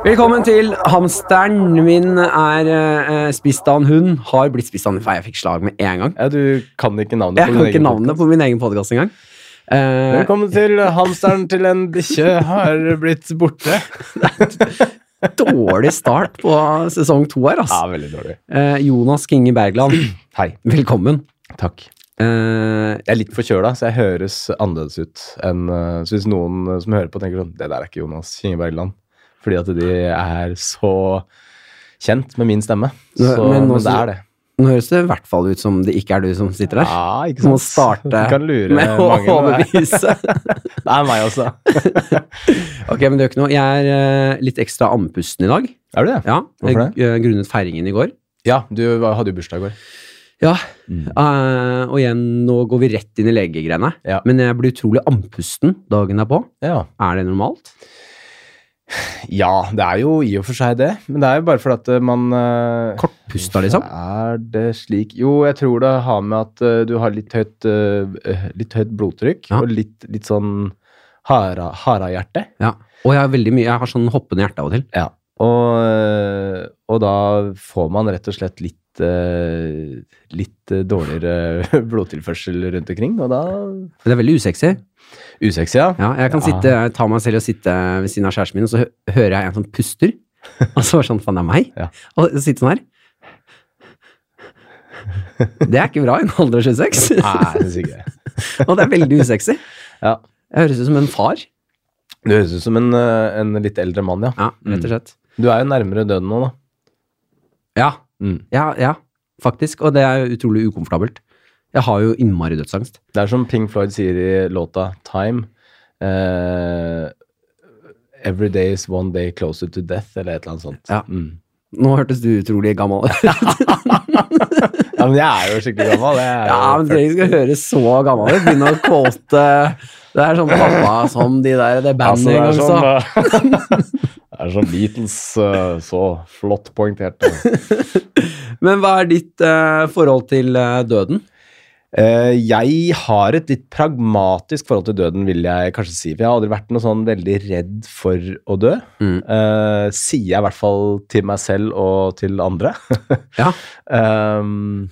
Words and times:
Velkommen 0.00 0.40
til 0.46 0.70
hamsteren. 0.88 1.58
Min 1.84 2.14
er 2.20 2.68
uh, 2.70 3.30
spist 3.36 3.66
av 3.68 3.82
en 3.82 3.88
hund. 3.88 4.12
Har 4.30 4.48
blitt 4.54 4.70
spist 4.70 4.88
av 4.88 4.96
en 4.96 5.02
Jeg 5.04 5.26
fikk 5.28 5.40
slag 5.42 5.66
med 5.66 5.76
en 5.82 6.04
gang. 6.04 6.14
Ja, 6.16 6.28
Du 6.32 6.62
kan 6.80 6.96
ikke 7.02 7.18
navnet 7.20 7.42
Jeg 7.42 7.50
på 7.50 7.52
kan 7.52 7.60
din 7.60 7.68
ikke 7.68 7.76
egen 7.80 7.86
navnet 7.88 8.08
podcast. 8.08 8.22
på 8.22 8.30
min 8.30 8.44
egen 8.46 8.62
podkast 8.62 8.94
engang. 8.96 9.10
Uh, 9.70 10.16
Velkommen 10.16 10.50
til 10.54 10.80
hamsteren 10.96 11.44
til 11.52 11.68
en 11.68 11.82
bikkje 11.94 12.30
har 12.48 12.80
blitt 13.02 13.28
borte. 13.38 13.76
dårlig 15.42 15.92
start 15.92 16.40
på 16.40 16.54
sesong 16.96 17.26
to 17.28 17.44
her, 17.44 17.60
Ja, 17.60 17.66
altså. 17.66 17.80
veldig 17.92 18.08
dårlig. 18.14 18.36
Eh, 18.56 18.78
Jonas 18.88 19.26
Kinge 19.28 19.52
Bergland, 19.54 19.92
Hei. 20.40 20.54
velkommen. 20.64 21.20
Takk. 21.60 21.84
Eh, 22.20 22.96
Jeg 22.96 23.04
er 23.12 23.18
litt 23.20 23.34
forkjøla, 23.36 23.74
så 23.76 23.90
jeg 23.90 23.98
høres 24.00 24.38
annerledes 24.56 24.96
ut 25.04 25.26
enn 25.44 25.68
eh, 25.68 26.00
Så 26.08 26.16
hvis 26.16 26.26
noen 26.28 26.64
eh, 26.72 26.80
som 26.82 26.96
hører 26.96 27.12
på, 27.12 27.20
tenker 27.22 27.40
sånn 27.44 27.52
Det 27.56 27.68
der 27.68 27.76
er 27.84 27.86
ikke 27.88 28.00
Jonas 28.02 28.32
Kinge 28.40 28.58
Bergland. 28.60 28.96
Fordi 29.44 29.60
at 29.60 29.70
de 29.76 29.92
er 30.12 30.56
så 30.60 30.94
kjent 32.00 32.36
med 32.40 32.48
min 32.50 32.64
stemme. 32.64 32.90
Så, 33.16 33.36
men 33.38 33.54
men, 33.54 33.70
nå 33.70 33.78
det 33.80 33.92
er 33.94 34.10
det. 34.10 34.16
nå 34.60 34.68
høres 34.68 34.88
det 34.92 35.00
i 35.02 35.08
hvert 35.08 35.28
fall 35.28 35.48
ut 35.50 35.60
som 35.62 35.80
det 35.84 35.94
ikke 36.00 36.18
er 36.18 36.24
du 36.24 36.30
som 36.36 36.50
sitter 36.56 36.82
der. 36.82 36.92
Ja, 36.92 37.28
ikke 37.32 37.44
Du 37.44 37.50
må 37.54 37.60
starte 37.60 38.08
Du 38.12 38.18
kan 38.32 38.44
lure 38.48 38.76
med 38.76 39.00
å 39.00 39.08
overbevise. 39.36 40.16
Det 40.84 40.92
er 40.96 41.08
meg 41.08 41.24
også. 41.26 41.48
ok, 42.92 43.02
men 43.04 43.18
det 43.18 43.26
gjør 43.26 43.32
ikke 43.32 43.42
noe. 43.42 43.50
Jeg 43.52 43.82
er 43.84 43.88
uh, 43.90 44.44
litt 44.44 44.60
ekstra 44.62 44.88
andpusten 44.96 45.46
i 45.46 45.50
dag. 45.50 45.66
Er 45.96 46.06
du 46.06 46.12
det? 46.12 46.20
Ja, 46.28 46.38
Hvorfor 46.62 46.94
det? 46.96 47.10
grunnet 47.24 47.50
feiringen 47.50 47.88
i 47.88 47.94
går. 47.94 48.14
Ja, 48.48 48.62
du 48.72 48.80
hadde 49.04 49.32
jo 49.32 49.36
bursdag 49.36 49.60
i 49.60 49.68
går. 49.68 49.74
Ja, 50.40 50.54
Mm. 50.90 51.04
Uh, 51.14 51.84
og 51.86 52.00
igjen, 52.00 52.22
nå 52.48 52.54
går 52.66 52.80
vi 52.82 52.88
rett 52.96 53.20
inn 53.22 53.28
i 53.30 53.34
legegreiene. 53.36 53.92
Ja. 54.02 54.16
Men 54.26 54.40
jeg 54.42 54.56
blir 54.58 54.72
utrolig 54.72 55.04
andpusten 55.06 55.76
dagen 55.92 56.18
derpå. 56.18 56.40
Ja. 56.66 56.80
Er 56.98 57.20
det 57.20 57.28
normalt? 57.28 57.70
Ja, 59.30 59.50
det 59.76 59.84
er 59.86 60.00
jo 60.02 60.16
i 60.26 60.32
og 60.40 60.44
for 60.48 60.56
seg 60.58 60.76
det. 60.80 60.88
Men 61.06 61.22
det 61.22 61.28
er 61.30 61.38
jo 61.40 61.44
bare 61.46 61.62
fordi 61.62 61.76
at 61.78 61.90
eh, 61.94 62.02
man 62.10 62.24
eh, 62.34 62.96
Kortpusta, 63.00 63.62
liksom? 63.64 63.84
Er 63.86 64.40
det 64.56 64.64
slik 64.80 65.14
Jo, 65.18 65.36
jeg 65.46 65.58
tror 65.60 65.84
det 65.84 65.92
har 66.08 66.24
med 66.26 66.38
at 66.40 66.64
eh, 66.66 66.80
du 66.90 66.96
har 67.02 67.14
litt 67.14 67.32
høyt, 67.36 67.68
litt 68.58 68.76
høyt 68.80 68.92
blodtrykk 68.98 69.50
Ja. 69.52 69.60
og 69.62 69.70
litt, 69.70 70.08
litt 70.10 70.26
sånn 70.28 70.72
hara- 71.30 71.70
harahjerte. 71.84 72.46
Ja. 72.62 72.74
Og 73.04 73.14
jeg 73.14 73.22
har 73.22 73.32
veldig 73.32 73.54
mye, 73.56 73.68
jeg 73.68 73.80
har 73.84 73.90
sånn 73.94 74.10
hoppende 74.12 74.44
hjerte 74.44 74.64
av 74.64 74.70
og 74.72 74.76
til. 74.78 74.84
Ja. 74.96 75.06
Og, 75.40 76.66
og 76.92 76.98
da 77.00 77.14
får 77.56 77.86
man 77.94 78.10
rett 78.12 78.26
og 78.28 78.36
slett 78.36 78.60
litt 78.60 78.79
litt 78.98 80.72
eh, 80.74 80.82
dårligere 80.88 81.82
blodtilførsel 81.92 82.58
rundt 82.74 82.90
omkring, 82.90 83.14
og 83.22 83.30
da 83.30 83.40
Det 84.04 84.12
er 84.14 84.18
veldig 84.18 84.34
usexy. 84.40 84.72
Usexy, 85.42 85.78
ja. 85.78 85.92
Ja, 85.98 86.10
jeg 86.18 86.32
kan 86.34 86.40
Ja. 86.42 86.46
sitte, 86.48 86.74
ta 86.96 87.06
meg 87.06 87.20
selv 87.22 87.36
og 87.38 87.42
sitte 87.46 87.76
ved 88.02 88.10
siden 88.10 88.26
av 88.26 88.34
kjæresten 88.34 88.54
min, 88.58 88.64
og 88.66 88.72
så 88.72 88.82
hører 89.14 89.36
jeg 89.36 89.46
en 89.46 89.54
som 89.60 89.64
puster. 89.70 90.12
Og 90.76 90.80
så 90.82 90.96
var 90.96 91.02
det 91.04 91.08
sånn, 91.10 91.18
faen, 91.20 91.36
det 91.36 91.42
er 91.42 91.48
meg? 91.50 91.66
Ja. 91.76 91.86
Og 92.16 92.30
sitte 92.40 92.62
sånn 92.64 92.70
her. 92.72 92.80
Det 95.68 95.76
er 95.78 95.88
ikke 95.88 96.02
bra 96.04 96.18
i 96.20 96.24
en 96.24 96.32
alder 96.40 96.60
av 96.60 96.64
26. 96.64 97.18
Nei, 97.20 97.60
det 97.60 97.82
ikke. 97.82 98.00
Og 98.68 98.72
det 98.78 98.84
er 98.86 98.92
veldig 98.94 99.18
usexy. 99.20 99.56
Ja. 100.00 100.14
Jeg 100.50 100.64
høres 100.64 100.80
ut 100.80 100.88
som 100.88 100.96
en 101.00 101.08
far. 101.12 101.42
Du 102.24 102.32
høres 102.34 102.52
ut 102.56 102.64
som 102.64 102.76
en, 102.80 102.88
eh, 102.96 103.38
en 103.40 103.52
litt 103.64 103.78
eldre 103.80 104.02
mann, 104.04 104.24
ja. 104.28 104.32
Ja, 104.40 104.48
rett 104.72 104.84
og 104.88 104.92
slett. 104.94 105.12
Du 105.40 105.48
er 105.52 105.60
jo 105.62 105.68
nærmere 105.70 106.06
døden 106.08 106.28
nå, 106.32 106.40
da. 106.46 106.50
Ja, 107.80 107.90
Mm. 108.20 108.38
ja, 108.52 108.70
ja, 108.78 108.94
faktisk. 109.42 109.82
Og 109.82 109.94
det 109.96 110.02
er 110.04 110.28
utrolig 110.36 110.66
ukomfortabelt. 110.68 111.20
Jeg 111.72 111.86
har 111.86 112.00
jo 112.02 112.14
innmari 112.18 112.58
dødsangst. 112.58 112.98
Det 113.14 113.22
er 113.22 113.30
som 113.30 113.46
Pink 113.46 113.70
Floyd 113.70 113.92
sier 113.94 114.16
i 114.18 114.30
låta 114.52 114.90
Time. 115.06 115.46
Uh, 116.02 117.08
Every 118.22 118.50
day 118.52 118.72
is 118.72 118.88
one 118.88 119.12
day 119.12 119.30
closer 119.32 119.66
to 119.66 119.80
death, 119.80 120.18
eller 120.18 120.34
et 120.36 120.42
eller 120.44 120.52
annet 120.52 120.62
sånt. 120.66 120.90
Ja. 120.90 121.00
Mm. 121.08 121.38
Nå 121.80 121.94
hørtes 121.96 122.18
du 122.20 122.28
utrolig 122.34 122.74
gammel 122.76 123.06
ut. 123.06 123.22
ja, 124.98 125.06
men 125.06 125.14
jeg 125.16 125.28
er 125.30 125.52
jo 125.54 125.60
skikkelig 125.64 125.94
gammel. 125.94 126.18
Jeg 126.20 126.50
Ja, 126.50 126.60
men 126.76 126.90
Du 126.90 127.14
skal 127.14 127.34
høre 127.36 127.56
så 127.56 127.94
gammel 128.08 128.34
ut. 128.34 128.42
Begynne 128.44 128.72
å 128.74 128.80
kåte 128.84 129.44
Det 130.10 130.24
er 130.26 130.40
sånn 130.40 130.50
pappa 130.50 130.94
som 131.12 131.38
de 131.44 131.54
der 131.60 131.80
det 131.86 131.94
bandet 131.96 132.34
en 132.34 132.50
gang 132.50 132.58
det 132.58 134.10
er 134.40 134.54
sånn 134.54 134.70
Beatles, 134.70 135.16
eh, 135.40 135.74
så 135.84 136.04
flott 136.40 136.72
poengtert. 136.76 137.24
Men 138.64 138.80
hva 138.82 139.00
er 139.00 139.10
ditt 139.10 139.44
eh, 139.44 139.84
forhold 139.92 140.28
til 140.32 140.56
eh, 140.58 140.80
døden? 140.88 141.22
Eh, 141.90 142.36
jeg 142.38 142.94
har 142.94 143.34
et 143.34 143.48
litt 143.50 143.64
pragmatisk 143.74 144.68
forhold 144.68 144.86
til 144.86 144.98
døden, 145.00 145.26
vil 145.26 145.42
jeg 145.42 145.74
kanskje 145.74 145.94
si. 145.96 146.12
For 146.12 146.22
jeg 146.22 146.28
har 146.28 146.38
aldri 146.38 146.52
vært 146.52 146.70
noe 146.70 146.84
sånn 146.84 147.02
veldig 147.08 147.36
redd 147.48 147.88
for 147.90 148.30
å 148.46 148.58
dø. 148.62 148.76
Mm. 149.02 149.18
Eh, 149.18 149.86
sier 149.96 150.28
jeg 150.28 150.38
i 150.38 150.44
hvert 150.46 150.58
fall 150.60 151.00
til 151.10 151.26
meg 151.30 151.42
selv 151.42 151.74
og 151.74 152.18
til 152.22 152.42
andre. 152.44 152.74
Ja. 153.40 153.50
Ehm, 153.96 154.90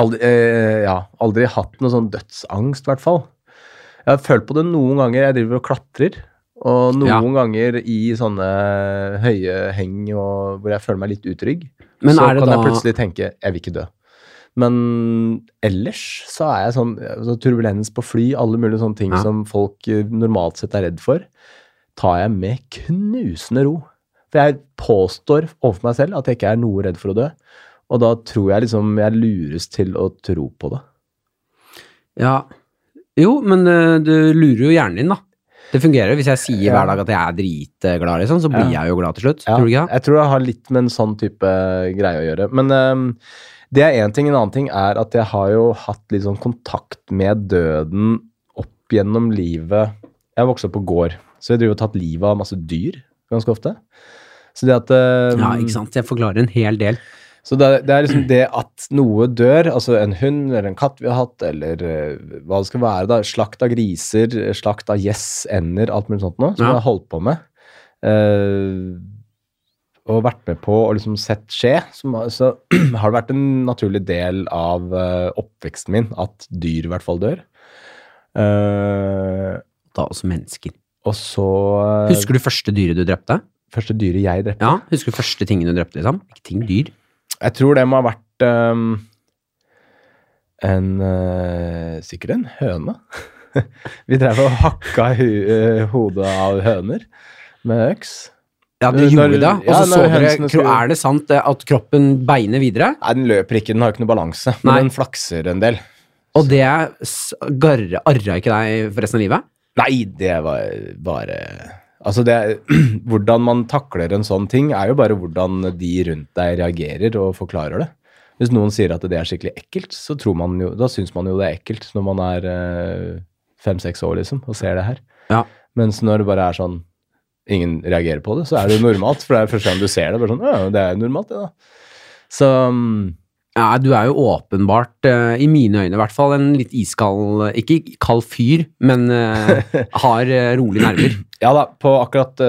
aldri, 0.00 0.18
eh, 0.26 0.82
ja, 0.84 0.98
aldri 1.22 1.48
hatt 1.48 1.80
noe 1.80 1.92
sånn 1.92 2.10
dødsangst, 2.12 2.84
i 2.84 2.92
hvert 2.92 3.04
fall. 3.04 3.22
Jeg 4.04 4.18
har 4.18 4.24
følt 4.24 4.46
på 4.48 4.56
det 4.58 4.66
noen 4.68 5.00
ganger. 5.00 5.30
Jeg 5.30 5.36
driver 5.38 5.60
og 5.60 5.66
klatrer. 5.70 6.18
Og 6.64 6.94
noen 6.96 7.10
Ja. 7.10 7.18
ganger 7.20 7.76
i 7.84 8.14
sånne 8.16 8.46
høye 9.20 9.72
heng 9.76 10.08
og 10.16 10.62
hvor 10.62 10.70
jeg 10.72 10.80
føler 10.80 10.98
meg 11.02 11.10
litt 11.12 11.26
utrygg. 11.28 11.66
Men 12.00 12.16
så 12.16 12.28
kan 12.30 12.46
da 12.48 12.56
jeg 12.56 12.64
plutselig 12.64 12.94
tenke 12.96 13.26
jeg 13.34 13.52
vil 13.52 13.60
ikke 13.60 13.74
dø. 13.74 13.84
Men 14.56 15.42
ellers 15.66 16.00
så 16.30 16.46
er 16.54 16.60
jeg 16.66 16.74
sånn 16.76 16.94
så 17.26 17.34
turbulens 17.42 17.90
på 17.90 18.04
fly, 18.06 18.26
alle 18.38 18.56
mulige 18.56 18.78
sånne 18.80 18.96
ting 18.96 19.12
Ja. 19.12 19.20
som 19.22 19.44
folk 19.44 19.86
eh, 19.88 20.04
normalt 20.04 20.56
sett 20.56 20.74
er 20.74 20.86
redd 20.88 21.00
for, 21.00 21.20
tar 21.96 22.18
jeg 22.22 22.30
med 22.30 22.58
knusende 22.70 23.64
ro. 23.66 23.82
For 24.32 24.38
jeg 24.40 24.60
påstår 24.78 25.48
overfor 25.62 25.84
meg 25.90 25.96
selv 25.96 26.16
at 26.18 26.26
jeg 26.26 26.38
ikke 26.38 26.52
er 26.52 26.56
noe 26.62 26.82
redd 26.86 26.96
for 26.96 27.10
å 27.12 27.14
dø. 27.18 27.28
Og 27.90 28.00
da 28.00 28.14
tror 28.16 28.48
jeg 28.54 28.62
liksom 28.64 28.96
jeg 28.98 29.12
lures 29.12 29.68
til 29.68 29.92
å 30.00 30.08
tro 30.22 30.48
på 30.58 30.70
det. 30.72 30.80
Ja. 32.24 32.44
Jo, 33.18 33.40
men 33.42 33.66
eh, 33.68 33.98
du 34.02 34.32
lurer 34.34 34.64
jo 34.68 34.72
hjernen 34.74 34.96
din, 35.02 35.08
da. 35.12 35.18
Det 35.74 35.80
fungerer. 35.82 36.14
Hvis 36.14 36.28
jeg 36.30 36.38
sier 36.38 36.70
hver 36.70 36.86
dag 36.86 37.00
at 37.02 37.08
jeg 37.10 37.18
er 37.18 37.34
dritglad, 37.40 38.20
liksom, 38.22 38.38
så 38.44 38.50
blir 38.52 38.70
jeg 38.70 38.92
jo 38.92 38.98
glad 39.00 39.16
til 39.16 39.26
slutt. 39.26 39.42
Tror 39.42 39.64
du 39.66 39.72
ikke 39.72 39.82
det? 39.88 39.96
Jeg 39.96 40.06
tror 40.06 40.18
det 40.20 40.26
har 40.30 40.44
litt 40.44 40.70
med 40.70 40.84
en 40.84 40.92
sånn 40.94 41.16
type 41.18 41.50
greie 41.98 42.20
å 42.20 42.26
gjøre. 42.28 42.46
Men 42.54 42.70
um, 42.70 43.02
det 43.74 43.82
er 43.82 43.98
én 44.04 44.14
ting. 44.14 44.30
En 44.30 44.38
annen 44.38 44.54
ting 44.54 44.68
er 44.70 45.00
at 45.00 45.16
jeg 45.18 45.26
har 45.32 45.50
jo 45.50 45.64
hatt 45.84 46.14
litt 46.14 46.26
sånn 46.28 46.38
kontakt 46.38 47.02
med 47.10 47.48
døden 47.50 48.20
opp 48.60 48.94
gjennom 48.94 49.32
livet. 49.34 49.98
Jeg 50.38 50.50
vokste 50.50 50.70
opp 50.70 50.76
på 50.78 50.84
gård, 50.92 51.18
så 51.42 51.54
jeg 51.54 51.64
driver 51.64 51.74
og 51.74 51.82
tatt 51.82 51.98
livet 51.98 52.30
av 52.30 52.38
masse 52.38 52.58
dyr 52.58 53.00
ganske 53.34 53.50
ofte. 53.50 53.74
Så 54.54 54.68
det 54.70 54.76
at 54.76 54.94
um, 54.94 55.42
Ja, 55.42 55.52
ikke 55.58 55.74
sant. 55.74 55.98
Jeg 55.98 56.06
forklarer 56.06 56.44
en 56.44 56.52
hel 56.54 56.78
del. 56.78 57.00
Så 57.44 57.58
det, 57.60 57.68
det 57.84 57.92
er 57.92 58.06
liksom 58.06 58.22
det 58.30 58.42
at 58.56 58.86
noe 58.96 59.26
dør, 59.28 59.68
altså 59.74 59.98
en 60.00 60.14
hund 60.16 60.46
eller 60.54 60.70
en 60.70 60.78
katt 60.80 60.96
vi 61.02 61.10
har 61.10 61.18
hatt, 61.26 61.42
eller 61.44 61.82
uh, 61.84 62.38
hva 62.48 62.62
det 62.62 62.70
skal 62.70 62.80
være, 62.80 63.08
da, 63.10 63.18
slakt 63.28 63.60
av 63.66 63.68
griser, 63.74 64.32
slakt 64.56 64.88
av 64.88 64.96
gjess, 65.02 65.26
ender, 65.52 65.92
alt 65.92 66.08
mulig 66.08 66.22
sånt 66.24 66.38
noe, 66.40 66.54
som 66.56 66.64
Ja. 66.64 66.70
jeg 66.72 66.78
har 66.80 66.86
holdt 66.88 67.04
på 67.12 67.20
med. 67.26 67.42
Uh, 68.04 68.96
og 70.04 70.22
vært 70.26 70.40
med 70.48 70.58
på 70.64 70.72
og 70.86 70.96
liksom 70.98 71.14
sett 71.20 71.44
skje, 71.52 71.78
som, 71.96 72.16
så 72.32 72.50
har 73.00 73.08
det 73.12 73.16
vært 73.18 73.30
en 73.32 73.44
naturlig 73.68 74.02
del 74.08 74.42
av 74.52 74.88
uh, 74.92 75.28
oppveksten 75.40 75.94
min 75.96 76.08
at 76.20 76.48
dyr 76.52 76.88
i 76.88 76.92
hvert 76.92 77.04
fall 77.06 77.20
dør. 77.22 77.44
Uh, 78.34 79.60
Da 79.94 80.08
også 80.10 80.26
mennesker. 80.26 80.72
og 81.06 81.14
så 81.14 81.44
Husker 82.10 82.34
du 82.34 82.42
første 82.42 82.72
dyret 82.74 82.96
du 82.98 83.04
drepte? 83.06 83.38
Første 83.74 83.94
dyret 83.96 84.24
jeg 84.24 84.44
drepte. 84.46 84.64
Ja, 84.64 84.80
Husker 84.90 85.12
du 85.12 85.16
første 85.20 85.46
tingen 85.46 85.68
du 85.70 85.74
drepte, 85.76 86.00
liksom? 86.00 86.20
Ikke 86.32 86.42
ting, 86.50 86.64
dyr. 86.68 86.90
Jeg 87.44 87.56
tror 87.58 87.76
det 87.76 87.84
må 87.88 88.00
ha 88.00 88.06
vært 88.06 88.44
um, 88.48 88.84
en 90.64 90.90
uh, 91.02 91.96
Sikkert 92.04 92.36
en 92.38 92.46
høne. 92.60 92.96
Vi 94.10 94.18
drev 94.18 94.40
og 94.46 94.54
hakka 94.62 95.10
eh, 95.22 95.82
hodet 95.92 96.26
av 96.26 96.62
høner 96.64 97.04
med 97.68 97.84
øks. 97.92 98.14
Ja, 98.82 98.90
Når- 98.90 99.12
gjorde 99.12 99.38
det, 99.38 99.52
og 99.62 99.68
ja, 99.68 99.76
så 99.78 99.92
så 99.92 100.00
dere 100.10 100.32
skulle- 100.34 100.72
Er 100.74 100.88
det 100.90 100.98
sant 100.98 101.30
eh, 101.30 101.40
at 101.52 101.62
kroppen 101.68 102.08
beiner 102.26 102.60
videre? 102.60 102.94
Nei, 102.98 103.14
den 103.20 103.28
løper 103.30 103.60
ikke, 103.60 103.72
den 103.76 103.84
har 103.84 103.94
ikke 103.94 104.02
noe 104.04 104.10
balanse, 104.10 104.56
men 104.64 104.72
Nei. 104.72 104.80
den 104.82 104.90
flakser 104.96 105.46
en 105.52 105.62
del. 105.62 105.78
Og 106.34 106.48
det 106.50 106.64
garra 107.62 108.02
ikke 108.10 108.50
deg 108.50 108.90
for 108.90 109.06
resten 109.06 109.20
av 109.20 109.22
livet? 109.22 109.46
Nei, 109.78 110.04
det 110.18 110.34
var 110.42 110.74
bare 111.06 111.38
Altså, 112.04 112.24
det 112.26 112.36
Hvordan 113.10 113.44
man 113.44 113.66
takler 113.70 114.12
en 114.14 114.26
sånn 114.26 114.48
ting, 114.50 114.72
er 114.76 114.92
jo 114.92 114.98
bare 114.98 115.16
hvordan 115.18 115.70
de 115.80 115.92
rundt 116.08 116.30
deg 116.38 116.58
reagerer 116.60 117.18
og 117.20 117.36
forklarer 117.38 117.84
det. 117.84 117.90
Hvis 118.40 118.50
noen 118.50 118.72
sier 118.74 118.92
at 118.94 119.04
det 119.06 119.18
er 119.18 119.28
skikkelig 119.28 119.54
ekkelt, 119.60 119.94
så 119.94 120.16
tror 120.18 120.34
man 120.38 120.56
jo, 120.58 120.72
da 120.74 120.88
syns 120.90 121.14
man 121.14 121.28
jo 121.30 121.36
det 121.38 121.46
er 121.46 121.58
ekkelt 121.60 121.86
når 121.94 122.06
man 122.08 122.22
er 122.24 122.48
eh, 122.50 123.10
fem-seks 123.62 124.02
år 124.06 124.18
liksom, 124.18 124.42
og 124.50 124.58
ser 124.58 124.74
det 124.78 124.86
her. 124.88 124.98
Ja. 125.30 125.44
Mens 125.78 126.00
når 126.04 126.22
det 126.22 126.28
bare 126.28 126.48
er 126.50 126.58
sånn 126.58 126.80
ingen 127.50 127.78
reagerer 127.84 128.22
på 128.24 128.34
det, 128.38 128.48
så 128.48 128.58
er 128.58 128.68
det 128.68 128.78
jo 128.78 128.86
normalt. 128.88 129.22
For 129.22 129.36
det 129.36 129.44
er 129.44 129.52
første 129.52 129.70
gang 129.70 129.82
du 129.82 129.90
ser 129.90 130.12
det. 130.12 130.20
bare 130.22 130.32
sånn, 130.32 130.44
ja, 130.44 130.70
det 130.74 130.82
er 130.82 130.96
jo 130.96 131.02
normalt, 131.04 131.30
det 131.30 131.44
da. 131.44 131.74
Så 132.34 132.48
mm, 132.74 133.02
Ja, 133.54 133.76
du 133.78 133.92
er 133.94 134.08
jo 134.08 134.16
åpenbart, 134.32 134.96
uh, 135.06 135.36
i 135.38 135.46
mine 135.46 135.84
øyne 135.84 135.94
i 135.94 136.00
hvert 136.00 136.14
fall, 136.14 136.32
en 136.34 136.48
litt 136.58 136.72
iskald 136.74 137.52
Ikke 137.54 137.76
kald 138.02 138.24
fyr, 138.26 138.64
men 138.82 139.06
uh, 139.06 139.62
har 140.02 140.26
uh, 140.26 140.54
rolig 140.58 140.82
nerver. 140.82 141.14
Ja 141.42 141.52
da, 141.54 141.68
på 141.70 141.92
akkurat 142.00 142.40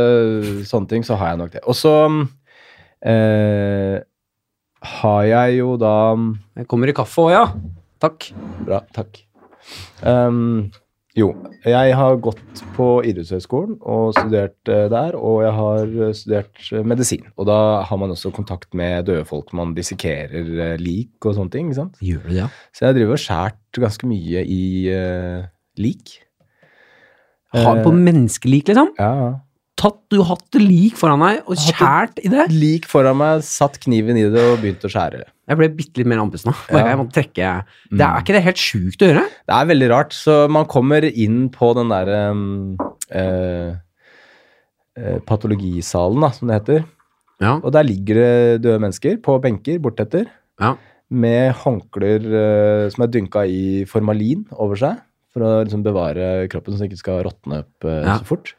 sånne 0.65 0.89
ting 0.89 1.05
så 1.05 1.17
har 1.19 1.33
jeg 1.33 1.41
nok 1.43 1.53
det. 1.57 1.61
Og 1.67 1.75
så 1.77 1.93
har 4.85 5.23
jeg 5.27 5.57
jo 5.59 5.75
da 5.77 5.91
Jeg 6.61 6.67
kommer 6.71 6.89
i 6.89 6.95
kaffe 6.95 7.25
òg, 7.25 7.33
ja. 7.33 7.43
Takk. 8.01 8.29
Bra, 8.65 8.79
takk. 8.95 9.19
Um, 10.01 10.71
jo, 11.15 11.29
jeg 11.63 11.93
har 11.95 12.17
gått 12.19 12.61
på 12.75 12.87
idrettshøyskolen 13.07 13.77
og 13.87 14.09
studert 14.17 14.71
eh, 14.71 14.87
der, 14.91 15.15
og 15.15 15.37
jeg 15.45 15.53
har 15.55 15.93
eh, 16.07 16.11
studert 16.17 16.65
eh, 16.75 16.83
medisin. 16.83 17.23
Og 17.39 17.47
da 17.47 17.59
har 17.87 18.01
man 18.01 18.11
også 18.11 18.33
kontakt 18.35 18.75
med 18.75 19.07
døde 19.07 19.23
folk, 19.29 19.53
man 19.55 19.71
dissekerer 19.77 20.75
lik 20.81 21.23
og 21.23 21.37
sånne 21.37 21.53
ting, 21.53 21.71
ikke 21.71 21.79
sant? 21.79 22.03
Gjør 22.03 22.27
det, 22.27 22.35
ja? 22.41 22.49
Så 22.75 22.89
jeg 22.89 22.99
driver 22.99 23.15
og 23.15 23.23
skjært 23.23 23.79
ganske 23.79 24.11
mye 24.11 24.43
i 24.43 24.65
uh, 24.91 25.47
lik. 25.79 26.17
Har, 27.55 27.79
på 27.85 27.95
menneskelik, 27.95 28.67
liksom? 28.67 28.91
Ja, 28.99 29.11
ja. 29.21 29.33
Tatt, 29.75 29.97
du 30.07 30.21
har 30.21 30.37
hatt 30.37 30.55
lik 30.55 30.95
foran 30.95 31.19
deg 31.19 31.41
og 31.51 31.57
kjært 31.59 31.75
skjært 32.15 32.19
i 32.23 32.29
det? 32.31 32.45
Lik 32.55 32.85
foran 32.87 33.17
meg, 33.19 33.41
satt 33.43 33.75
kniven 33.83 34.15
i 34.15 34.23
det 34.31 34.43
og 34.53 34.61
begynt 34.61 34.85
å 34.87 34.91
skjære. 34.91 35.25
Jeg 35.51 35.59
ble 35.59 35.67
bitte 35.75 35.99
litt 35.99 36.09
mer 36.09 36.21
andpusten 36.23 36.49
nå. 36.49 36.55
Ja. 36.71 36.85
Jeg 36.89 36.99
måtte 37.01 37.17
trekke 37.19 37.49
det 37.91 37.99
er, 37.99 38.07
er 38.07 38.23
ikke 38.23 38.37
det 38.37 38.43
helt 38.47 38.61
sjukt 38.61 39.03
å 39.03 39.09
gjøre? 39.11 39.25
Det 39.45 39.57
er 39.57 39.69
veldig 39.73 39.89
rart, 39.91 40.15
så 40.15 40.37
man 40.51 40.69
kommer 40.71 41.05
inn 41.09 41.49
på 41.53 41.73
den 41.75 41.91
der 41.91 42.13
um, 42.31 42.47
uh, 43.11 43.75
patologisalen, 45.27 46.23
da, 46.23 46.31
som 46.39 46.49
det 46.49 46.59
heter. 46.61 46.83
Ja. 47.43 47.57
Og 47.59 47.69
der 47.75 47.83
ligger 47.85 48.21
det 48.23 48.33
døde 48.63 48.79
mennesker 48.79 49.19
på 49.23 49.35
benker 49.43 49.83
bortetter 49.83 50.29
ja. 50.63 50.77
med 51.11 51.51
håndklær 51.65 52.31
uh, 52.31 52.85
som 52.95 53.03
er 53.03 53.11
dynka 53.11 53.43
i 53.43 53.83
formalin 53.91 54.47
over 54.55 54.79
seg, 54.79 55.03
for 55.35 55.43
å 55.43 55.55
liksom 55.65 55.83
bevare 55.83 56.45
kroppen 56.47 56.73
så 56.77 56.85
den 56.85 56.93
ikke 56.93 57.03
skal 57.03 57.25
råtne 57.27 57.65
opp 57.65 57.83
så 57.83 58.21
fort. 58.23 58.55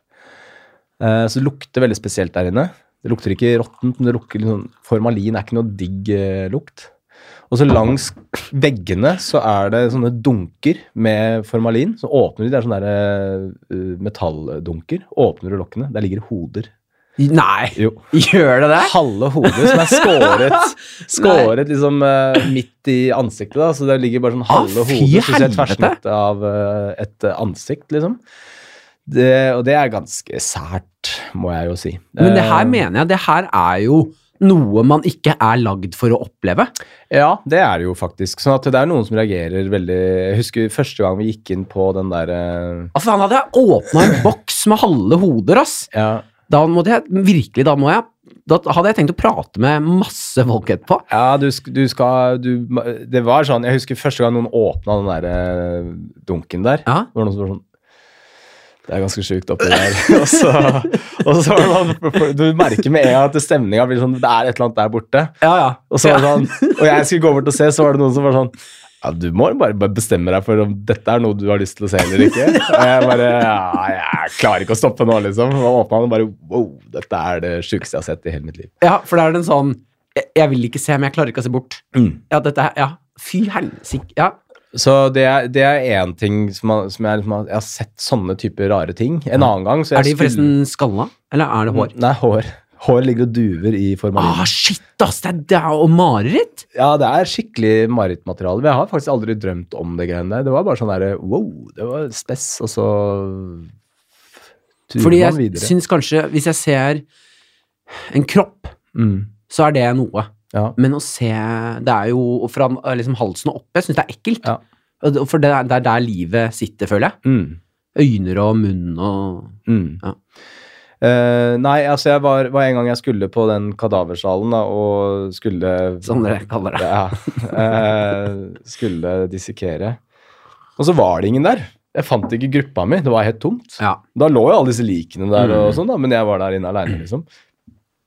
Eh, 1.03 1.25
så 1.29 1.41
det 1.41 1.47
lukter 1.47 1.85
veldig 1.85 1.99
spesielt 1.99 2.35
der 2.37 2.51
inne. 2.51 2.69
Det 3.05 3.13
lukter 3.13 3.35
ikke 3.35 3.57
råttent, 3.61 3.99
men 3.99 4.09
det 4.09 4.17
lukter 4.17 4.43
sånn 4.43 4.69
Formalin 4.87 5.37
er 5.37 5.45
ikke 5.45 5.59
noe 5.59 5.75
digg 5.79 6.09
uh, 6.11 6.47
lukt. 6.51 6.89
Og 7.47 7.61
så 7.61 7.67
langs 7.69 8.09
veggene 8.51 9.13
så 9.23 9.39
er 9.47 9.71
det 9.71 9.83
sånne 9.93 10.11
dunker 10.11 10.81
med 10.99 11.47
formalin. 11.47 11.93
Så 12.01 12.11
åpner 12.11 12.47
de, 12.47 12.51
det 12.51 12.59
er 12.59 12.67
sånne 12.67 12.81
der, 12.83 13.45
uh, 13.71 13.93
metalldunker. 14.03 15.05
Åpner 15.23 15.55
du 15.55 15.61
lokkene, 15.61 15.93
der 15.95 16.03
ligger 16.03 16.23
det 16.23 16.27
hoder. 16.33 16.73
Nei, 17.17 17.71
Jo. 17.81 17.95
gjør 18.27 18.67
det 18.67 18.73
det? 18.75 18.81
Halve 18.93 19.31
hodet 19.33 19.55
som 19.63 19.81
er 19.81 19.89
skåret, 19.89 20.75
skåret 21.17 21.71
liksom 21.71 22.03
uh, 22.05 22.37
midt 22.53 22.91
i 22.93 22.99
ansiktet. 23.15 23.57
da, 23.63 23.71
Så 23.77 23.89
det 23.89 24.01
ligger 24.03 24.27
bare 24.27 24.37
sånn 24.37 24.45
Ah, 24.45 24.53
halve 24.59 24.83
ah, 24.83 24.91
hodet, 24.91 25.23
så 25.25 25.39
ser 25.39 26.13
av 26.13 26.45
uh, 26.45 26.91
et 27.01 27.31
ansikt, 27.33 27.89
liksom. 27.95 28.19
Det, 29.07 29.33
og 29.55 29.65
det 29.69 29.75
er 29.79 29.91
ganske 29.93 30.41
sært, 30.43 31.11
må 31.39 31.53
jeg 31.55 31.69
jo 31.71 31.75
si. 31.79 31.93
Men 32.19 32.33
det 32.35 32.43
her 32.47 32.65
Eh, 32.65 32.71
mener 32.73 33.01
jeg, 33.05 33.09
det 33.13 33.19
her 33.27 33.47
er 33.55 33.83
jo 33.85 33.99
noe 34.43 34.83
man 34.85 35.01
ikke 35.09 35.33
er 35.41 35.61
lagd 35.63 35.95
for 35.97 36.13
å 36.13 36.19
oppleve. 36.27 36.67
Ja, 37.09 37.39
det 37.49 37.61
er 37.63 37.79
det 37.81 37.87
jo 37.87 37.95
faktisk. 37.97 38.43
Sånn 38.43 38.59
at 38.59 38.67
det 38.69 38.75
er 38.77 38.89
noen 38.91 39.07
som 39.07 39.17
reagerer 39.17 39.71
veldig 39.73 39.97
Jeg 40.03 40.37
husker 40.43 40.67
første 40.75 41.05
gang 41.07 41.17
vi 41.21 41.31
gikk 41.31 41.55
inn 41.55 41.63
på 41.71 41.87
den 41.97 42.11
der 42.13 42.33
eh, 42.35 42.83
Altså, 42.99 43.15
han 43.15 43.23
hadde 43.25 43.45
åpna 43.57 44.03
en 44.09 44.19
boks 44.27 44.59
med 44.69 44.83
halve 44.83 45.21
hoder, 45.23 45.63
ass. 45.63 45.77
Ja, 45.95 46.11
Da 46.53 46.65
måtte 46.69 46.93
jeg, 46.99 47.07
virkelig, 47.31 47.65
da 47.65 47.77
må 47.79 47.89
jeg 47.95 48.05
Da 48.51 48.59
hadde 48.75 48.91
jeg 48.91 48.99
tenkt 49.01 49.15
å 49.15 49.19
prate 49.23 49.63
med 49.63 49.87
masse 49.87 50.45
folk 50.51 50.69
etterpå. 50.75 50.99
ja 51.15 51.37
du, 51.41 51.49
du 51.73 51.83
skal 51.89 52.37
du, 52.43 52.53
Det 53.07 53.23
var 53.25 53.47
sånn 53.49 53.65
Jeg 53.65 53.79
husker 53.81 53.99
første 54.03 54.27
gang 54.27 54.35
noen 54.37 54.51
åpna 54.53 54.99
den 55.01 55.11
der 55.15 55.31
eh, 55.31 55.89
dunken 56.29 56.67
der. 56.67 56.85
Ja. 56.85 57.07
Det 57.09 57.17
var 57.23 57.25
noen 57.31 57.39
som 57.39 57.45
var 57.47 57.55
sånn 57.55 57.65
Det 58.87 58.95
er 58.95 59.03
ganske 59.03 59.23
sjukt 59.27 59.51
oppi 59.51 59.67
der. 59.67 59.97
og, 60.21 60.27
så, 60.31 60.51
og 61.27 61.39
så 61.43 61.57
var 61.57 61.63
det 61.63 61.69
sånn 61.75 62.35
Du 62.39 62.45
merker 62.55 62.93
med 62.95 63.07
en 63.09 63.17
gang 63.17 63.29
at 63.29 63.39
stemninga 63.43 63.87
blir 63.91 63.99
sånn 64.03 64.17
Det 64.23 64.31
er 64.31 64.51
et 64.51 64.57
eller 64.57 64.69
annet 64.69 64.79
der 64.79 64.91
borte. 64.95 65.23
Ja, 65.43 65.55
ja. 65.59 65.71
Og 65.91 66.03
så 66.03 66.13
var 66.13 66.23
det 66.23 66.31
sånn 66.33 66.75
Og 66.77 66.85
jeg 66.87 67.07
skulle 67.09 67.25
gå 67.27 67.33
bort 67.39 67.51
og 67.51 67.57
se, 67.57 67.71
så 67.75 67.87
var 67.87 67.97
det 67.97 68.05
noen 68.05 68.15
som 68.15 68.29
var 68.29 68.37
sånn 68.37 68.53
ja, 68.55 69.11
Du 69.13 69.27
må 69.37 69.49
bare, 69.59 69.77
bare 69.79 69.95
bestemme 69.97 70.33
deg 70.35 70.47
for 70.47 70.63
om 70.63 70.77
dette 70.89 71.17
er 71.17 71.25
noe 71.25 71.37
du 71.39 71.45
har 71.51 71.61
lyst 71.63 71.77
til 71.81 71.89
å 71.89 71.91
se 71.93 71.99
eller 72.01 72.23
ikke. 72.29 72.47
Og 72.47 72.87
jeg 72.91 73.11
bare 73.11 73.27
Ja, 73.43 73.59
jeg 73.97 74.33
klarer 74.39 74.65
ikke 74.65 74.77
å 74.77 74.81
stoppe 74.81 75.07
nå, 75.09 75.19
liksom. 75.27 75.53
Og 75.59 75.83
åpna 75.83 76.01
den 76.01 76.09
og 76.09 76.15
bare 76.15 76.31
Wow, 76.53 76.71
dette 76.95 77.21
er 77.33 77.43
det 77.45 77.53
sjukeste 77.67 77.99
jeg 77.99 78.03
har 78.05 78.09
sett 78.13 78.31
i 78.31 78.35
hele 78.35 78.47
mitt 78.49 78.63
liv. 78.63 78.71
ja, 78.87 78.97
for 79.05 79.19
det 79.19 79.27
er 79.27 79.37
den 79.37 79.47
sånn 79.47 79.75
jeg, 80.17 80.31
jeg 80.39 80.49
vil 80.55 80.71
ikke 80.71 80.81
se, 80.81 80.95
men 80.97 81.11
jeg 81.11 81.17
klarer 81.19 81.35
ikke 81.35 81.43
å 81.43 81.45
se 81.45 81.53
bort. 81.53 81.83
Mm. 81.97 82.11
Ja, 82.33 82.39
dette 82.45 82.71
er 82.71 82.79
Ja, 82.81 82.89
fy 83.21 83.43
helsike. 83.53 84.15
Ja. 84.17 84.31
Så 84.77 84.93
det 85.15 85.25
er, 85.25 85.49
det 85.49 85.65
én 85.65 86.13
ting 86.21 86.51
som, 86.53 86.69
man, 86.69 86.91
som 86.93 87.05
jeg, 87.09 87.19
liksom 87.23 87.33
har- 87.33 87.47
jeg 87.49 87.55
har 87.57 87.65
sett 87.65 87.95
sånne 87.97 88.37
typer 88.37 88.69
rare 88.69 88.93
ting. 88.95 89.23
En 89.27 89.41
annen 89.43 89.65
gang 89.65 89.83
så 89.85 89.97
jeg 89.97 89.99
Er 89.99 90.03
de 90.03 90.11
skulle- 90.11 90.29
forresten 90.29 90.67
skalla, 90.69 91.11
eller 91.33 91.45
er 91.47 91.65
det 91.71 91.75
hår? 91.75 91.95
Nei, 91.97 92.13
hår. 92.21 92.45
Hår 92.87 93.01
ligger 93.07 93.23
og 93.25 93.33
duver 93.33 93.73
i 93.75 93.95
formalin. 93.97 94.41
Ah, 94.43 94.45
shit, 94.45 94.83
ass! 95.01 95.23
Det 95.25 95.31
er, 95.33 95.39
det 95.49 95.63
jo 95.65 95.87
mareritt! 95.89 96.67
Ja, 96.77 96.91
det 97.01 97.07
er 97.09 97.25
skikkelig 97.25 97.89
marerittmateriale. 97.89 98.61
Men 98.61 98.69
jeg 98.69 98.77
har 98.77 98.87
faktisk 98.91 99.09
aldri 99.15 99.35
drømt 99.41 99.75
om 99.81 99.97
det 99.97 100.11
greiene 100.11 100.29
der. 100.37 100.43
Det 100.45 100.53
var 100.53 100.63
bare 100.69 100.77
sånn 100.77 100.93
derre 100.93 101.17
wow, 101.19 101.49
det 101.75 101.89
var 101.89 102.09
spess, 102.13 102.61
og 102.61 102.69
så 102.69 102.85
turer 104.93 105.03
Fordi 105.03 105.21
man 105.21 105.33
jeg 105.33 105.39
videre. 105.41 105.65
syns 105.67 105.89
kanskje, 105.91 106.27
hvis 106.31 106.47
jeg 106.53 106.55
ser 106.55 107.03
en 108.15 108.25
kropp, 108.25 108.69
Mm, 108.97 109.27
så 109.51 109.67
er 109.69 109.73
det 109.73 109.97
noe. 109.97 110.23
Ja. 110.57 110.65
Men 110.81 110.97
å 110.97 111.01
se 111.05 111.29
Det 111.85 111.93
er 111.95 112.11
jo 112.15 112.49
fra 112.53 112.69
liksom, 112.97 113.17
halsen 113.21 113.53
og 113.53 113.61
opp. 113.63 113.69
Jeg 113.77 113.87
syns 113.87 113.99
det 114.01 114.05
er 114.07 114.15
ekkelt. 114.17 114.49
Ja. 114.49 114.59
For 115.29 115.43
det 115.43 115.51
er, 115.53 115.67
det 115.69 115.77
er 115.77 115.85
der 115.85 116.05
livet 116.05 116.55
sitter, 116.57 116.89
føler 116.91 117.11
jeg. 117.13 117.29
Mm, 117.29 117.61
Øyne 118.01 118.39
og 118.43 118.57
munn 118.61 118.97
og 118.97 119.43
mm. 119.69 119.89
Ja. 120.03 120.15
Uh, 120.97 121.55
nei, 121.61 121.83
altså 121.85 122.15
jeg 122.15 122.23
var, 122.25 122.49
var 122.55 122.65
en 122.65 122.79
gang 122.79 122.87
jeg 122.89 122.99
skulle 123.03 123.29
på 123.29 123.43
den 123.51 123.67
kadaversalen 123.77 124.55
da, 124.55 124.63
og 124.65 125.35
skulle 125.37 125.73
Som 126.05 126.23
dere 126.25 126.47
kaller 126.49 126.73
det. 126.81 126.89
Ja. 126.89 127.03
Uh, 127.53 128.55
skulle 128.65 129.13
dissekere. 129.33 129.99
Og 130.81 130.89
så 130.89 130.95
var 130.97 131.21
det 131.21 131.29
ingen 131.35 131.45
der. 131.45 131.61
Jeg 131.97 132.05
fant 132.05 132.33
ikke 132.33 132.51
gruppa 132.53 132.87
mi. 132.89 132.99
Det 133.05 133.13
var 133.13 133.25
helt 133.29 133.41
tomt. 133.45 133.77
Ja. 133.81 133.95
Da 134.17 134.29
lå 134.33 134.43
jo 134.51 134.57
alle 134.59 134.73
disse 134.73 134.85
likene 134.85 135.29
der, 135.33 135.53
og 135.57 135.69
Mm. 135.71 135.77
sånn 135.79 135.93
da, 135.93 135.97
men 136.01 136.13
jeg 136.17 136.27
var 136.29 136.43
der 136.43 136.57
inne 136.59 136.69
aleine, 136.73 136.99
liksom. 137.05 137.23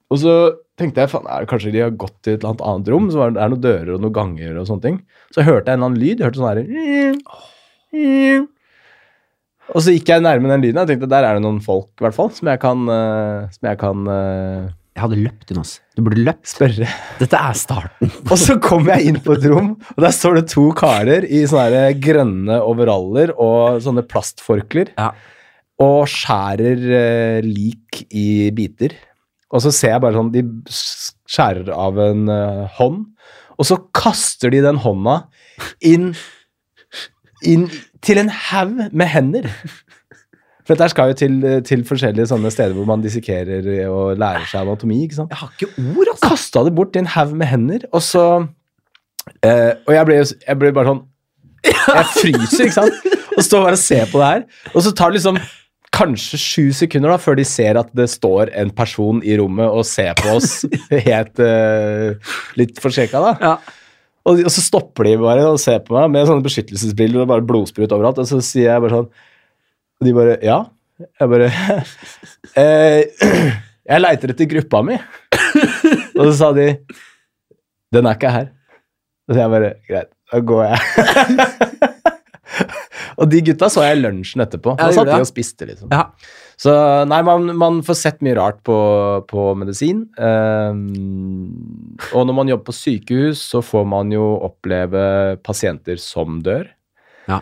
Og 0.10 0.18
så 0.22 0.34
tenkte 0.80 1.04
jeg 1.04 1.12
faen, 1.12 1.28
er 1.30 1.46
kanskje 1.50 1.72
de 1.76 1.84
har 1.84 1.92
gått 2.00 2.16
til 2.26 2.34
et 2.38 2.42
eller 2.44 2.54
annet 2.56 2.66
annet 2.72 2.90
rom, 2.94 3.10
så 3.14 3.20
var 3.22 3.36
det, 3.36 3.42
er 3.44 3.52
noen 3.54 3.64
dører 3.66 3.92
og 3.98 4.02
noen 4.06 4.16
ganger 4.16 4.58
og 4.62 4.70
sånne 4.70 4.86
ting. 4.88 4.98
Så 5.36 5.44
hørte 5.46 5.68
jeg 5.70 5.76
en 5.76 5.84
eller 5.84 5.92
annen 5.92 6.02
lyd. 6.02 6.18
Jeg 6.18 6.26
hørte 6.30 6.42
sånn 6.42 6.50
herre 6.50 8.48
Og 9.70 9.84
så 9.86 9.94
gikk 9.94 10.10
jeg 10.10 10.24
nærme 10.26 10.50
den 10.50 10.64
lyden. 10.66 10.82
og 10.82 10.90
tenkte 10.90 11.10
der 11.12 11.28
er 11.28 11.38
det 11.38 11.44
noen 11.46 11.60
folk, 11.62 11.92
i 12.00 12.06
hvert 12.08 12.16
fall, 12.18 12.32
som 12.34 12.50
jeg 12.50 12.60
kan, 12.64 12.86
eh, 12.90 13.48
som 13.54 13.68
jeg 13.70 13.78
kan 13.82 14.08
eh, 14.10 14.70
Jeg 14.98 15.04
hadde 15.04 15.20
løpt 15.22 15.52
altså. 15.54 15.80
Du 15.96 16.02
burde 16.04 16.24
løpt. 16.26 16.48
spørre. 16.50 16.88
Dette 17.22 17.38
er 17.38 17.54
starten. 17.60 18.10
Og 18.32 18.38
så 18.42 18.58
kom 18.64 18.90
jeg 18.90 19.06
inn 19.12 19.20
på 19.24 19.36
et 19.38 19.46
rom, 19.52 19.76
og 19.96 20.00
der 20.04 20.12
står 20.16 20.40
det 20.42 20.48
to 20.52 20.66
karer 20.76 21.24
i 21.30 21.44
sånne 21.48 21.84
grønne 22.02 22.58
overaller 22.66 23.32
og 23.38 23.78
sånne 23.86 24.04
plastforklær 24.10 24.90
Ja. 24.98 25.12
og 25.80 26.08
skjærer 26.12 26.82
eh, 26.98 27.46
lik 27.46 28.02
i 28.12 28.50
biter. 28.52 28.98
Og 29.50 29.64
så 29.64 29.72
ser 29.74 29.96
jeg 29.96 30.04
bare 30.04 30.18
sånn 30.18 30.32
De 30.34 30.44
skjærer 30.70 31.72
av 31.74 31.98
en 32.04 32.30
uh, 32.30 32.66
hånd, 32.78 33.06
og 33.60 33.68
så 33.68 33.80
kaster 33.98 34.54
de 34.54 34.62
den 34.64 34.80
hånda 34.80 35.24
inn, 35.84 36.14
inn 37.44 37.68
til 38.06 38.22
en 38.22 38.32
haug 38.32 38.86
med 38.96 39.10
hender. 39.12 39.50
For 40.64 40.78
dette 40.78 40.94
skal 40.94 41.12
jo 41.12 41.18
til, 41.18 41.36
til 41.66 41.84
forskjellige 41.88 42.30
sånne 42.30 42.52
steder 42.54 42.78
hvor 42.78 42.88
man 42.88 43.04
dissekerer 43.04 43.66
og 43.90 44.20
lærer 44.22 44.46
seg 44.48 44.62
anatomi. 44.62 45.02
ikke 45.04 45.18
sant? 45.18 45.34
Jeg 45.34 45.42
har 45.42 45.54
ikke 45.58 45.72
ord, 45.82 46.12
altså. 46.14 46.30
Kasta 46.30 46.64
det 46.68 46.76
bort 46.78 46.96
i 46.96 47.02
en 47.02 47.10
haug 47.10 47.34
med 47.36 47.50
hender, 47.50 47.88
og 47.90 48.04
så 48.06 48.26
eh, 49.42 49.74
Og 49.88 49.96
jeg 49.96 50.06
ble, 50.06 50.20
jeg 50.22 50.60
ble 50.62 50.72
bare 50.78 50.94
sånn 50.94 51.02
Jeg 51.66 52.06
fryser, 52.14 52.68
ikke 52.70 52.78
sant? 52.78 53.10
Og 53.36 53.44
står 53.44 53.66
bare 53.66 53.80
og 53.80 53.82
ser 53.82 54.06
på 54.12 54.22
det 54.22 54.30
her. 54.30 54.46
Og 54.76 54.86
så 54.86 54.94
tar 54.96 55.12
det 55.12 55.20
liksom 55.20 55.40
kanskje 55.96 56.40
sju 56.40 56.64
sekunder 56.76 57.14
da, 57.14 57.18
før 57.22 57.38
de 57.40 57.46
ser 57.48 57.80
at 57.80 57.90
det 57.98 58.08
står 58.12 58.52
en 58.58 58.72
person 58.76 59.22
i 59.26 59.36
rommet 59.40 59.68
og 59.68 59.86
ser 59.88 60.14
på 60.20 60.36
oss 60.38 60.64
helt 61.10 61.42
uh, 61.44 62.34
litt 62.60 62.80
forskrekka, 62.82 63.22
da. 63.24 63.34
Ja. 63.42 63.80
Og, 64.30 64.44
og 64.46 64.52
så 64.54 64.62
stopper 64.64 65.08
de 65.08 65.16
bare 65.22 65.46
og 65.50 65.60
ser 65.62 65.80
på 65.86 65.96
meg 65.96 66.12
med 66.14 66.28
sånne 66.30 66.46
beskyttelsesbriller 66.46 67.24
og 67.24 67.32
bare 67.32 67.46
blodsprut 67.48 67.94
overalt. 67.96 68.20
Og 68.22 68.28
så 68.30 68.42
sier 68.46 68.74
jeg 68.74 68.84
bare 68.84 69.00
sånn 69.00 69.08
Og 69.10 70.08
de 70.08 70.14
bare 70.18 70.36
Ja. 70.46 70.60
Jeg 71.00 71.32
bare 71.32 71.48
eh, 72.60 73.24
Jeg 73.90 74.04
leiter 74.04 74.34
etter 74.36 74.50
gruppa 74.52 74.84
mi. 74.86 75.00
og 76.20 76.26
så 76.28 76.34
sa 76.36 76.52
de 76.54 76.68
Den 77.96 78.06
er 78.06 78.20
ikke 78.20 78.34
her. 78.36 78.52
Og 79.26 79.34
så 79.34 79.40
jeg 79.42 79.54
bare 79.56 79.72
Greit, 79.88 80.12
da 80.30 80.44
går 80.52 80.68
jeg. 80.68 81.96
Og 83.20 83.30
de 83.32 83.42
gutta 83.50 83.68
så 83.72 83.84
jeg 83.84 83.98
i 83.98 84.02
lunsjen 84.02 84.44
etterpå. 84.46 84.76
Da 84.80 84.90
satt 84.96 85.10
de 85.10 85.20
og 85.20 85.28
spiste, 85.28 85.68
liksom. 85.68 85.92
Ja. 85.92 86.08
Så 86.60 86.72
nei, 87.08 87.20
man, 87.28 87.52
man 87.60 87.80
får 87.88 87.98
sett 88.00 88.24
mye 88.26 88.36
rart 88.40 88.60
på, 88.68 88.78
på 89.30 89.46
medisin. 89.60 90.06
Um, 90.20 91.96
og 92.12 92.28
når 92.28 92.36
man 92.36 92.52
jobber 92.52 92.70
på 92.72 92.76
sykehus, 92.76 93.44
så 93.54 93.62
får 93.64 93.88
man 93.92 94.12
jo 94.16 94.26
oppleve 94.48 95.38
pasienter 95.46 96.00
som 96.04 96.42
dør. 96.44 96.68
Ja. 97.32 97.40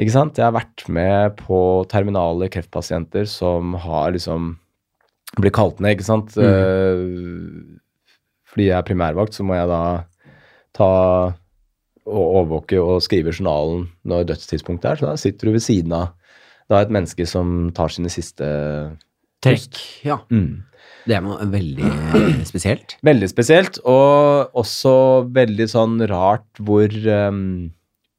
Ikke 0.00 0.14
sant? 0.14 0.38
Jeg 0.38 0.48
har 0.48 0.56
vært 0.56 0.86
med 0.90 1.36
på 1.42 1.60
terminale 1.90 2.48
kreftpasienter 2.52 3.26
som 3.28 3.76
har 3.78 4.14
liksom 4.16 4.54
blitt 5.38 5.54
kalt 5.54 5.82
ned, 5.82 5.98
ikke 5.98 6.08
sant. 6.08 6.34
Eh, 6.40 7.04
fordi 8.50 8.70
jeg 8.70 8.78
er 8.78 8.86
primærvakt, 8.86 9.36
så 9.36 9.46
må 9.46 9.58
jeg 9.58 9.70
da 9.70 9.82
ta 10.76 10.90
overvåke 12.10 12.80
og 12.82 13.02
skrive 13.04 13.34
journalen 13.34 13.86
når 14.08 14.28
dødstidspunktet 14.32 14.90
er. 14.90 15.00
Så 15.00 15.08
da 15.08 15.14
sitter 15.20 15.48
du 15.48 15.54
ved 15.56 15.64
siden 15.64 15.94
av 15.96 16.10
da 16.70 16.82
et 16.84 16.92
menneske 16.94 17.26
som 17.26 17.70
tar 17.74 17.92
sine 17.92 18.10
siste 18.12 18.46
Trekk. 19.40 19.78
Ja. 20.04 20.20
mm. 20.28 20.66
Det 21.08 21.16
er 21.16 21.22
noe 21.24 21.46
veldig 21.48 21.90
spesielt. 22.50 22.96
Veldig 23.06 23.28
spesielt, 23.30 23.80
og 23.88 24.52
også 24.58 24.92
veldig 25.32 25.66
sånn 25.72 25.96
rart 26.10 26.60
hvor, 26.60 26.92
um, 26.92 27.70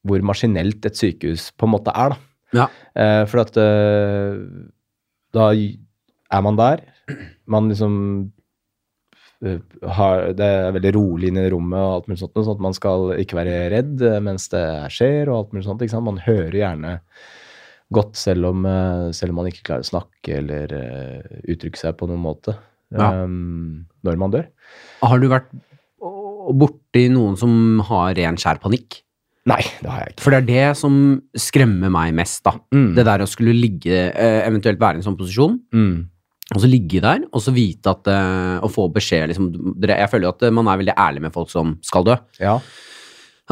hvor 0.08 0.26
maskinelt 0.26 0.86
et 0.90 0.98
sykehus 0.98 1.52
på 1.54 1.70
en 1.70 1.74
måte 1.76 1.94
er, 1.94 2.16
da. 2.16 2.28
Ja. 2.52 2.68
Uh, 2.98 3.24
for 3.32 3.46
at 3.46 3.56
uh, 3.62 4.34
da 5.36 5.52
er 5.54 6.44
man 6.44 6.60
der. 6.60 6.84
Man 7.50 7.70
liksom 7.72 7.94
eh, 8.26 8.41
Det 9.42 10.46
er 10.46 10.74
veldig 10.76 10.94
rolig 10.96 11.32
inne 11.32 11.48
i 11.48 11.52
rommet 11.54 11.80
og 11.82 11.94
alt 11.96 12.10
mulig 12.12 12.20
sånt, 12.22 12.36
sånn 12.38 12.56
at 12.56 12.62
man 12.62 12.76
skal 12.78 13.14
ikke 13.22 13.40
være 13.40 13.56
redd 13.74 14.02
eh, 14.06 14.20
mens 14.24 14.48
det 14.54 14.64
skjer 14.94 15.32
og 15.32 15.38
alt 15.40 15.56
mulig 15.56 15.66
sånt. 15.66 16.04
Man 16.06 16.22
hører 16.28 16.58
gjerne 16.60 16.96
godt 17.92 18.16
selv 18.16 18.52
om, 18.52 18.66
eh, 18.70 19.08
selv 19.18 19.34
om 19.34 19.42
man 19.42 19.50
ikke 19.50 19.66
klarer 19.68 19.84
å 19.84 19.90
snakke 19.90 20.38
eller 20.38 20.76
eh, 20.78 21.42
uttrykke 21.52 21.82
seg 21.82 21.98
på 22.00 22.08
noen 22.12 22.22
måte 22.24 22.56
Ja. 22.92 23.24
um, 23.24 23.86
når 24.04 24.18
man 24.20 24.32
dør. 24.34 24.46
Har 25.02 25.20
du 25.20 25.28
vært 25.32 25.50
borti 26.52 27.06
noen 27.14 27.38
som 27.40 27.80
har 27.88 28.14
ren 28.18 28.38
skjær 28.40 28.60
panikk? 28.62 29.02
Nei, 29.50 29.62
det 29.82 29.90
har 29.90 30.04
jeg 30.04 30.14
ikke. 30.14 30.22
For 30.22 30.34
det 30.36 30.40
er 30.42 30.48
det 30.52 30.78
som 30.78 30.96
skremmer 31.34 31.90
meg 31.90 32.14
mest, 32.14 32.44
da. 32.46 32.52
Mm. 32.76 32.92
Det 32.98 33.06
der 33.08 33.24
å 33.24 33.30
skulle 33.30 33.56
ligge, 33.58 34.12
eh, 34.14 34.42
eventuelt 34.46 34.78
være 34.82 35.00
i 35.00 35.02
en 35.02 35.08
sånn 35.08 35.18
posisjon, 35.18 35.60
Mm. 35.74 36.11
Og 36.52 36.62
så 36.64 36.70
ligge 36.70 37.02
der, 37.04 37.26
og 37.32 37.44
så 37.44 37.54
vite 37.56 37.92
at 37.94 38.08
eh, 38.12 38.56
Å 38.64 38.70
få 38.72 38.90
beskjed, 38.92 39.32
liksom 39.32 39.52
Jeg 39.88 40.10
føler 40.12 40.28
jo 40.28 40.34
at 40.34 40.48
man 40.54 40.68
er 40.68 40.82
veldig 40.82 40.96
ærlig 41.00 41.24
med 41.24 41.36
folk 41.36 41.52
som 41.52 41.78
skal 41.86 42.08
dø. 42.08 42.18
Ja. 42.42 42.58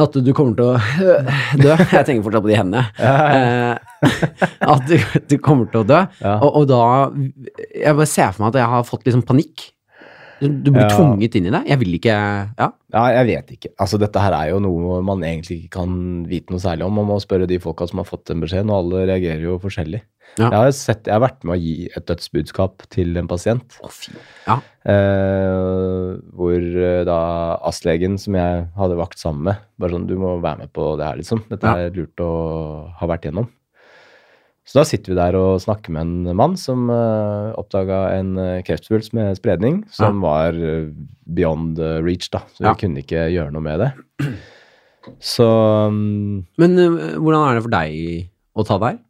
At 0.00 0.14
du 0.16 0.30
kommer 0.36 0.56
til 0.56 0.68
å 0.68 0.76
dø. 1.64 1.74
Jeg 1.74 2.06
tenker 2.08 2.24
fortsatt 2.24 2.44
på 2.44 2.50
de 2.52 2.58
hendene. 2.60 2.84
Eh, 3.00 4.06
at 4.74 4.86
du, 4.88 4.96
du 5.28 5.36
kommer 5.42 5.68
til 5.72 5.82
å 5.82 5.88
dø. 5.88 6.00
Ja. 6.22 6.36
Og, 6.38 6.62
og 6.62 6.70
da 6.70 6.82
Jeg 7.74 7.96
bare 7.96 8.08
ser 8.08 8.32
for 8.32 8.44
meg 8.44 8.54
at 8.54 8.62
jeg 8.62 8.72
har 8.76 8.88
fått 8.88 9.08
liksom 9.08 9.24
panikk. 9.28 9.70
Du 10.40 10.70
blir 10.72 10.86
Ja. 10.86 10.88
tvunget 10.96 11.34
inn 11.36 11.46
i 11.46 11.50
det. 11.50 11.66
Jeg 11.68 11.78
vil 11.80 11.94
ikke 11.98 12.14
Ja. 12.58 12.68
ja, 12.92 13.04
jeg 13.12 13.26
vet 13.26 13.50
ikke. 13.58 13.74
Altså, 13.78 13.98
dette 14.00 14.18
her 14.20 14.32
er 14.32 14.50
jo 14.50 14.58
noe 14.58 15.02
man 15.02 15.20
egentlig 15.20 15.64
ikke 15.64 15.70
kan 15.80 16.24
vite 16.26 16.50
noe 16.50 16.58
særlig 16.60 16.86
om. 16.86 16.94
Man 16.94 17.06
må 17.06 17.20
spørre 17.20 17.46
de 17.46 17.58
folka 17.58 17.86
som 17.88 17.98
har 17.98 18.04
fått 18.08 18.24
den 18.26 18.40
beskjeden, 18.40 18.70
og 18.70 18.84
alle 18.84 19.06
reagerer 19.06 19.42
jo 19.42 19.58
forskjellig. 19.58 20.00
Ja. 20.38 20.48
Jeg, 20.48 20.52
har 20.62 20.70
sett, 20.72 21.04
jeg 21.06 21.12
har 21.12 21.20
vært 21.28 21.42
med 21.44 21.58
å 21.58 21.60
gi 21.60 21.88
et 21.96 22.06
dødsbudskap 22.06 22.86
til 22.88 23.16
en 23.18 23.26
pasient. 23.28 23.78
Oh. 23.82 23.90
Ja. 24.46 24.60
Eh, 24.86 26.16
hvor 26.34 26.56
eh, 26.56 27.04
da 27.04 27.18
astlegen 27.68 28.16
som 28.20 28.36
jeg 28.38 28.66
hadde 28.78 28.96
vakt 29.00 29.18
sammen 29.20 29.42
med, 29.50 29.56
bare 29.80 29.90
sånn 29.96 30.06
Du 30.08 30.16
må 30.20 30.36
være 30.40 30.58
med 30.64 30.72
på 30.72 30.96
det 31.00 31.06
her, 31.08 31.16
liksom. 31.20 31.42
Dette 31.50 31.66
Ja. 31.66 31.76
er 31.86 31.90
lurt 31.90 32.16
å 32.22 32.90
ha 32.98 33.06
vært 33.06 33.22
gjennom. 33.28 33.48
Så 34.70 34.78
da 34.78 34.84
sitter 34.86 35.10
vi 35.10 35.18
der 35.18 35.34
og 35.34 35.58
snakker 35.64 35.90
med 35.96 36.06
en 36.06 36.36
mann 36.38 36.52
som 36.60 36.84
uh, 36.94 37.50
oppdaga 37.58 38.04
en 38.20 38.36
uh, 38.38 38.60
kreftsvulst 38.62 39.16
med 39.18 39.34
spredning 39.40 39.80
som 39.90 40.20
var 40.22 40.54
eh, 40.54 40.92
beyond 41.26 41.80
eh, 41.82 41.96
reach, 42.06 42.28
da. 42.30 42.44
Så 42.54 42.62
Ja. 42.62 42.74
vi 42.76 42.84
kunne 42.84 43.02
ikke 43.02 43.24
gjøre 43.34 43.50
noe 43.50 43.64
med 43.66 43.82
det. 43.82 43.90
Så 45.18 45.46
um, 45.90 46.44
Men 46.60 46.78
uh, 46.78 47.16
hvordan 47.18 47.48
er 47.48 47.58
det 47.58 47.64
for 47.66 47.74
deg 47.74 47.96
å 48.54 48.66
ta 48.68 48.78
der? 48.84 49.00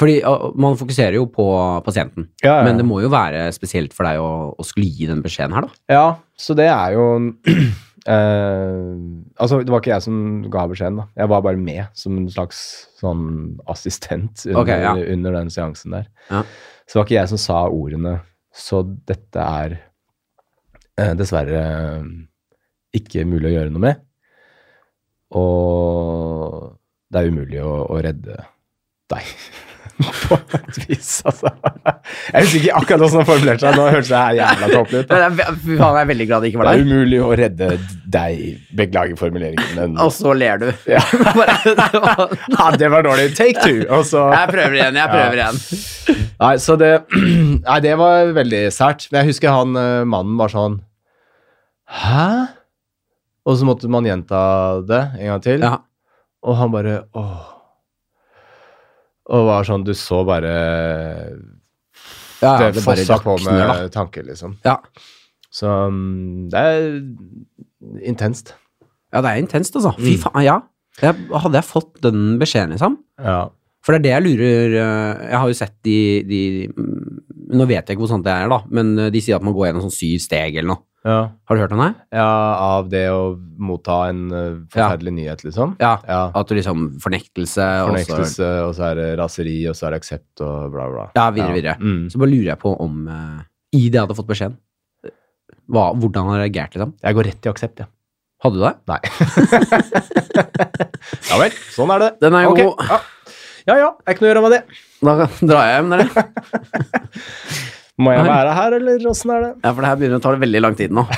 Fordi 0.00 0.16
uh, 0.26 0.48
man 0.58 0.78
fokuserer 0.80 1.20
jo 1.20 1.28
på 1.30 1.46
pasienten, 1.86 2.26
ja, 2.42 2.56
ja. 2.58 2.64
men 2.66 2.80
det 2.80 2.86
må 2.88 2.98
jo 3.04 3.10
være 3.12 3.46
spesielt 3.54 3.94
for 3.94 4.08
deg 4.08 4.18
å, 4.22 4.30
å 4.58 4.66
skulle 4.66 4.90
gi 4.90 5.06
den 5.10 5.22
beskjeden 5.22 5.54
her, 5.54 5.68
da. 5.68 5.82
Ja, 5.92 6.04
så 6.34 6.56
det 6.58 6.66
er 6.72 6.96
jo 6.98 7.06
eh, 8.08 8.96
Altså, 9.40 9.60
det 9.64 9.72
var 9.72 9.82
ikke 9.82 9.92
jeg 9.94 10.06
som 10.06 10.18
ga 10.52 10.64
beskjeden, 10.70 11.00
da. 11.02 11.06
Jeg 11.22 11.32
var 11.32 11.44
bare 11.44 11.60
med 11.60 11.86
som 11.98 12.16
en 12.20 12.28
slags 12.32 12.60
sånn 13.00 13.24
assistent 13.70 14.44
under, 14.46 14.60
okay, 14.62 14.84
ja. 14.84 14.94
under 15.14 15.38
den 15.38 15.52
seansen 15.52 15.96
der. 15.96 16.10
Ja. 16.28 16.44
Så 16.84 16.94
det 16.94 17.00
var 17.00 17.08
ikke 17.08 17.18
jeg 17.18 17.32
som 17.32 17.40
sa 17.40 17.62
ordene. 17.70 18.18
Så 18.50 18.82
dette 19.06 19.46
er 19.62 19.76
uh, 20.98 21.14
dessverre 21.18 21.62
eh, 21.62 22.08
ikke 22.98 23.24
mulig 23.28 23.52
å 23.52 23.54
gjøre 23.54 23.74
noe 23.74 23.84
med. 23.84 24.04
Og 25.38 26.70
det 27.10 27.20
er 27.20 27.30
umulig 27.30 27.62
å, 27.62 27.74
å 27.86 28.00
redde 28.02 28.40
deg. 29.10 29.34
På 30.30 30.36
et 30.56 30.78
vis, 30.88 31.08
altså. 31.28 31.50
Jeg 32.32 32.44
husker 32.44 32.58
ikke 32.60 32.74
akkurat 32.80 33.02
hvordan 33.04 33.20
han 33.20 33.28
formulerte 33.28 33.64
seg. 33.66 33.76
Nå 33.78 33.86
hørtes 33.92 34.10
det 34.10 34.20
her 34.20 34.36
jævla 34.38 34.68
tåpelig 34.72 35.00
ut. 35.00 35.14
jeg 35.14 36.00
er 36.02 36.08
veldig 36.10 36.26
glad 36.30 36.44
det 36.44 36.50
ikke 36.52 36.66
Det 36.66 36.72
er 36.72 36.84
umulig 36.86 37.20
å 37.24 37.30
redde 37.40 37.68
deg. 38.16 38.42
Beklager 38.80 39.18
formuleringen, 39.20 39.72
men 39.76 39.98
Og 40.00 40.12
så 40.16 40.34
ler 40.36 40.62
du. 40.62 40.68
Ja. 40.90 41.02
Var- 41.40 42.36
ja, 42.56 42.70
det 42.80 42.90
var 42.92 43.06
dårlig. 43.06 43.28
Take 43.38 43.60
two. 43.64 43.82
Og 43.92 44.06
så 44.08 44.26
jeg 44.34 44.52
prøver 44.54 44.78
igjen, 44.78 45.00
jeg 45.00 45.12
prøver 45.12 45.42
igjen. 45.42 45.60
Nei, 46.40 46.54
så 46.62 46.78
det 46.80 46.92
Nei, 47.68 47.78
det 47.84 47.94
var 48.00 48.32
veldig 48.36 48.62
sært. 48.74 49.08
Men 49.10 49.22
jeg 49.24 49.34
husker 49.34 49.52
han 49.54 49.76
eh, 49.76 50.00
mannen 50.08 50.38
var 50.40 50.52
sånn 50.52 50.80
Hæ? 51.90 52.26
Og 53.48 53.56
så 53.58 53.66
måtte 53.66 53.88
man 53.90 54.06
gjenta 54.06 54.40
det 54.86 55.00
en 55.18 55.32
gang 55.32 55.40
til. 55.44 55.64
Ja. 55.64 55.78
Og 56.46 56.56
han 56.60 56.70
bare 56.72 57.00
åh. 57.18 57.59
Og 59.30 59.44
var 59.46 59.66
sånn 59.68 59.84
Du 59.86 59.92
så 59.94 60.24
bare 60.26 60.50
Ja, 62.40 62.56
Det 62.58 62.74
det 62.74 62.82
fossa 62.84 63.18
på 63.22 63.36
med 63.44 63.60
da. 63.60 63.88
tanker, 63.92 64.24
liksom. 64.26 64.56
Ja. 64.64 64.78
Så 65.52 65.66
mm, 65.90 66.48
det 66.52 66.58
er 66.58 66.84
intenst. 68.06 68.54
ja, 69.12 69.20
det 69.20 69.30
er 69.32 69.42
intenst, 69.42 69.74
altså. 69.76 69.92
Fy 69.98 70.14
Mm. 70.16 70.20
faen, 70.24 70.44
ja. 70.46 70.58
Jeg, 71.02 71.14
hadde 71.32 71.54
jeg 71.58 71.64
fått 71.64 72.00
den 72.02 72.38
beskjeden, 72.40 72.70
liksom? 72.76 72.98
Ja. 73.22 73.48
For 73.84 73.92
det 73.96 74.00
er 74.00 74.02
det 74.04 74.10
jeg 74.12 74.24
lurer 74.38 74.74
øh, 74.76 75.20
Jeg 75.30 75.38
har 75.40 75.48
jo 75.48 75.54
sett 75.56 75.74
de, 75.86 75.94
de 76.28 76.40
mm, 76.68 77.20
Nå 77.56 77.64
vet 77.66 77.86
jeg 77.88 77.96
ikke 77.96 78.02
hvor 78.04 78.10
sant 78.12 78.24
det 78.26 78.32
er, 78.34 78.48
da, 78.52 78.58
men 78.70 78.90
øh, 78.98 79.10
de 79.10 79.20
sier 79.24 79.36
at 79.38 79.42
man 79.46 79.54
går 79.56 79.66
gjennom 79.70 79.86
sånn 79.86 79.94
syv 79.96 80.18
steg 80.20 80.54
eller 80.60 80.68
noe. 80.74 80.82
Ja. 81.00 81.20
Har 81.48 81.56
du 81.56 81.62
hørt 81.62 81.72
om 81.72 81.80
det? 81.80 81.92
Ja, 82.12 82.28
av 82.60 82.88
det 82.92 83.06
å 83.08 83.32
motta 83.56 84.02
en 84.10 84.26
uh, 84.28 84.58
forferdelig 84.68 85.14
nyhet, 85.16 85.44
liksom. 85.46 85.72
Ja. 85.80 85.94
Ja. 86.04 86.18
At 86.36 86.50
du 86.50 86.56
liksom 86.58 86.90
Fornektelse, 87.00 87.68
Fornektelse, 87.88 88.50
og 88.66 88.74
så 88.76 88.90
er 88.90 89.00
det 89.00 89.06
raseri, 89.20 89.56
og 89.70 89.78
så 89.78 89.88
er 89.88 89.94
det 89.94 90.02
aksept, 90.02 90.42
og 90.44 90.74
bla, 90.74 90.90
bla. 90.92 91.06
Ja, 91.16 91.30
videre, 91.32 91.56
videre. 91.56 91.78
Mm. 91.80 92.10
Så 92.12 92.20
bare 92.20 92.32
lurer 92.34 92.50
jeg 92.52 92.60
på 92.60 92.74
om 92.84 93.08
uh, 93.08 93.40
I 93.72 93.86
det 93.86 93.96
jeg 93.96 94.04
hadde 94.04 94.18
fått 94.18 94.28
beskjeden, 94.28 94.60
hva, 95.70 95.88
hvordan 95.96 96.28
han 96.34 96.42
reagert, 96.42 96.76
liksom. 96.76 96.94
Jeg 97.00 97.16
går 97.16 97.30
rett 97.30 97.48
i 97.48 97.54
aksept, 97.54 97.82
ja. 97.86 97.88
Hadde 98.44 98.56
du 98.56 98.62
det? 98.64 98.76
Nei. 98.88 99.00
ja 101.30 101.40
vel, 101.40 101.58
sånn 101.72 101.96
er 101.96 102.04
det. 102.04 102.12
Den 102.24 102.36
er 102.36 102.46
jo 102.46 102.54
Ok, 102.54 102.62
god. 102.62 102.86
Ja. 102.88 103.02
ja 103.72 103.82
ja, 103.86 103.90
er 104.04 104.16
ikke 104.16 104.24
noe 104.24 104.30
å 104.30 104.32
gjøre 104.34 104.46
med 104.46 104.56
det. 104.56 104.62
Da 105.00 105.16
drar 105.48 105.68
jeg 105.68 105.76
hjem, 105.80 105.92
dere. 105.96 106.24
Må 108.00 108.14
jeg 108.14 108.24
være 108.24 108.52
her, 108.56 108.74
eller 108.78 109.02
åssen 109.10 109.32
er 109.34 109.42
det? 109.44 109.50
Ja, 109.60 109.72
for 109.74 109.84
det 109.84 109.90
her 109.90 109.98
begynner 110.00 110.20
å 110.20 110.24
ta 110.24 110.32
veldig 110.40 110.62
lang 110.64 110.76
tid 110.78 110.94
nå. 110.96 111.04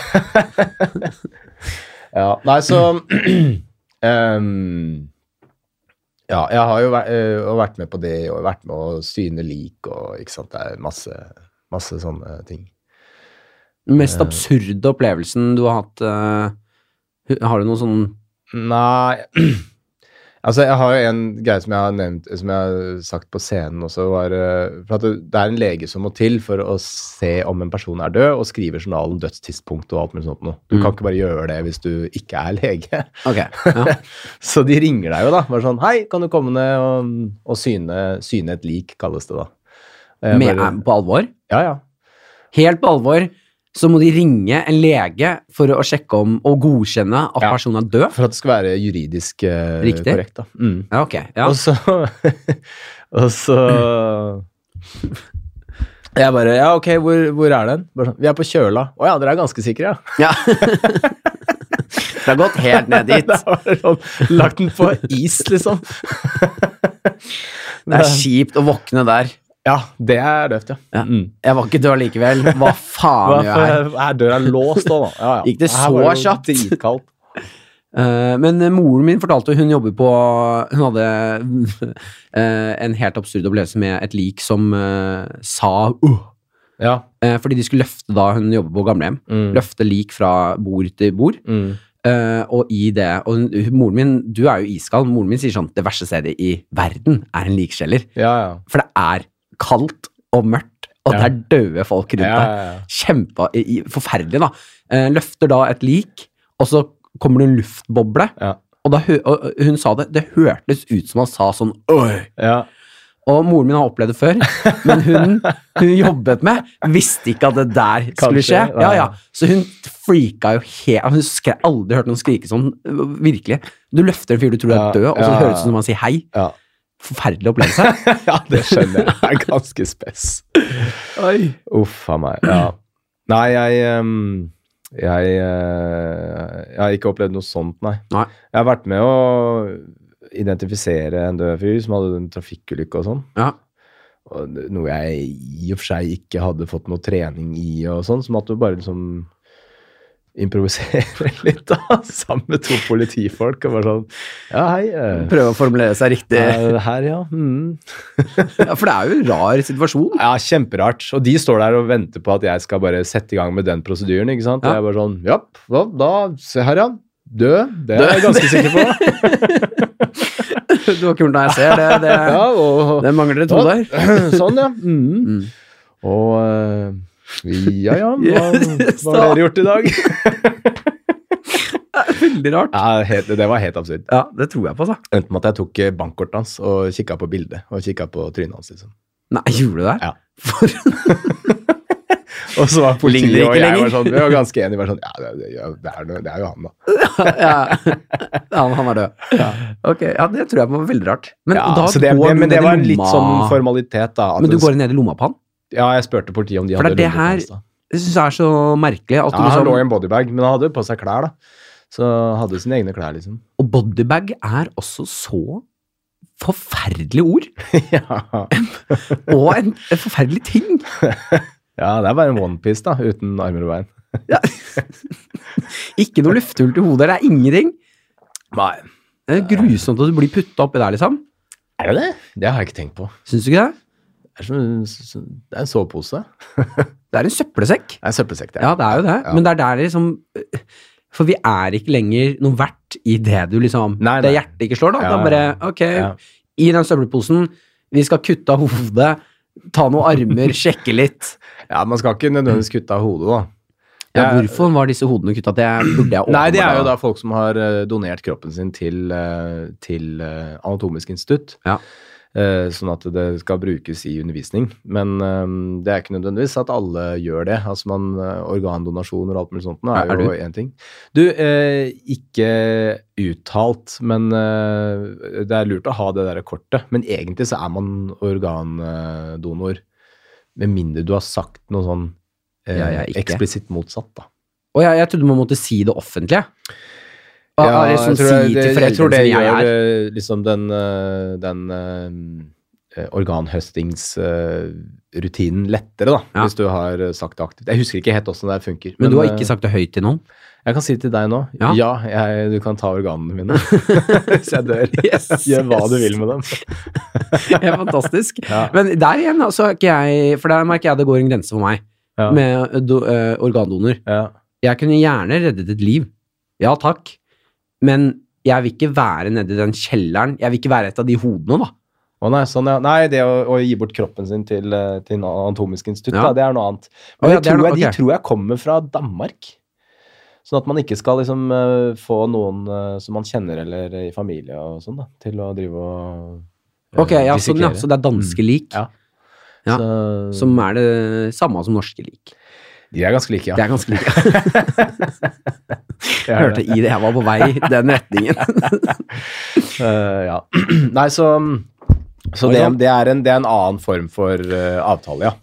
Ja, 2.13 2.35
nei, 2.45 2.59
så 2.61 2.79
um, 2.93 2.99
Ja, 6.33 6.47
jeg 6.49 6.65
har 6.69 6.81
jo 6.81 6.91
vært, 6.93 7.09
øh, 7.13 7.57
vært 7.59 7.79
med 7.81 7.89
på 7.93 7.99
det, 8.01 8.31
og 8.33 8.45
vært 8.45 8.65
med 8.69 8.77
å 8.77 9.01
syne 9.05 9.43
lik, 9.45 9.87
og 9.89 10.21
ikke 10.21 10.33
sant, 10.33 10.51
det 10.53 10.61
er 10.61 10.79
masse, 10.81 11.13
masse 11.73 11.99
sånne 12.01 12.45
ting. 12.49 12.73
Den 13.89 13.97
mest 13.99 14.21
absurde 14.23 14.89
opplevelsen 14.93 15.57
du 15.59 15.65
har 15.67 15.75
hatt 15.81 16.01
øh, 16.07 16.51
Har 17.43 17.59
du 17.59 17.65
noe 17.67 17.81
sånn 17.81 17.97
Nei 18.55 19.17
Altså, 20.43 20.65
jeg 20.67 20.75
har 20.75 20.93
jo 20.97 21.03
en 21.07 21.19
greie 21.47 21.63
som 21.63 21.71
jeg 21.71 21.85
har 21.87 21.93
nevnt, 21.95 22.25
som 22.41 22.51
jeg 22.51 22.71
har 22.73 22.97
sagt 23.07 23.29
på 23.31 23.39
scenen 23.39 23.85
også, 23.87 24.09
var 24.11 24.33
eh, 24.35 24.73
For 24.89 24.97
at 24.97 25.05
det, 25.07 25.39
er 25.39 25.53
en 25.53 25.59
lege 25.61 25.87
som 25.87 26.03
må 26.03 26.11
til 26.19 26.41
for 26.43 26.59
å 26.59 26.75
se 26.83 27.31
om 27.47 27.63
en 27.63 27.71
person 27.71 28.01
er 28.03 28.11
død, 28.11 28.33
og 28.41 28.49
skrive 28.51 28.81
journalen 28.83 29.21
dødstidspunkt 29.23 29.95
og 29.95 30.01
alt 30.03 30.17
mulig 30.17 30.27
sånt 30.27 30.43
noe. 30.43 30.57
Du 30.67 30.77
Mm. 30.77 30.83
kan 30.83 30.97
ikke 30.97 31.07
bare 31.07 31.21
gjøre 31.21 31.47
det 31.53 31.61
hvis 31.69 31.79
du 31.85 31.93
ikke 32.11 32.43
er 32.43 32.59
lege. 32.59 33.03
Ok. 33.31 33.39
Ja. 33.39 33.95
Så 34.53 34.65
de 34.67 34.81
ringer 34.83 35.15
deg 35.15 35.29
jo, 35.29 35.31
da. 35.37 35.45
Bare 35.47 35.63
sånn 35.63 35.79
Hei, 35.85 35.95
kan 36.11 36.27
du 36.27 36.29
komme 36.33 36.51
ned 36.57 36.75
og, 36.89 37.15
og 37.47 37.61
syne, 37.63 38.01
syne 38.27 38.59
et 38.59 38.67
lik, 38.67 38.97
kalles 38.99 39.31
det 39.31 39.39
da. 39.39 39.47
Eh, 40.27 40.37
Med, 40.43 40.57
bare, 40.59 40.73
på 40.83 40.97
alvor? 40.99 41.31
ja, 41.55 41.63
ja. 41.71 41.79
Helt 42.59 42.83
på 42.83 42.91
alvor. 42.99 43.29
Så 43.73 43.89
må 43.89 43.99
de 44.03 44.11
ringe 44.13 44.59
en 44.69 44.77
lege 44.83 45.31
for 45.57 45.71
å 45.73 45.81
sjekke 45.87 46.19
om 46.21 46.35
og 46.45 46.59
godkjenne 46.61 47.23
at 47.31 47.43
Ja. 47.43 47.51
personen 47.55 47.81
er 47.81 47.87
død. 47.89 48.11
For 48.13 48.25
at 48.27 48.35
det 48.35 48.37
skal 48.37 48.51
være 48.53 48.73
juridisk 48.77 49.45
uh, 49.49 49.81
Riktig. 49.81 50.13
korrekt, 50.13 50.35
da. 50.37 50.45
Mm. 50.61 50.79
Ja, 50.93 51.03
ok. 51.07 51.15
Ja. 51.37 51.47
Og 51.49 51.57
så 51.57 51.73
Og 53.23 53.29
så 53.33 53.57
Jeg 56.17 56.33
bare 56.37 56.57
Ja, 56.59 56.75
ok, 56.77 56.89
hvor, 57.01 57.25
hvor 57.37 57.53
er 57.57 57.67
den? 57.73 57.87
Bare 57.97 58.11
sånn, 58.13 58.21
Vi 58.21 58.29
er 58.29 58.37
på 58.37 58.45
Kjøla. 58.45 58.85
Å 59.01 59.09
ja, 59.09 59.17
dere 59.23 59.33
er 59.33 59.41
ganske 59.41 59.65
sikre, 59.65 59.95
ja. 60.21 60.29
ja. 60.29 60.33
det 62.23 62.29
har 62.29 62.37
gått 62.41 62.59
helt 62.63 62.89
ned 62.93 63.09
dit. 63.09 63.33
Sånn, 63.83 63.99
Lagt 64.37 64.61
den 64.61 64.69
på 64.77 64.91
is, 65.09 65.41
liksom. 65.49 65.81
Det 67.83 67.99
er 67.99 68.05
kjipt 68.13 68.59
å 68.61 68.63
våkne 68.67 69.03
der. 69.09 69.33
Ja, 69.63 69.77
det 70.03 70.17
er 70.19 70.51
døvt, 70.51 70.73
ja. 70.73 70.77
Ja. 70.91 71.05
Mm. 71.07 71.27
Jeg 71.45 71.57
var 71.57 71.67
ikke 71.69 71.81
død 71.85 72.01
likevel. 72.03 72.43
Hva 72.59 72.73
faen 72.97 73.47
gjør 73.47 73.67
jeg 73.69 73.91
her? 73.95 74.17
Døra 74.19 74.39
er 74.41 74.47
låst 74.51 74.89
da? 74.89 74.99
da? 75.05 75.11
Ja, 75.19 75.35
ja. 75.39 75.43
Gikk 75.47 75.61
det 75.61 75.71
så 75.75 76.15
kjapt? 76.25 76.51
Dritkaldt. 76.51 77.09
Eh, 77.93 78.35
men 78.41 78.57
moren 78.73 79.05
min 79.05 79.19
fortalte 79.21 79.53
hun 79.53 79.69
jobber 79.69 79.93
på 79.93 80.07
Hun 80.71 80.81
hadde 80.87 81.03
uh, 81.45 81.91
en 82.87 82.95
helt 82.97 83.19
absurd 83.21 83.45
opplevelse 83.45 83.77
med 83.83 83.99
et 83.99 84.15
lik 84.17 84.41
som 84.41 84.71
uh, 84.73 85.29
sa 85.45 85.91
uh, 85.93 86.15
Ja. 86.81 86.95
Fordi 87.21 87.59
de 87.59 87.67
skulle 87.67 87.85
løfte 87.85 88.17
da 88.17 88.31
hun 88.39 88.49
jobber 88.49 88.73
på 88.79 88.87
gamlehjem. 88.87 89.19
Mm. 89.29 89.51
Løfte 89.59 89.85
lik 89.85 90.17
fra 90.17 90.57
bord 90.57 90.89
til 90.97 91.13
bord. 91.13 91.37
Mm. 91.45 91.75
Uh, 92.03 92.43
og 92.51 92.73
i 92.73 92.89
det 92.97 93.11
Og 93.31 93.53
moren 93.71 93.95
min, 93.95 94.15
du 94.25 94.47
er 94.49 94.65
jo 94.65 94.73
iskald. 94.73 95.07
Moren 95.13 95.29
min 95.31 95.39
sier 95.39 95.53
sånn 95.55 95.69
Det 95.77 95.85
verste 95.87 96.09
stedet 96.09 96.33
i 96.41 96.57
verden 96.75 97.21
er 97.29 97.53
en 97.53 97.61
likskjeller. 97.61 98.09
Ja, 98.17 98.33
ja. 98.41 98.57
For 98.73 98.81
det 98.81 98.89
er 98.99 99.29
kaldt 99.61 100.11
og 100.33 100.47
mørkt, 100.49 100.89
og 101.05 101.17
det 101.17 101.25
er 101.27 101.39
døde 101.51 101.85
folk 101.85 102.15
rundt 102.15 102.25
deg. 102.25 102.83
Kjempe, 103.01 103.49
forferdelig, 103.93 104.41
da. 104.45 104.51
Eh, 104.93 105.09
løfter 105.13 105.51
da 105.51 105.65
et 105.71 105.83
lik, 105.83 106.29
og 106.63 106.69
så 106.71 106.85
kommer 107.21 107.43
det 107.43 107.49
en 107.51 107.57
luftboble. 107.59 108.29
Ja. 108.41 108.55
Og, 108.83 108.95
da, 108.95 109.03
og 109.31 109.51
hun 109.63 109.77
sa 109.79 109.95
det, 109.99 110.09
det 110.15 110.29
hørtes 110.35 110.87
ut 110.91 111.11
som 111.11 111.23
han 111.23 111.29
sa 111.31 111.53
sånn 111.55 111.75
Oi! 111.93 112.23
ja. 112.41 112.63
Og 113.31 113.45
moren 113.47 113.69
min 113.69 113.77
har 113.79 113.87
opplevd 113.87 114.11
det 114.11 114.17
før, 114.19 114.41
men 114.89 115.03
hun 115.07 115.37
hun 115.79 115.93
jobbet 115.95 116.41
med, 116.43 116.65
visste 116.91 117.31
ikke 117.31 117.53
at 117.53 117.61
det 117.61 117.69
der 117.77 118.09
skulle 118.17 118.43
skje. 118.43 118.65
Ja, 118.83 118.89
ja. 118.99 119.05
Så 119.31 119.47
hun 119.47 119.63
freaka 120.03 120.57
jo 120.57 120.65
helt 120.67 121.15
Hun 121.15 121.23
skre, 121.23 121.55
aldri 121.63 122.01
hørt 122.01 122.11
noen 122.11 122.19
skrike 122.19 122.51
sånn, 122.51 122.73
virkelig. 123.23 123.61
Du 123.95 124.03
løfter 124.03 124.35
en 124.35 124.43
fyr 124.43 124.57
du 124.57 124.59
tror 124.65 124.75
er 124.75 124.99
død, 124.99 125.07
og 125.13 125.23
så 125.23 125.31
høres 125.39 125.55
det 125.55 125.61
ut 125.61 125.69
som 125.69 125.79
han 125.79 125.87
sier 125.87 126.01
hei. 126.03 126.17
Forferdelig 127.03 127.51
opplevelse. 127.51 127.89
ja, 128.31 128.39
det 128.51 128.63
skjønner 128.69 129.03
jeg. 129.03 129.15
Det 129.19 129.31
er 129.33 129.45
ganske 129.49 129.87
spess. 129.91 130.27
Uff 131.75 132.03
a 132.13 132.19
meg. 132.23 132.47
Ja. 132.47 132.65
Nei, 133.33 133.47
jeg 133.55 134.01
um 134.01 134.13
jeg, 134.93 135.29
eh, 135.41 136.57
jeg 136.69 136.81
har 136.83 136.95
ikke 136.95 137.13
opplevd 137.13 137.33
noe 137.33 137.45
sånt, 137.47 137.79
nei. 137.85 137.95
Nei. 138.13 138.27
Jeg 138.53 138.59
har 138.59 138.69
vært 138.69 138.89
med 138.93 139.01
å 139.01 139.13
identifisere 140.37 141.27
en 141.29 141.39
død 141.41 141.61
fyr 141.63 141.79
som 141.85 141.95
hadde 141.97 142.19
en 142.19 142.31
trafikkulykke 142.33 143.01
og 143.01 143.07
sånn. 143.09 143.23
Ja. 143.41 143.53
Noe 144.73 144.89
jeg 144.91 145.31
i 145.65 145.73
og 145.73 145.81
for 145.81 145.89
seg 145.95 146.13
ikke 146.19 146.45
hadde 146.45 146.69
fått 146.71 146.91
noe 146.93 147.01
trening 147.05 147.55
i 147.59 147.87
og 147.91 148.05
sånn, 148.07 148.23
så 148.25 148.37
at 148.39 148.53
du 148.53 148.61
bare 148.61 148.79
liksom 148.79 149.25
improvisere 150.33 151.03
litt 151.47 151.61
da, 151.69 151.77
sammen 152.09 152.47
med 152.49 152.63
to 152.65 152.77
politifolk 152.87 153.67
og 153.69 153.75
bare 153.77 153.85
sånn 153.85 154.05
Ja, 154.53 154.63
hei. 154.73 154.87
eh, 154.89 155.27
Prøve 155.29 155.51
å 155.53 155.57
formulere 155.59 155.93
seg 155.99 156.15
riktig. 156.15 156.41
her, 156.87 157.03
ja. 157.05 157.19
Mm. 157.29 157.75
Ja, 158.67 158.73
for 158.75 158.89
det 158.89 158.95
er 158.95 159.11
jo 159.11 159.19
en 159.19 159.27
rar 159.29 159.61
situasjon. 159.69 160.09
Ja, 160.17 160.31
kjemperart. 160.41 161.05
Og 161.19 161.23
de 161.27 161.35
står 161.43 161.61
der 161.67 161.77
og 161.83 161.89
venter 161.91 162.25
på 162.25 162.33
at 162.39 162.47
jeg 162.49 162.65
skal 162.65 162.81
bare 162.81 163.05
sette 163.05 163.37
i 163.37 163.41
gang 163.43 163.53
med 163.55 163.69
den 163.69 163.83
prosedyren, 163.85 164.33
ikke 164.33 164.47
sant. 164.49 164.65
Og 164.65 164.71
Ja. 164.73 164.79
jeg 164.79 164.83
er 164.83 164.89
bare 164.89 165.01
sånn 165.03 165.17
Ja, 165.29 165.39
da, 165.69 165.85
da 166.05 166.13
Se 166.41 166.65
her, 166.65 166.77
ja. 166.81 166.89
Død. 167.33 167.77
Det 167.89 167.97
er 167.97 168.11
jeg 168.17 168.25
ganske 168.27 168.49
sikker 168.51 168.73
på. 168.73 168.83
Du 170.83 171.07
har 171.07 171.15
ikke 171.15 171.23
gjort 171.25 171.33
noe 171.37 171.45
jeg 171.47 171.55
ser. 171.57 171.77
Det, 171.79 171.89
det, 172.03 172.17
Ja, 172.35 172.43
og 172.51 173.03
det 173.05 173.13
mangler 173.17 173.45
et 173.47 173.55
hode 173.55 173.77
her. 173.79 174.27
Sånn, 174.41 174.59
ja. 174.61 174.69
Mm. 174.69 174.99
Mm. 175.29 175.43
Og 176.13 176.33
eh, 176.43 176.89
ja, 177.45 177.97
ja. 177.99 178.11
Hva, 178.17 178.43
hva 179.03 179.13
har 179.19 179.27
dere 179.33 179.41
gjort 179.47 179.59
i 179.63 179.67
dag? 179.67 179.83
Veldig 182.23 182.53
rart. 182.55 182.71
Ja, 182.73 183.03
helt, 183.07 183.27
det 183.37 183.47
var 183.51 183.59
helt 183.63 183.77
absurd. 183.77 184.03
Ja, 184.11 184.23
det 184.39 184.47
tror 184.53 184.65
jeg 184.71 184.77
på, 184.79 184.85
så. 184.89 184.95
Endte 185.13 185.33
med 185.35 185.41
at 185.43 185.47
jeg 185.51 185.57
tok 185.61 185.73
eh, 185.85 185.91
bankkortet 185.97 186.37
hans 186.41 186.53
og 186.63 186.77
kikka 186.97 187.15
på 187.21 187.27
bildet 187.33 187.61
og 187.73 187.79
kikka 187.85 188.05
på 188.13 188.21
trynet 188.35 188.55
hans. 188.57 188.69
liksom. 188.73 188.91
Nei, 189.33 189.45
gjorde 189.57 189.79
du 189.81 189.85
det? 189.89 189.97
Ja. 190.03 190.13
For, 190.43 190.67
Og 192.61 192.67
så 192.69 192.83
var 192.85 192.99
politiet 193.01 193.47
og 193.47 193.55
jeg 193.57 193.77
var 193.79 193.89
sånn, 193.93 194.05
vi 194.09 194.13
var 194.19 194.31
ganske 194.33 194.61
enige. 194.65 194.79
Var 194.81 194.89
sånn, 194.91 194.99
ja, 195.01 195.11
det, 195.17 195.29
det, 195.39 195.47
det, 195.85 195.91
er, 195.93 195.99
det 196.27 196.31
er 196.33 196.39
jo 196.43 196.47
han, 196.51 196.61
da. 196.67 196.71
ja. 197.47 197.57
Han, 198.53 198.71
han 198.77 198.87
er 198.93 198.97
død. 198.99 199.11
Ok, 199.93 200.01
ja, 200.11 200.25
det 200.35 200.43
tror 200.51 200.59
jeg 200.63 200.69
var 200.75 200.83
veldig 200.91 201.07
rart. 201.09 201.27
Men 201.49 201.55
Ja, 201.61 201.65
da 201.79 201.83
det, 202.05 202.11
men 202.43 202.49
det 202.53 202.61
var 202.65 202.73
en 202.77 202.85
litt 202.89 203.07
sånn 203.09 203.31
formalitet, 203.53 204.13
da. 204.19 204.27
Men 204.43 204.49
du 204.53 204.59
går 204.61 204.73
ned 204.83 204.91
i 204.93 204.97
lomma 204.99 205.15
på 205.17 205.25
han? 205.31 205.37
Ja, 205.73 205.89
jeg 205.97 206.05
spurte 206.07 206.35
politiet 206.37 206.61
om 206.61 206.69
de 206.69 206.77
For 206.77 206.85
hadde 206.89 206.97
det 207.01 207.11
her- 207.11 207.41
Jeg 207.93 208.01
syns 208.01 208.15
det 208.17 208.23
er 208.23 208.35
så 208.39 208.49
merkelig. 208.81 209.19
At 209.21 209.33
Ja, 209.37 209.49
han 209.53 209.65
lå 209.67 209.73
i 209.75 209.77
liksom, 209.77 209.81
en 209.85 209.89
bodybag, 209.93 210.31
men 210.33 210.45
han 210.45 210.55
hadde 210.59 210.71
på 210.73 210.85
seg 210.85 210.99
klær, 211.01 211.27
da. 211.27 211.31
Så 211.93 212.07
hadde 212.41 212.61
sine 212.63 212.79
egne 212.81 212.95
klær, 212.97 213.13
liksom. 213.13 213.41
og 213.61 213.71
bodybag 213.71 214.31
er 214.43 214.71
også 214.81 215.05
så 215.07 215.63
forferdelig 216.41 217.23
ord. 217.23 217.45
ja. 217.93 218.23
Og 219.37 219.53
en, 219.59 219.75
en 219.93 220.01
forferdelig 220.01 220.43
ting. 220.49 220.81
ja, 221.83 222.01
det 222.01 222.09
er 222.09 222.15
bare 222.17 222.33
en 222.33 222.41
onepiece, 222.41 222.83
da, 222.83 222.97
uten 222.97 223.37
armer 223.45 223.67
og 223.67 223.75
bein. 223.77 223.89
Ikke 226.01 226.25
noe 226.25 226.37
lufthull 226.39 226.73
til 226.75 226.85
hodet. 226.87 227.09
Det 227.11 227.17
er 227.19 227.29
ingenting. 227.29 227.73
Nei. 228.57 228.75
Det 229.29 229.37
er 229.39 229.47
grusomt 229.53 230.01
at 230.03 230.11
du 230.11 230.17
blir 230.17 230.33
putta 230.33 230.65
oppi 230.67 230.81
der, 230.83 230.97
liksom. 230.97 231.21
Er 231.81 231.93
det 231.93 232.01
det? 232.01 232.11
Det 232.43 232.51
har 232.51 232.61
jeg 232.63 232.69
ikke 232.71 232.79
tenkt 232.81 232.97
på. 232.99 233.07
Syns 233.29 233.45
du 233.47 233.53
ikke 233.53 233.69
det? 233.69 233.79
Det 234.39 234.49
er, 234.49 235.61
en 235.61 235.67
sovepose. 235.69 236.23
Det 237.13 237.21
er 237.21 237.27
en 237.29 237.35
søppelsekk. 237.35 237.89
Det 237.99 238.01
er 238.01 238.09
en 238.09 238.17
søppelsekk, 238.17 238.53
det. 238.55 238.63
Ja, 238.65 238.71
det 238.79 238.85
er 238.87 238.97
jo 238.97 239.03
det. 239.05 239.17
Ja. 239.27 239.33
Men 239.37 239.45
det 239.45 239.51
er 239.53 239.59
der 239.61 239.81
liksom 239.83 240.07
For 241.13 241.29
vi 241.29 241.35
er 241.37 241.75
ikke 241.77 241.93
lenger 241.93 242.39
noe 242.41 242.57
verdt 242.57 242.97
i 243.05 243.19
det 243.21 243.43
du 243.53 243.59
liksom 243.61 243.99
Nei, 244.01 244.15
Det 244.25 244.31
hjertet 244.33 244.65
ikke 244.65 244.79
slår, 244.81 244.95
da. 244.97 245.03
Ja, 245.05 245.11
Da 245.13 245.19
bare. 245.27 245.43
Ok, 245.69 245.83
Ja. 245.85 246.15
i 246.57 246.71
den 246.73 246.85
søppelposen, 246.89 247.51
vi 247.93 248.05
skal 248.09 248.23
kutte 248.25 248.55
av 248.55 248.63
hodet, 248.65 249.11
ta 249.77 249.89
noen 249.93 250.07
armer, 250.09 250.53
sjekke 250.63 250.95
litt. 250.97 251.35
Ja, 251.69 251.85
man 251.85 252.01
skal 252.01 252.17
ikke 252.17 252.31
nødvendigvis 252.33 252.73
kutte 252.73 252.97
av 252.97 253.05
hodet, 253.05 253.29
da. 253.29 253.43
Ja, 254.17 254.25
hvorfor 254.37 254.73
var 254.73 254.89
disse 254.89 255.07
hodene 255.09 255.33
kutta? 255.37 255.53
Det 255.57 255.69
burde 255.97 256.17
jeg 256.19 256.33
Nei, 256.33 256.47
det 256.53 256.61
er 256.61 256.77
jo 256.77 256.85
da 256.85 256.97
folk 257.01 257.17
som 257.21 257.33
har 257.33 257.57
eh, 257.57 257.85
donert 257.89 258.21
kroppen 258.25 258.53
sin 258.53 258.73
til, 258.73 259.07
eh, 259.13 259.71
til 259.85 260.21
eh, 260.21 260.57
Anatomisk 260.65 261.13
institutt. 261.15 261.55
Ja. 261.69 261.79
Eh, 262.33 262.71
sånn 262.73 262.89
at 262.89 263.03
det 263.13 263.41
skal 263.43 263.59
brukes 263.61 264.07
i 264.09 264.15
undervisning. 264.23 264.71
Men 264.89 265.19
eh, 265.21 265.51
det 265.85 265.93
er 265.93 266.01
ikke 266.01 266.15
nødvendigvis 266.17 266.55
at 266.63 266.71
alle 266.73 267.03
gjør 267.21 267.45
det. 267.51 267.59
Altså 267.69 267.91
man, 267.91 268.07
eh, 268.17 268.39
Organdonasjoner 268.55 269.37
og 269.37 269.43
alt 269.43 269.53
mulig 269.53 269.65
sånt 269.67 269.85
er, 269.85 270.09
Er- 270.15 270.23
jo 270.25 270.31
én 270.47 270.55
ting. 270.57 270.71
Du, 271.13 271.21
eh, 271.29 271.91
ikke 272.09 272.49
uttalt, 273.21 273.99
men 274.01 274.31
det 274.33 275.53
er 275.53 275.69
lurt 275.69 275.85
å 275.85 275.93
ha 275.99 276.09
det 276.17 276.25
der 276.25 276.41
kortet. 276.43 276.87
Men 276.91 277.05
egentlig 277.05 277.51
så 277.53 277.61
er 277.61 277.69
man 277.69 278.15
organdonor. 278.25 279.83
Med 280.57 280.69
mindre 280.69 281.05
du 281.05 281.13
har 281.15 281.25
sagt 281.25 281.61
noe 281.73 281.85
sånn 281.85 282.09
eh, 282.69 282.77
Ja, 282.81 283.05
eksplisitt 283.09 283.69
motsatt, 283.73 284.09
da. 284.17 284.27
Og 284.77 284.83
jeg, 284.85 284.99
jeg 285.01 285.09
trodde 285.13 285.29
man 285.29 285.41
måtte 285.41 285.57
si 285.57 285.83
det 285.85 285.93
offentlige. 285.97 286.47
Og, 287.63 287.67
Ja, 287.73 287.81
liksom 287.93 288.13
jeg 288.13 288.19
tror, 288.19 288.29
si 288.29 288.35
det, 288.55 288.63
til 288.63 288.83
jeg 288.83 288.93
tror 288.97 289.09
foreldrene 289.09 289.23
det 289.23 289.33
som 289.33 289.43
jeg 289.43 289.53
er. 289.53 289.57
eh, 289.67 290.11
liksom 290.17 290.39
den, 290.45 290.63
eh, 290.71 291.37
den 291.43 291.59
uh, 291.73 292.09
organhøstingsrutinen 293.17 295.65
lettere, 295.73 296.11
da, 296.13 296.21
Ja. 296.35 296.43
hvis 296.45 296.55
du 296.59 296.65
har 296.69 297.01
eh, 297.01 297.13
sagt 297.17 297.37
det 297.39 297.45
aktivt. 297.47 297.69
Jeg 297.69 297.79
husker 297.81 297.99
ikke 298.03 298.13
helt 298.17 298.29
åssen 298.29 298.49
det 298.53 298.63
funker. 298.65 298.93
Men 298.99 299.11
du 299.11 299.17
har 299.19 299.25
eh, 299.27 299.31
ikke 299.35 299.47
sagt 299.49 299.63
det 299.63 299.71
høyt 299.73 299.93
til 299.95 300.03
noen? 300.05 300.21
Jeg 300.63 300.75
kan 300.77 300.83
si 300.85 300.93
det 300.95 301.01
til 301.03 301.11
deg 301.11 301.27
nå 301.33 301.41
Ja. 301.59 301.73
ja, 301.75 301.93
jeg, 302.07 302.51
du 302.53 302.59
kan 302.63 302.77
ta 302.79 302.87
organene 302.95 303.35
mine 303.35 303.55
hvis 304.31 304.53
jeg 304.53 304.63
dør. 304.69 304.87
Yes, 305.05 305.27
Gjør 305.49 305.65
hva 305.73 305.81
du 305.91 305.97
vil 305.99 306.15
med 306.21 306.29
dem. 306.31 306.41
det 307.51 307.59
er 307.67 307.77
fantastisk. 307.81 308.39
Ja. 308.49 308.69
Men 308.75 308.85
der 309.01 309.15
igjen, 309.25 309.41
altså, 309.43 309.65
er 309.75 309.79
jeg 309.83 310.39
For 310.39 310.49
der 310.53 310.65
merker 310.69 310.89
jeg 310.93 310.99
det 311.03 311.07
går 311.09 311.19
en 311.19 311.31
grense 311.33 311.51
for 311.57 311.63
meg 311.65 311.81
Ja. 312.21 312.29
med 312.31 312.47
do, 312.87 312.97
uh, 313.03 313.35
organdonor. 313.43 313.95
Ja. 314.07 314.29
Jeg 314.63 314.79
kunne 314.79 315.01
gjerne 315.01 315.41
reddet 315.49 315.69
et 315.75 315.81
liv. 315.83 316.07
Ja 316.63 316.77
takk. 316.79 317.17
Men 317.83 318.09
jeg 318.47 318.63
vil 318.65 318.73
ikke 318.75 318.91
være 318.97 319.31
nedi 319.35 319.57
den 319.59 319.73
kjelleren. 319.77 320.37
Jeg 320.41 320.51
vil 320.51 320.59
ikke 320.61 320.71
være 320.73 320.91
et 320.93 320.99
av 321.03 321.07
de 321.09 321.15
hodene, 321.23 321.59
da. 321.63 321.71
Å 322.23 322.31
nei, 322.31 322.43
sånn, 322.47 322.69
ja. 322.71 322.77
nei, 322.83 323.09
det 323.11 323.19
å, 323.27 323.33
å 323.51 323.57
gi 323.59 323.75
bort 323.79 323.93
kroppen 323.97 324.27
sin 324.31 324.45
til, 324.47 324.71
eh, 324.73 325.01
til 325.07 325.19
Anatomisk 325.27 325.89
institutt, 325.91 326.15
Ja. 326.15 326.29
da, 326.29 326.37
det 326.39 326.45
er 326.45 326.53
noe 326.55 326.69
annet. 326.71 326.87
Men 327.21 327.31
Men 327.31 327.35
ja, 327.35 327.41
tror 327.43 327.59
noe- 327.59 327.73
jeg, 327.73 327.81
de 327.81 327.97
tror 327.99 328.11
jeg 328.15 328.23
kommer 328.29 328.61
fra 328.63 328.77
Danmark. 328.81 329.51
Sånn 330.47 330.59
at 330.61 330.67
man 330.71 330.79
ikke 330.79 330.97
skal 330.99 331.19
liksom 331.19 331.43
eh, 331.55 331.95
få 331.99 332.21
noen 332.31 332.63
eh, 332.67 332.99
som 333.03 333.15
man 333.19 333.27
kjenner 333.27 333.59
eller 333.65 333.95
i 334.07 334.11
familie 334.15 334.55
og 334.59 334.81
sånn, 334.83 334.97
da, 335.03 335.07
til 335.23 335.39
å 335.43 335.51
drive 335.55 335.75
og 335.75 337.03
Ok, 337.03 337.11
ja, 337.17 337.35
sånn, 337.41 337.59
ja. 337.63 337.71
Så 337.75 337.89
det 337.89 337.97
er 337.99 338.03
danske 338.11 338.43
lik, 338.45 338.71
Ja. 338.75 338.87
Ja. 339.65 339.77
Så, 339.79 340.35
som 340.41 340.59
er 340.59 340.75
det 340.75 340.87
samme 341.35 341.63
som 341.65 341.75
norske 341.75 342.03
lik. 342.03 342.33
De 342.93 343.05
er 343.07 343.15
ganske 343.15 343.33
like, 343.33 343.49
ja. 343.49 343.57
De 343.57 343.63
er 343.65 343.71
ganske 343.73 343.93
like. 343.93 344.11
Jeg 346.27 346.39
hørte 346.39 346.63
i 346.63 346.79
det 346.83 346.89
jeg 346.91 346.99
var 347.03 347.13
på 347.15 347.23
vei 347.25 347.39
i 347.53 347.61
den 347.71 347.91
retningen. 347.95 348.39
uh, 349.81 350.21
ja. 350.31 350.39
Nei, 350.99 351.07
så, 351.15 351.29
så 352.35 352.51
det, 352.51 352.63
det, 352.81 352.89
er 352.91 353.11
en, 353.13 353.23
det 353.23 353.33
er 353.33 353.41
en 353.41 353.49
annen 353.49 353.79
form 353.83 354.09
for 354.13 354.43
uh, 354.43 354.81
avtale, 354.83 355.31
ja. 355.31 355.35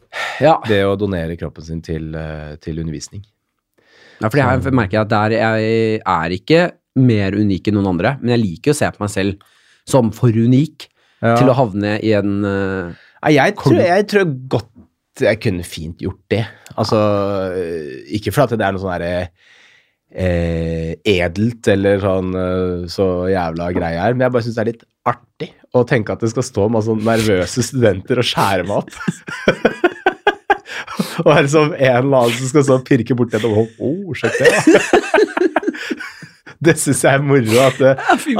Ja, 0.43 0.55
Det 0.67 0.81
å 0.87 0.97
donere 0.99 1.37
kroppen 1.39 1.65
sin 1.65 1.81
til, 1.85 2.11
uh, 2.15 2.55
til 2.63 2.81
undervisning. 2.83 3.23
Ja, 4.19 4.27
for 4.27 4.39
jeg 4.41 4.75
merker 4.75 5.05
at 5.05 5.11
der 5.11 5.37
jeg 5.37 5.99
er 6.03 6.35
ikke 6.35 6.63
mer 6.99 7.37
unik 7.39 7.69
enn 7.69 7.79
noen 7.79 7.93
andre, 7.93 8.17
men 8.19 8.33
jeg 8.35 8.43
liker 8.43 8.75
å 8.75 8.79
se 8.81 8.89
på 8.91 9.03
meg 9.05 9.13
selv 9.13 9.51
som 9.87 10.11
for 10.15 10.35
unik 10.35 10.89
til 11.23 11.51
å 11.51 11.55
havne 11.55 11.97
i 12.03 12.11
en 12.15 12.33
Nei, 12.43 13.33
jeg, 13.35 13.55
tror, 13.59 13.79
jeg 13.83 14.05
tror 14.07 14.27
godt 14.51 14.69
jeg 15.25 15.39
kunne 15.43 15.65
fint 15.67 16.01
gjort 16.03 16.21
det. 16.31 16.43
Altså, 16.75 16.99
eh, 17.57 18.03
ikke 18.19 18.33
fordi 18.35 18.59
det 18.59 18.67
er 18.67 18.75
noe 18.75 18.83
sånn 18.83 18.95
herre 18.95 19.13
eh, 20.09 20.95
edelt 21.07 21.69
eller 21.69 22.01
sånn 22.03 22.33
eh, 22.37 22.87
så 22.91 23.07
jævla 23.31 23.71
greie 23.75 24.01
her, 24.01 24.15
men 24.15 24.25
jeg 24.25 24.35
bare 24.35 24.47
syns 24.47 24.57
det 24.57 24.63
er 24.63 24.71
litt 24.71 24.87
artig 25.09 25.51
å 25.75 25.85
tenke 25.87 26.13
at 26.13 26.23
det 26.23 26.31
skal 26.33 26.45
stå 26.45 26.67
masse 26.73 26.89
sånn 26.89 27.05
nervøse 27.05 27.65
studenter 27.65 28.21
og 28.21 28.29
skjære 28.29 28.65
meg 28.67 28.75
opp. 28.81 28.91
og 31.23 31.29
være 31.29 31.49
som 31.51 31.73
en 31.73 31.99
eller 32.01 32.23
annen 32.23 32.37
som 32.39 32.51
skal 32.51 32.77
og 32.79 32.85
pirke 32.87 33.17
borti 33.17 33.37
et 33.37 33.45
og 33.47 33.59
oh, 33.77 34.13
sjekk 34.17 34.39
det, 34.41 34.53
da. 34.55 34.83
Det 36.59 36.73
syns 36.75 37.05
jeg 37.05 37.15
er 37.15 37.21
moro, 37.23 37.53
at, 37.63 37.77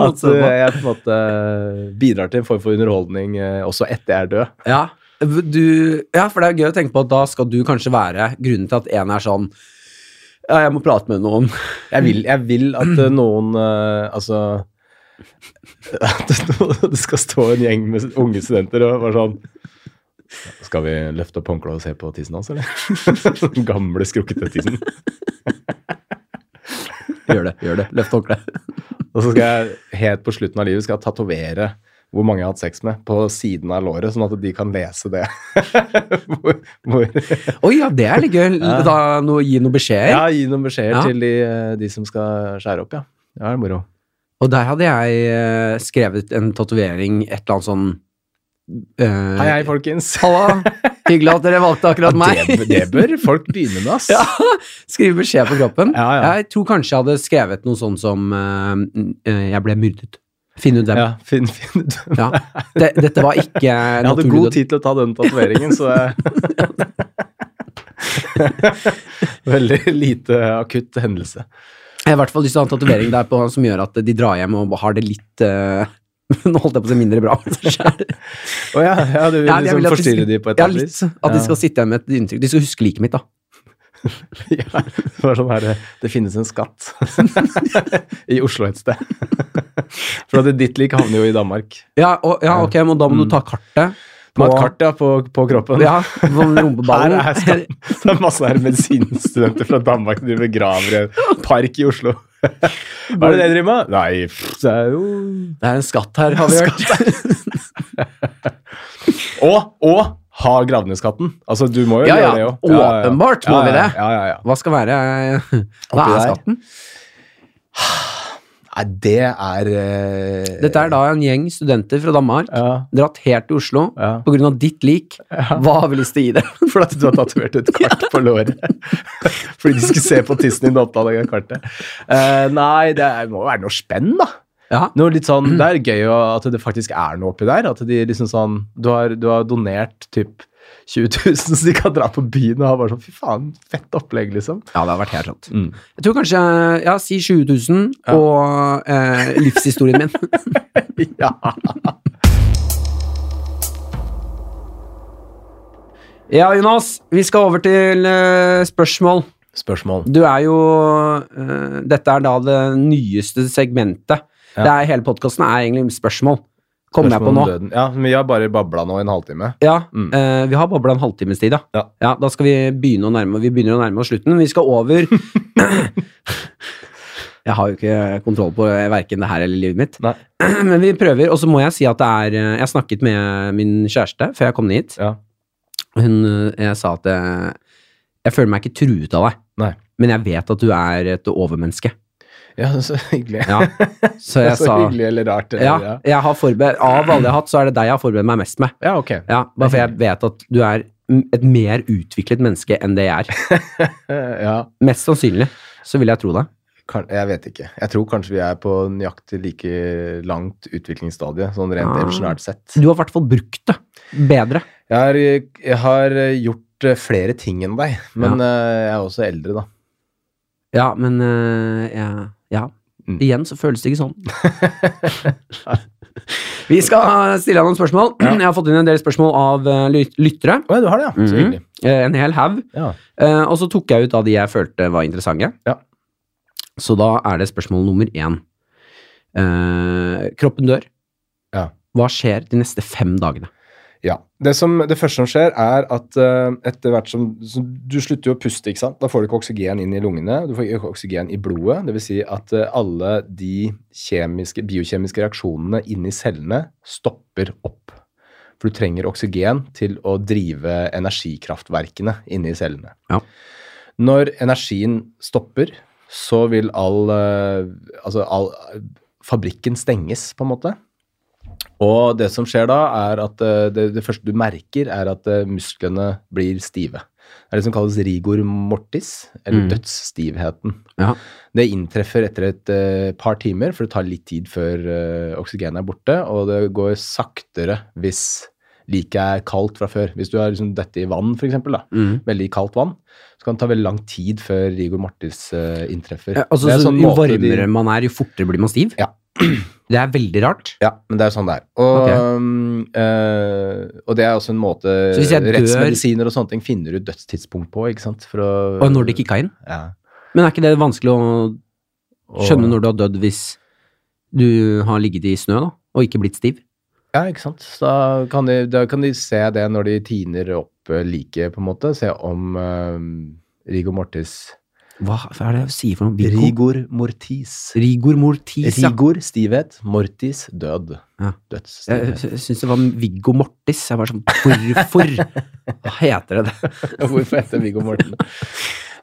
at 0.04 0.24
eh, 0.28 0.42
jeg 0.44 0.72
på 0.74 0.80
en 0.82 0.88
måte 0.90 1.20
bidrar 2.02 2.28
til 2.28 2.42
en 2.42 2.48
form 2.50 2.60
for 2.60 2.76
underholdning 2.76 3.38
også 3.64 3.88
etter 3.88 4.12
jeg 4.12 4.26
er 4.26 4.32
død. 4.34 4.58
Ja, 4.68 4.82
du, 5.20 6.04
ja, 6.16 6.30
for 6.32 6.40
det 6.42 6.48
er 6.54 6.60
gøy 6.62 6.70
å 6.70 6.76
tenke 6.76 6.94
på 6.96 7.02
at 7.04 7.10
da 7.12 7.24
skal 7.28 7.48
du 7.52 7.58
kanskje 7.68 7.92
være 7.92 8.30
grunnen 8.40 8.70
til 8.72 8.78
at 8.80 8.90
en 9.02 9.12
er 9.16 9.24
sånn 9.26 9.50
Ja, 10.50 10.62
jeg 10.64 10.72
må 10.74 10.80
prate 10.82 11.12
med 11.12 11.22
noen. 11.22 11.50
Jeg 11.92 12.06
vil, 12.08 12.22
jeg 12.26 12.46
vil 12.50 12.70
at 12.80 12.94
eh, 13.04 13.12
noen 13.14 13.52
eh, 13.60 14.06
Altså 14.16 14.40
At 16.00 16.24
det- 16.32 16.90
det 16.94 17.02
skal 17.02 17.20
stå 17.22 17.50
en 17.54 17.66
gjeng 17.68 17.84
med 17.92 18.08
unge 18.18 18.42
studenter 18.46 18.86
og 18.88 19.04
være 19.04 19.18
sånn 19.20 19.36
Skal 20.66 20.86
vi 20.88 20.96
løfte 21.20 21.42
opp 21.44 21.52
håndkleet 21.52 21.82
og 21.82 21.84
se 21.84 21.94
på 22.00 22.14
tissen 22.16 22.40
hans, 22.40 22.50
eller? 22.54 22.66
Den 23.58 23.66
gamle, 23.68 24.06
skrukkete 24.08 24.50
tissen. 24.54 24.76
Gjør 27.30 27.48
det, 27.50 27.54
gjør 27.66 27.80
det. 27.82 27.86
Løft 27.98 28.14
håndkleet. 28.14 28.60
Og 29.10 29.24
så 29.26 29.32
skal 29.34 29.42
jeg 29.42 30.00
helt 30.04 30.22
på 30.26 30.34
slutten 30.36 30.62
av 30.62 30.68
livet 30.70 30.86
skal 30.86 30.98
jeg 31.00 31.04
tatovere 31.08 31.72
hvor 32.10 32.26
mange 32.26 32.42
jeg 32.42 32.48
har 32.48 32.56
hatt 32.56 32.62
sex 32.64 32.82
med, 32.86 33.04
på 33.06 33.20
siden 33.30 33.70
av 33.76 33.84
låret, 33.86 34.10
sånn 34.16 34.26
at 34.26 34.34
de 34.42 34.52
kan 34.58 34.72
lese 34.74 35.12
det. 35.14 35.28
hvor, 36.32 36.58
hvor, 36.90 37.06
Oi, 37.70 37.76
ja, 37.78 37.92
det 37.94 38.08
er 38.10 38.24
litt 38.26 38.34
gøy. 38.34 38.58
Da 38.88 38.98
no, 39.22 39.38
gi 39.46 39.62
noen 39.62 39.76
beskjeder. 39.76 40.16
ja, 40.16 40.26
gi 40.34 40.48
noen 40.50 40.66
beskjeder 40.66 40.98
Ja. 40.98 41.06
til 41.06 41.22
de, 41.22 41.32
de 41.84 41.90
som 41.94 42.08
skal 42.10 42.58
skjære 42.64 42.86
opp, 42.88 42.98
ja. 42.98 43.06
Det 43.38 43.46
er 43.46 43.62
moro. 43.62 43.84
Og 44.40 44.50
der 44.50 44.66
hadde 44.72 44.88
jeg 44.88 45.24
eh, 45.36 45.78
skrevet 45.84 46.34
en 46.34 46.50
tatovering, 46.58 47.26
et 47.28 47.42
eller 47.44 47.60
annet 47.60 47.70
sånn 47.72 47.90
Uh, 48.70 49.34
Hei, 49.40 49.48
hei, 49.50 49.62
folkens. 49.66 50.12
Halla, 50.22 50.60
hyggelig 51.10 51.32
at 51.32 51.46
dere 51.48 51.62
valgte 51.64 51.90
akkurat 51.90 52.18
meg. 52.22 52.44
Det, 52.46 52.68
det 52.70 52.84
bør 52.94 53.16
folk 53.18 53.48
begynne 53.50 53.82
med, 53.82 53.96
ass. 53.96 54.12
Ja, 54.14 54.22
skrive 54.86 55.24
beskjed 55.24 55.50
på 55.50 55.58
kroppen. 55.58 55.96
Ja, 55.98 56.06
ja. 56.20 56.28
Jeg 56.38 56.52
tror 56.54 56.68
kanskje 56.70 56.94
jeg 56.94 57.02
hadde 57.02 57.16
skrevet 57.24 57.66
noe 57.66 57.80
sånn 57.80 57.98
som 57.98 58.28
uh, 58.30 58.78
uh, 58.78 59.42
Jeg 59.50 59.64
ble 59.66 59.74
myrdet. 59.80 60.20
Finn 60.60 60.78
ut 60.82 60.86
hvem. 60.90 60.98
Ja, 61.00 61.10
finn, 61.24 61.48
finn 61.48 61.86
ut. 61.86 61.96
Ja. 62.18 62.30
Det, 62.76 62.90
dette 63.00 63.24
var 63.24 63.38
ikke 63.40 63.62
Jeg 63.70 64.06
hadde 64.10 64.26
god 64.32 64.52
tid 64.56 64.70
til 64.72 64.80
å 64.80 64.84
ta 64.84 64.94
den 65.00 65.14
tatoveringen, 65.18 65.72
så 65.76 65.90
Veldig 69.50 69.80
lite 69.96 70.40
akutt 70.60 71.00
hendelse. 71.04 71.46
Jeg 72.06 72.14
har 72.14 72.18
i 72.18 72.20
hvert 72.24 72.34
fall 72.34 72.46
lyst 72.46 72.56
til 72.56 72.62
å 72.62 72.64
ha 72.64 72.68
en 72.70 72.74
tatovering 72.74 73.10
der 73.14 73.26
på, 73.30 73.40
som 73.54 73.66
gjør 73.66 73.84
at 73.86 73.98
de 74.06 74.14
drar 74.18 74.38
hjem 74.40 74.56
og 74.62 74.76
har 74.82 74.96
det 74.98 75.04
litt 75.06 75.44
eh, 75.46 75.84
Nå 76.46 76.60
holdt 76.62 76.76
jeg 76.78 76.84
på 76.86 76.90
å 76.90 76.92
si 76.92 76.98
mindre 77.00 77.22
bra. 77.26 77.34
Å 77.42 78.84
ja, 78.86 78.94
ja, 79.02 79.24
du 79.34 79.40
vil 79.40 79.50
Ja, 79.50 79.56
liksom 79.66 79.80
vil 79.80 79.88
de 79.88 79.92
forstyrre 79.96 80.22
skal- 80.24 80.30
de 80.30 80.38
på 80.46 80.52
et 80.52 80.60
eller 80.60 80.70
annet 80.76 80.86
vis? 80.86 81.00
At 81.10 81.34
de 81.36 81.40
skal 81.48 81.58
sitte 81.58 81.82
igjen 81.82 81.90
med 81.92 82.04
et 82.04 82.18
inntrykk. 82.20 82.42
De 82.44 82.50
skal 82.52 82.62
huske 82.66 82.86
liket 82.86 83.02
mitt, 83.06 83.16
da. 83.16 83.24
Ja, 84.60 84.82
det 84.84 85.24
var 85.24 85.36
sånn 85.36 85.50
her 85.52 85.66
Det 86.02 86.10
finnes 86.12 86.36
en 86.40 86.48
skatt 86.48 86.94
i 88.34 88.40
Oslo 88.44 88.68
et 88.70 88.80
sted. 88.80 89.00
For 90.30 90.40
at 90.42 90.54
ditt 90.60 90.80
lik 90.80 90.96
havner 90.98 91.20
jo 91.22 91.26
i 91.28 91.34
Danmark. 91.36 91.82
Ja, 92.00 92.16
og, 92.24 92.44
ja 92.46 92.60
ok, 92.64 92.80
men 92.88 93.00
da 93.02 93.10
må 93.12 93.26
du 93.26 93.30
ta 93.32 93.42
kartet 93.46 93.98
På, 94.38 94.44
Med 94.44 94.54
et 94.54 94.62
kart 94.62 94.84
ja, 94.86 94.92
på, 94.96 95.10
på 95.36 95.46
kroppen. 95.50 95.82
Ja, 95.84 95.98
sånn 96.22 96.56
Her 96.56 96.64
rumpeballen. 96.64 97.18
er 97.20 97.40
skatt. 97.42 97.66
Det 97.90 98.14
er 98.14 98.20
masse 98.24 98.46
her 98.46 98.60
medisinstudenter 98.62 99.68
fra 99.68 99.80
Danmark 99.84 100.22
som 100.22 100.30
driver 100.30 100.52
graver 100.54 100.92
i 100.96 101.02
en 101.04 101.42
park 101.44 101.80
i 101.82 101.88
Oslo. 101.90 102.14
Hva 102.40 102.48
er 103.28 103.34
det 103.34 103.40
det 103.42 103.50
driver 103.56 103.68
med? 103.68 103.90
Nei, 103.92 104.12
pff, 104.32 104.62
det 104.62 104.72
er 104.72 104.94
jo 104.94 105.02
Det 105.60 105.68
er 105.68 105.82
en 105.82 105.88
skatt 105.90 106.22
her, 106.22 106.38
har 106.40 106.48
vi 106.54 106.58
hørt. 106.64 106.80
Og, 109.44 109.60
og 109.82 110.02
ha 110.40 110.54
gravneskatten. 110.68 111.34
Altså, 111.50 111.68
du 111.72 111.82
må 111.90 112.02
jo 112.04 112.10
Ja, 112.12 112.16
gjøre 112.20 112.30
ja, 112.30 112.36
det 112.36 112.46
òg. 112.48 112.78
åpenbart 112.80 113.50
må 113.52 113.64
vi 113.66 113.74
det. 113.76 113.88
Ja, 113.98 114.08
ja, 114.16 114.24
ja. 114.34 114.38
Hva 114.48 114.56
skal 114.60 114.76
være 114.78 115.00
Hva 115.92 116.06
er 116.16 116.24
skatten? 116.30 116.60
Nei, 118.80 118.84
det 119.04 119.16
er 119.28 119.68
uh, 119.74 120.50
Dette 120.62 120.80
er 120.86 120.92
da 120.94 121.00
en 121.10 121.24
gjeng 121.24 121.48
studenter 121.52 122.00
fra 122.04 122.14
Danmark. 122.16 122.48
Ja. 122.54 122.76
Dratt 122.96 123.18
helt 123.26 123.48
til 123.50 123.58
Oslo 123.60 123.86
Ja. 123.98 124.12
av 124.24 124.60
ditt 124.62 124.86
lik. 124.88 125.18
Hva 125.30 125.80
har 125.82 125.90
vi 125.92 126.00
lyst 126.00 126.16
til 126.16 126.24
å 126.24 126.26
gi 126.28 126.36
dem? 126.38 126.52
For 126.72 126.86
at 126.86 126.96
du 126.96 127.08
har 127.10 127.18
tatovert 127.18 127.58
et 127.60 127.72
kart 127.76 128.06
på 128.14 128.22
låret. 128.24 128.54
Fordi 129.60 129.74
de 129.76 129.84
skulle 129.84 130.06
se 130.06 130.22
på 130.24 130.38
tissen 130.40 130.70
din 130.70 130.78
da 130.78 130.86
oppta 130.86 131.04
det 131.10 131.26
kartet. 131.32 131.66
Uh, 132.08 132.48
nei, 132.56 132.94
det 132.96 133.10
må 133.34 133.44
jo 133.44 133.50
være 133.50 133.66
noe 133.66 133.74
spenn, 133.74 134.14
da. 134.22 134.30
Ja. 134.70 134.90
Noe 135.00 135.14
litt 135.14 135.26
sånn, 135.30 135.54
Det 135.60 135.66
er 135.66 135.82
gøy 135.82 136.06
at 136.14 136.46
det 136.54 136.62
faktisk 136.62 136.94
er 136.94 137.18
noe 137.20 137.34
oppi 137.34 137.48
der. 137.50 137.70
At 137.72 137.82
de 137.86 138.04
liksom 138.10 138.30
sånn 138.30 138.62
Du 138.78 138.92
har, 138.94 139.16
du 139.18 139.30
har 139.32 139.48
donert 139.50 140.10
typ 140.14 140.46
20 140.90 141.10
000, 141.26 141.38
så 141.38 141.58
de 141.66 141.74
kan 141.78 141.94
dra 141.94 142.08
på 142.14 142.22
byen 142.22 142.62
og 142.62 142.68
ha 142.68 142.76
bare 142.78 142.94
sånn 142.94 143.02
Fy 143.02 143.14
faen, 143.14 143.50
fett 143.70 143.98
opplegg, 143.98 144.34
liksom. 144.34 144.62
ja, 144.74 144.84
det 144.86 144.94
har 144.94 145.02
vært 145.02 145.16
helt 145.18 145.32
rått. 145.32 145.50
Mm. 145.54 145.68
Jeg 145.98 146.06
tror 146.06 146.18
kanskje 146.20 146.44
Ja, 146.86 146.96
si 147.02 147.20
20 147.22 147.46
000 147.50 148.16
og 148.16 148.90
eh, 148.90 149.34
livshistorien 149.42 150.06
min. 150.06 150.14
ja. 151.24 151.34
Ja, 156.30 156.52
Jonas, 156.54 157.00
vi 157.10 157.24
skal 157.26 157.48
over 157.50 157.62
til 157.66 158.06
uh, 158.06 158.62
spørsmål. 158.70 159.24
Spørsmål. 159.58 160.04
Du 160.06 160.22
er 160.22 160.44
jo 160.46 160.58
uh, 161.26 161.80
Dette 161.90 162.14
er 162.14 162.22
da 162.22 162.36
det 162.46 162.60
nyeste 162.78 163.48
segmentet. 163.50 164.29
Ja. 164.58 164.64
Det 164.64 164.72
er, 164.74 164.86
hele 164.94 165.04
podkasten 165.06 165.44
er 165.46 165.66
egentlig 165.68 165.94
spørsmål. 165.96 166.40
Kommer 166.92 167.14
jeg 167.14 167.22
på 167.22 167.32
nå. 167.36 167.44
Ja, 167.70 167.84
vi 167.94 168.12
har 168.18 168.24
bare 168.26 168.48
babla 168.50 168.82
nå 168.90 168.96
i 168.98 169.04
en 169.06 169.12
halvtime. 169.14 169.52
Ja, 169.62 169.76
Mm. 169.94 170.08
eh, 170.14 170.48
Vi 170.50 170.56
har 170.58 170.68
babla 170.68 170.94
en 170.96 171.00
halvtimes 171.04 171.38
tid, 171.40 171.54
ja. 171.54 171.84
Ja. 172.02 172.16
Da 172.16 172.30
skal 172.34 172.46
vi 172.48 172.72
begynne 172.72 173.06
å 173.06 173.14
nærme 173.14 173.40
Vi 173.40 173.52
begynner 173.52 173.78
å 173.78 173.82
nærme 173.84 174.00
oss 174.02 174.10
slutten. 174.10 174.38
Vi 174.40 174.48
skal 174.50 174.64
over 174.66 175.06
Jeg 177.48 177.56
har 177.56 177.70
jo 177.72 177.78
ikke 177.78 178.24
kontroll 178.26 178.52
på 178.54 178.66
verken 178.92 179.22
det 179.24 179.30
her 179.32 179.42
eller 179.46 179.58
livet 179.58 179.78
mitt. 179.80 179.96
Nei. 180.04 180.14
Men 180.70 180.82
vi 180.84 180.92
prøver, 181.00 181.30
og 181.34 181.40
så 181.40 181.48
må 181.50 181.62
jeg 181.64 181.74
si 181.78 181.86
at 181.90 181.98
det 182.02 182.10
er 182.10 182.36
eh, 182.38 182.58
Jeg 182.60 182.72
snakket 182.74 183.06
med 183.06 183.56
min 183.58 183.72
kjæreste 183.90 184.32
før 184.38 184.50
jeg 184.50 184.58
kom 184.58 184.68
ned 184.70 184.82
hit. 184.84 184.98
Ja. 185.00 185.14
Hun, 185.98 186.20
eh, 186.26 186.66
jeg 186.68 186.76
sa 186.78 186.94
at 187.00 187.08
jeg, 187.10 187.54
jeg 188.28 188.36
føler 188.36 188.52
meg 188.54 188.66
ikke 188.66 188.78
truet 188.84 189.16
av 189.18 189.30
deg, 189.30 189.40
Nei. 189.64 189.72
men 190.02 190.14
jeg 190.14 190.26
vet 190.28 190.54
at 190.54 190.62
du 190.62 190.70
er 190.76 191.14
et 191.16 191.32
overmenneske. 191.32 191.94
Ja, 192.60 192.70
så 192.90 193.00
hyggelig. 193.10 193.46
Ja. 193.48 193.64
Så 194.20 194.44
jeg 194.46 194.58
så 194.60 194.68
sa 194.68 194.78
hyggelig 194.84 195.10
eller 195.10 195.28
rart. 195.32 195.56
Eller, 195.56 195.66
ja, 195.66 195.80
ja. 195.86 195.98
jeg 196.14 196.28
har 196.28 196.38
forberedt, 196.38 196.80
Av 196.84 197.02
alle 197.08 197.24
jeg 197.24 197.32
har 197.32 197.40
hatt, 197.40 197.52
så 197.52 197.62
er 197.62 197.70
det 197.70 197.76
deg 197.80 197.90
jeg 197.90 197.96
har 197.96 198.04
forberedt 198.04 198.30
meg 198.30 198.42
mest 198.44 198.64
med. 198.64 198.78
ja, 198.84 198.96
ok. 199.00 199.12
Ja, 199.22 199.44
Bare 199.56 199.74
for 199.74 199.82
jeg 199.82 200.00
vet 200.04 200.30
at 200.30 200.48
du 200.50 200.64
er 200.66 200.88
et 201.10 201.44
mer 201.46 201.82
utviklet 201.90 202.42
menneske 202.44 202.78
enn 202.86 202.96
det 202.98 203.08
jeg 203.08 203.26
er. 203.26 203.90
ja. 204.48 204.56
Mest 204.86 205.10
sannsynlig 205.10 205.50
så 205.88 206.02
vil 206.02 206.12
jeg 206.12 206.22
tro 206.22 206.36
det. 206.36 206.46
Jeg 206.90 207.30
vet 207.30 207.44
ikke. 207.52 207.68
Jeg 207.70 207.92
tror 207.94 208.06
kanskje 208.10 208.34
vi 208.34 208.40
er 208.42 208.56
på 208.62 208.72
nøyaktig 208.90 209.40
like 209.44 209.74
langt 210.26 210.70
utviklingsstadie, 210.74 211.52
sånn 211.54 211.74
rent 211.78 211.92
ja. 211.92 212.00
evolusjonært 212.02 212.42
sett. 212.42 212.64
Du 212.74 212.88
har 212.88 212.96
i 212.96 213.00
hvert 213.04 213.14
fall 213.14 213.28
brukt 213.30 213.62
det 213.70 213.76
bedre. 214.30 214.64
Jeg 214.90 214.98
har, 214.98 215.20
jeg 215.22 215.78
har 215.84 216.16
gjort 216.34 216.88
eh, 216.90 216.98
flere 216.98 217.36
ting 217.38 217.62
enn 217.66 217.78
deg, 217.78 217.94
men 218.18 218.42
ja. 218.42 218.50
jeg 218.50 218.90
er 218.96 219.06
også 219.06 219.26
eldre, 219.28 219.60
da. 219.60 219.66
Ja, 220.74 220.88
men 220.98 221.18
uh, 221.22 221.86
ja, 221.90 222.10
ja. 222.54 222.68
Mm. 223.10 223.18
Igjen 223.26 223.46
så 223.48 223.56
føles 223.58 223.82
det 223.82 223.90
ikke 223.94 224.04
sånn. 224.04 224.14
Vi 226.70 226.78
skal 226.86 227.40
stille 227.42 227.58
deg 227.58 227.66
noen 227.66 227.78
spørsmål. 227.78 228.12
Jeg 228.22 228.44
har 228.46 228.54
fått 228.54 228.68
inn 228.70 228.78
en 228.82 228.86
del 228.90 229.00
spørsmål 229.02 229.32
av 229.40 229.70
øh, 229.72 229.98
lyttere. 230.22 230.60
Oh, 230.70 230.76
ja, 230.76 230.82
du 230.84 230.90
har 230.92 231.02
det, 231.02 231.08
ja. 231.08 231.14
Så 231.32 231.38
hyggelig. 231.40 231.62
Eh, 231.82 232.02
En 232.06 232.18
hel 232.20 232.36
haug. 232.38 232.60
Ja. 232.78 232.92
Eh, 233.18 233.44
Og 233.48 233.58
så 233.62 233.70
tok 233.72 233.90
jeg 233.96 234.10
ut 234.10 234.14
av 234.20 234.28
de 234.28 234.36
jeg 234.36 234.52
følte 234.52 234.90
var 234.94 235.08
interessante. 235.08 235.50
Ja. 235.66 235.78
Så 236.80 236.96
da 237.00 237.16
er 237.26 237.40
det 237.42 237.50
spørsmål 237.50 237.88
nummer 237.88 238.12
én. 238.14 238.38
Eh, 239.40 240.30
kroppen 240.40 240.70
dør. 240.70 240.86
Ja. 241.56 241.70
Hva 241.98 242.08
skjer 242.14 242.46
de 242.52 242.62
neste 242.62 242.84
fem 242.86 243.16
dagene? 243.22 243.50
Ja. 244.06 244.16
Det, 244.40 244.54
som, 244.56 244.78
det 244.88 244.96
første 244.96 245.20
som 245.20 245.28
skjer, 245.28 245.52
er 245.60 245.86
at 245.92 246.16
uh, 246.16 246.56
etter 246.68 246.94
hvert 246.94 247.10
som, 247.12 247.34
som 247.44 247.66
Du 247.68 247.98
slutter 248.00 248.32
jo 248.32 248.36
å 248.38 248.40
puste, 248.40 248.72
ikke 248.72 248.84
sant. 248.86 249.00
Da 249.02 249.10
får 249.12 249.22
du 249.22 249.28
ikke 249.28 249.40
oksygen 249.42 249.82
inn 249.84 249.96
i 249.96 250.00
lungene. 250.04 250.46
Du 250.48 250.54
får 250.56 250.70
ikke 250.70 250.94
oksygen 250.94 251.32
i 251.34 251.40
blodet. 251.42 251.82
Dvs. 251.90 252.08
Si 252.08 252.20
at 252.24 252.54
uh, 252.56 252.70
alle 252.80 253.18
de 253.28 253.70
kjemiske, 253.92 254.64
biokjemiske 254.70 255.26
reaksjonene 255.26 255.84
inni 255.92 256.14
cellene 256.16 256.64
stopper 256.88 257.52
opp. 257.68 257.92
For 258.60 258.72
du 258.72 258.76
trenger 258.76 259.08
oksygen 259.08 259.66
til 259.76 260.00
å 260.08 260.16
drive 260.20 260.80
energikraftverkene 260.96 262.22
inni 262.32 262.56
cellene. 262.56 262.96
Ja. 263.12 263.20
Når 264.00 264.38
energien 264.40 265.02
stopper, 265.24 265.76
så 266.10 266.46
vil 266.50 266.72
all 266.74 267.12
uh, 267.12 267.68
Altså 268.08 268.24
all 268.24 268.54
Fabrikken 269.30 269.76
stenges, 269.78 270.32
på 270.34 270.46
en 270.46 270.50
måte. 270.56 270.72
Og 271.80 272.18
det 272.20 272.28
som 272.32 272.46
skjer 272.48 272.68
da, 272.68 272.80
er 273.12 273.22
at 273.24 273.42
eh, 273.46 273.70
det, 273.76 273.94
det 273.96 274.04
første 274.04 274.26
du 274.28 274.34
merker, 274.36 274.90
er 274.92 275.08
at 275.14 275.28
eh, 275.32 275.46
musklene 275.48 276.20
blir 276.34 276.60
stive. 276.64 277.02
Det 277.50 277.54
er 277.54 277.60
det 277.62 277.66
som 277.68 277.74
kalles 277.76 277.98
rigor 278.06 278.42
mortis, 278.46 279.28
eller 279.46 279.64
Mm. 279.66 279.70
dødsstivheten. 279.72 280.74
Ja. 281.02 281.12
Det 281.56 281.66
inntreffer 281.70 282.26
etter 282.26 282.48
et 282.50 282.70
uh, 282.74 283.12
par 283.18 283.36
timer, 283.42 283.72
for 283.74 283.86
det 283.86 283.94
tar 283.94 284.06
litt 284.08 284.26
tid 284.30 284.48
før 284.50 284.82
uh, 284.86 285.40
oksygenet 285.42 285.78
er 285.82 285.86
borte, 285.86 286.16
og 286.30 286.48
det 286.50 286.60
går 286.74 286.94
saktere 287.02 287.80
hvis 288.02 288.22
liket 288.90 289.22
er 289.22 289.44
kaldt 289.46 289.78
fra 289.78 289.86
før. 289.90 290.14
Hvis 290.18 290.30
du 290.34 290.40
har 290.42 290.50
liksom 290.52 290.74
dette 290.78 291.02
i 291.04 291.06
vann, 291.10 291.36
da, 291.38 291.84
Mm. 291.94 292.22
veldig 292.26 292.50
kaldt 292.54 292.76
vann, 292.78 292.96
så 293.38 293.46
kan 293.46 293.56
det 293.56 293.60
ta 293.62 293.68
veldig 293.70 293.86
lang 293.86 294.00
tid 294.10 294.42
før 294.42 294.70
rigor 294.76 294.98
mortis 295.06 295.52
uh, 295.54 295.86
inntreffer. 295.90 296.36
Ja, 296.36 296.46
altså, 296.50 296.70
sånn 296.82 297.00
jo 297.02 297.14
varmere 297.14 297.62
de- 297.62 297.68
man 297.68 297.88
er, 297.94 298.02
jo 298.10 298.10
fortere 298.10 298.48
blir 298.50 298.60
man 298.60 298.70
stiv? 298.74 298.94
Ja. 298.98 299.14
Det 299.90 299.98
er 299.98 300.10
veldig 300.14 300.42
rart. 300.46 300.76
Ja, 300.84 300.92
men 301.10 301.18
det 301.18 301.26
er 301.26 301.32
jo 301.32 301.36
sånn 301.40 301.48
det 301.50 301.56
er. 301.58 301.64
Og, 301.82 301.96
okay. 302.04 302.18
um, 302.38 302.82
uh, 302.94 304.04
og 304.06 304.20
det 304.20 304.28
er 304.28 304.36
også 304.38 304.54
en 304.54 304.60
måte 304.62 304.92
jeg 305.18 305.42
dør- 305.42 306.30
og 306.30 306.36
sånne 306.36 306.52
ting 306.52 306.62
finner 306.62 307.00
ut 307.00 307.08
dødstidspunkt 307.08 307.72
på, 307.74 307.88
ikke 307.90 308.06
sant? 308.06 308.28
Å, 308.30 308.52
Og 308.86 308.94
når 308.94 309.10
det 309.10 309.18
kicka 309.22 309.40
inn. 309.42 309.50
ja. 309.68 309.88
Men 310.36 310.46
er 310.46 310.54
ikke 310.54 310.62
det 310.62 310.78
vanskelig 310.78 311.10
å 311.10 312.44
skjønne 312.46 312.70
når 312.70 312.82
du 312.84 312.88
har 312.92 312.98
dødd 313.00 313.16
hvis 313.24 313.42
du 314.30 314.84
har 314.86 315.02
ligget 315.02 315.26
i 315.26 315.36
snø, 315.40 315.58
da, 315.64 315.72
og 315.98 316.06
ikke 316.06 316.22
blitt 316.22 316.38
stiv? 316.38 316.60
Ja, 317.16 317.24
ikke 317.26 317.42
sant. 317.42 317.66
Da 317.82 318.28
kan, 318.30 318.46
de, 318.46 318.68
da 318.70 318.84
kan 318.90 319.02
de 319.02 319.10
se 319.18 319.42
det 319.56 319.66
når 319.74 319.88
de 319.88 319.96
tiner 320.06 320.52
opp 320.60 320.92
eh, 320.94 321.02
liket, 321.02 321.56
på 321.56 321.64
en 321.64 321.68
måte. 321.72 321.96
Se 321.98 322.12
om 322.14 322.54
um, 322.54 323.08
rigor 323.66 323.96
mortis 323.98 324.36
Hva 325.00 325.16
er 325.32 325.56
det 325.56 325.62
jeg 325.62 325.74
sier 325.76 326.00
for 326.00 326.10
noe? 326.10 326.18
Viggo? 326.20 326.42
Rigor 326.44 326.80
mortis. 326.92 327.54
Rigor 327.80 328.18
mortis, 328.20 328.80
ja. 328.82 328.90
Rigor, 328.90 329.22
stivhet. 329.24 329.78
Mortis, 329.88 330.42
død. 330.52 330.98
Ja. 331.20 331.32
Dødsstivhet. 331.52 332.26
jeg 332.26 332.42
syns 332.44 332.64
det 332.64 332.70
var 332.70 332.84
Viggo 333.04 333.34
Mortis. 333.36 333.82
Jeg 333.92 334.00
var 334.00 334.12
sånn 334.12 334.22
Hvorfor 334.28 335.16
Hva 335.16 335.96
heter 336.00 336.40
det 336.40 336.46
det? 336.50 336.72
Hvorfor 337.12 337.40
heter 337.40 337.64
Viggo 337.64 337.84
Morten? 337.84 338.16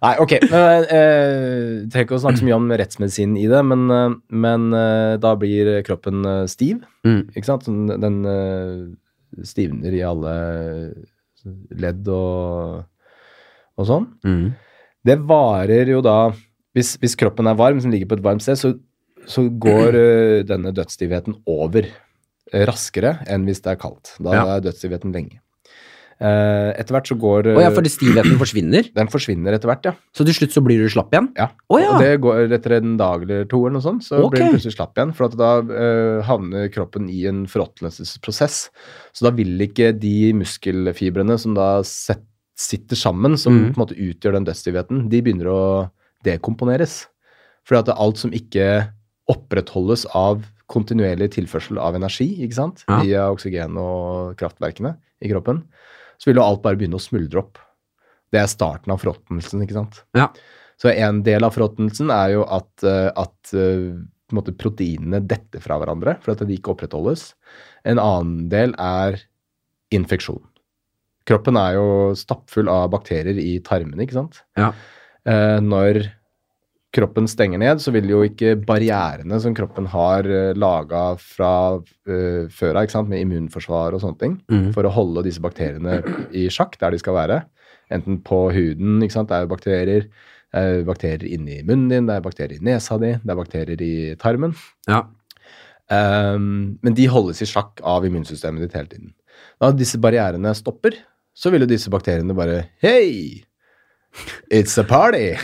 Nei, 0.04 0.12
ok. 0.20 0.34
men, 0.52 0.86
eh, 0.92 1.86
Trenger 1.88 2.04
ikke 2.04 2.18
å 2.18 2.22
snakke 2.26 2.42
så 2.42 2.48
mye 2.48 2.58
om 2.58 2.68
rettsmedisinen 2.76 3.38
i 3.40 3.46
det, 3.48 3.62
men, 3.64 3.86
eh, 3.92 4.16
men 4.44 4.68
eh, 4.76 5.14
da 5.22 5.32
blir 5.40 5.72
kroppen 5.86 6.20
eh, 6.28 6.42
stiv. 6.52 6.84
Mm. 7.08 7.22
Ikke 7.32 7.48
sant? 7.48 7.68
Den, 7.68 8.04
den 8.04 8.20
eh, 8.28 9.46
stivner 9.48 9.96
i 9.96 10.04
alle 10.04 10.36
ledd 11.80 12.08
og, 12.12 12.84
og 13.80 13.88
sånn. 13.88 14.08
Mm. 14.26 14.46
Det 15.06 15.18
varer 15.28 15.92
jo 15.92 16.02
da 16.04 16.32
Hvis, 16.76 16.96
hvis 17.00 17.16
kroppen 17.16 17.48
er 17.48 17.56
varm, 17.56 17.78
som 17.80 17.92
ligger 17.92 18.10
på 18.10 18.18
et 18.18 18.24
varmt 18.26 18.44
sted, 18.44 18.58
så, 18.60 18.74
så 19.24 19.46
går 19.48 19.96
uh, 19.96 20.44
denne 20.50 20.74
dødsstivheten 20.76 21.38
over 21.48 21.86
eh, 21.88 22.66
raskere 22.68 23.14
enn 23.32 23.46
hvis 23.48 23.62
det 23.64 23.72
er 23.72 23.80
kaldt. 23.80 24.12
Da 24.20 24.34
Ja. 24.36 24.42
er 24.56 24.66
dødsstivheten 24.66 25.14
lenge. 25.14 25.40
Uh, 26.16 26.72
etter 26.80 26.94
hvert 26.96 27.08
så 27.10 27.14
går 27.20 27.50
Å 27.52 27.60
ja, 27.60 27.70
fordi 27.76 27.90
stivheten 27.92 28.38
forsvinner? 28.40 28.86
Den 28.98 29.10
forsvinner 29.12 29.52
etter 29.56 29.68
hvert, 29.68 29.88
ja. 29.88 29.92
Så 30.16 30.24
til 30.24 30.36
slutt 30.36 30.54
så 30.54 30.62
blir 30.64 30.80
du 30.80 30.88
slapp 30.92 31.12
igjen? 31.12 31.28
ja. 31.36 31.50
Oh, 31.68 31.80
ja. 31.80 31.90
Og 31.92 32.00
det 32.00 32.12
går 32.24 32.52
etter 32.56 32.78
en 32.78 32.94
dag 33.00 33.26
eller 33.26 33.48
to, 33.50 33.60
eller 33.64 33.76
noe 33.76 33.84
sånt, 33.84 34.04
så 34.06 34.22
okay. 34.22 34.36
blir 34.36 34.46
du 34.46 34.56
plutselig 34.56 34.76
slapp 34.78 34.96
igjen. 34.96 35.12
For 35.16 35.28
at 35.28 35.36
da 35.36 35.50
uh, 35.64 36.22
havner 36.28 36.70
kroppen 36.72 37.10
i 37.12 37.26
en 37.28 37.44
forråtnelsesprosess. 37.52 38.62
Så 39.16 39.28
da 39.28 39.32
vil 39.36 39.60
ikke 39.64 39.92
de 39.96 40.32
muskelfibrene 40.40 41.36
som 41.40 41.56
da 41.56 41.74
set, 41.84 42.24
sitter 42.56 42.96
sammen, 42.96 43.36
som 43.38 43.52
mm. 43.52 43.64
på 43.68 43.76
en 43.76 43.82
måte 43.84 43.98
utgjør 44.00 44.38
den 44.38 44.46
dødsstivheten, 44.48 45.06
de 45.12 45.20
begynner 45.22 45.50
å 45.52 45.62
dekomponeres. 46.24 47.04
Fordi 47.66 47.82
at 47.84 47.98
alt 47.98 48.20
som 48.22 48.34
ikke 48.34 48.66
opprettholdes 49.30 50.06
av 50.16 50.44
kontinuerlig 50.70 51.32
tilførsel 51.36 51.78
av 51.82 51.98
energi, 51.98 52.28
ikke 52.42 52.58
sant, 52.58 52.84
Ja. 52.88 53.00
via 53.02 53.28
oksygen 53.30 53.76
og 53.78 54.36
kraftverkene 54.40 54.96
i 55.22 55.30
kroppen, 55.30 55.64
så 56.18 56.30
vil 56.30 56.40
jo 56.40 56.46
alt 56.46 56.62
bare 56.62 56.76
begynne 56.76 56.98
å 56.98 57.02
smuldre 57.02 57.38
opp. 57.42 57.58
Det 58.32 58.40
er 58.40 58.50
starten 58.50 58.90
av 58.90 59.00
forråtnelsen, 59.02 59.62
ikke 59.62 59.76
sant. 59.76 60.02
Ja. 60.14 60.28
Så 60.80 60.90
en 60.92 61.22
del 61.22 61.44
av 61.44 61.54
forråtnelsen 61.54 62.10
er 62.10 62.34
jo 62.34 62.44
at, 62.44 62.82
eh, 62.82 63.10
at 63.14 63.54
eh, 63.54 63.94
på 64.26 64.34
en 64.34 64.40
måte 64.40 64.56
proteinene 64.56 65.20
detter 65.26 65.60
fra 65.62 65.78
hverandre, 65.78 66.20
for 66.20 66.32
at 66.32 66.42
de 66.46 66.56
ikke 66.56 66.74
opprettholdes. 66.74 67.34
En 67.84 67.98
annen 67.98 68.48
del 68.48 68.74
er 68.78 69.20
infeksjon. 69.94 70.42
Kroppen 71.26 71.58
er 71.58 71.74
jo 71.78 71.88
stappfull 72.18 72.68
av 72.70 72.90
bakterier 72.92 73.38
i 73.42 73.56
tarmene, 73.66 74.04
ikke 74.04 74.20
sant. 74.20 74.44
Ja. 74.58 74.70
Eh, 75.26 75.58
når 75.64 76.04
kroppen 76.96 77.26
stenger 77.28 77.60
ned, 77.60 77.82
så 77.82 77.92
vil 77.94 78.08
jo 78.08 78.22
ikke 78.24 78.54
barrierene 78.66 79.38
som 79.42 79.54
kroppen 79.56 79.88
har 79.92 80.26
uh, 80.30 80.54
laga 80.56 81.02
fra 81.20 81.50
uh, 81.76 82.46
før 82.52 82.78
av, 82.80 83.10
med 83.10 83.20
immunforsvar 83.20 83.96
og 83.96 84.00
sånne 84.00 84.20
ting, 84.22 84.38
Mm. 84.48 84.70
for 84.72 84.86
å 84.86 84.94
holde 84.94 85.26
disse 85.26 85.42
bakteriene 85.42 85.98
i 86.32 86.46
sjakk 86.48 86.78
der 86.80 86.94
de 86.94 87.02
skal 87.02 87.18
være. 87.18 87.42
Enten 87.92 88.22
på 88.24 88.46
huden, 88.54 89.02
ikke 89.02 89.12
sant, 89.18 89.28
det 89.28 89.36
er 89.36 89.44
jo 89.44 89.52
bakterier. 89.52 90.08
Det 90.56 90.62
er 90.62 90.86
bakterier 90.88 91.26
inni 91.28 91.58
munnen 91.66 91.90
din, 91.90 92.06
det 92.08 92.16
er 92.16 92.24
bakterier 92.24 92.56
i 92.56 92.64
nesa 92.64 92.96
di, 93.02 93.12
det 93.18 93.32
er 93.34 93.38
bakterier 93.42 93.82
i 93.82 94.14
tarmen. 94.16 94.54
Ja. 94.88 95.02
Um, 95.90 96.78
men 96.82 96.96
de 96.96 97.06
holdes 97.12 97.42
i 97.44 97.50
sjakk 97.50 97.82
av 97.84 98.06
immunsystemet 98.08 98.64
ditt 98.64 98.78
hele 98.78 98.90
tiden. 98.90 99.12
Da 99.60 99.70
disse 99.74 100.00
barrierene 100.02 100.54
stopper, 100.56 100.96
så 101.36 101.52
vil 101.52 101.66
jo 101.66 101.68
disse 101.68 101.92
bakteriene 101.92 102.36
bare 102.36 102.64
Hei! 102.82 103.42
It's 104.48 104.78
a 104.80 104.84
party! 104.88 105.34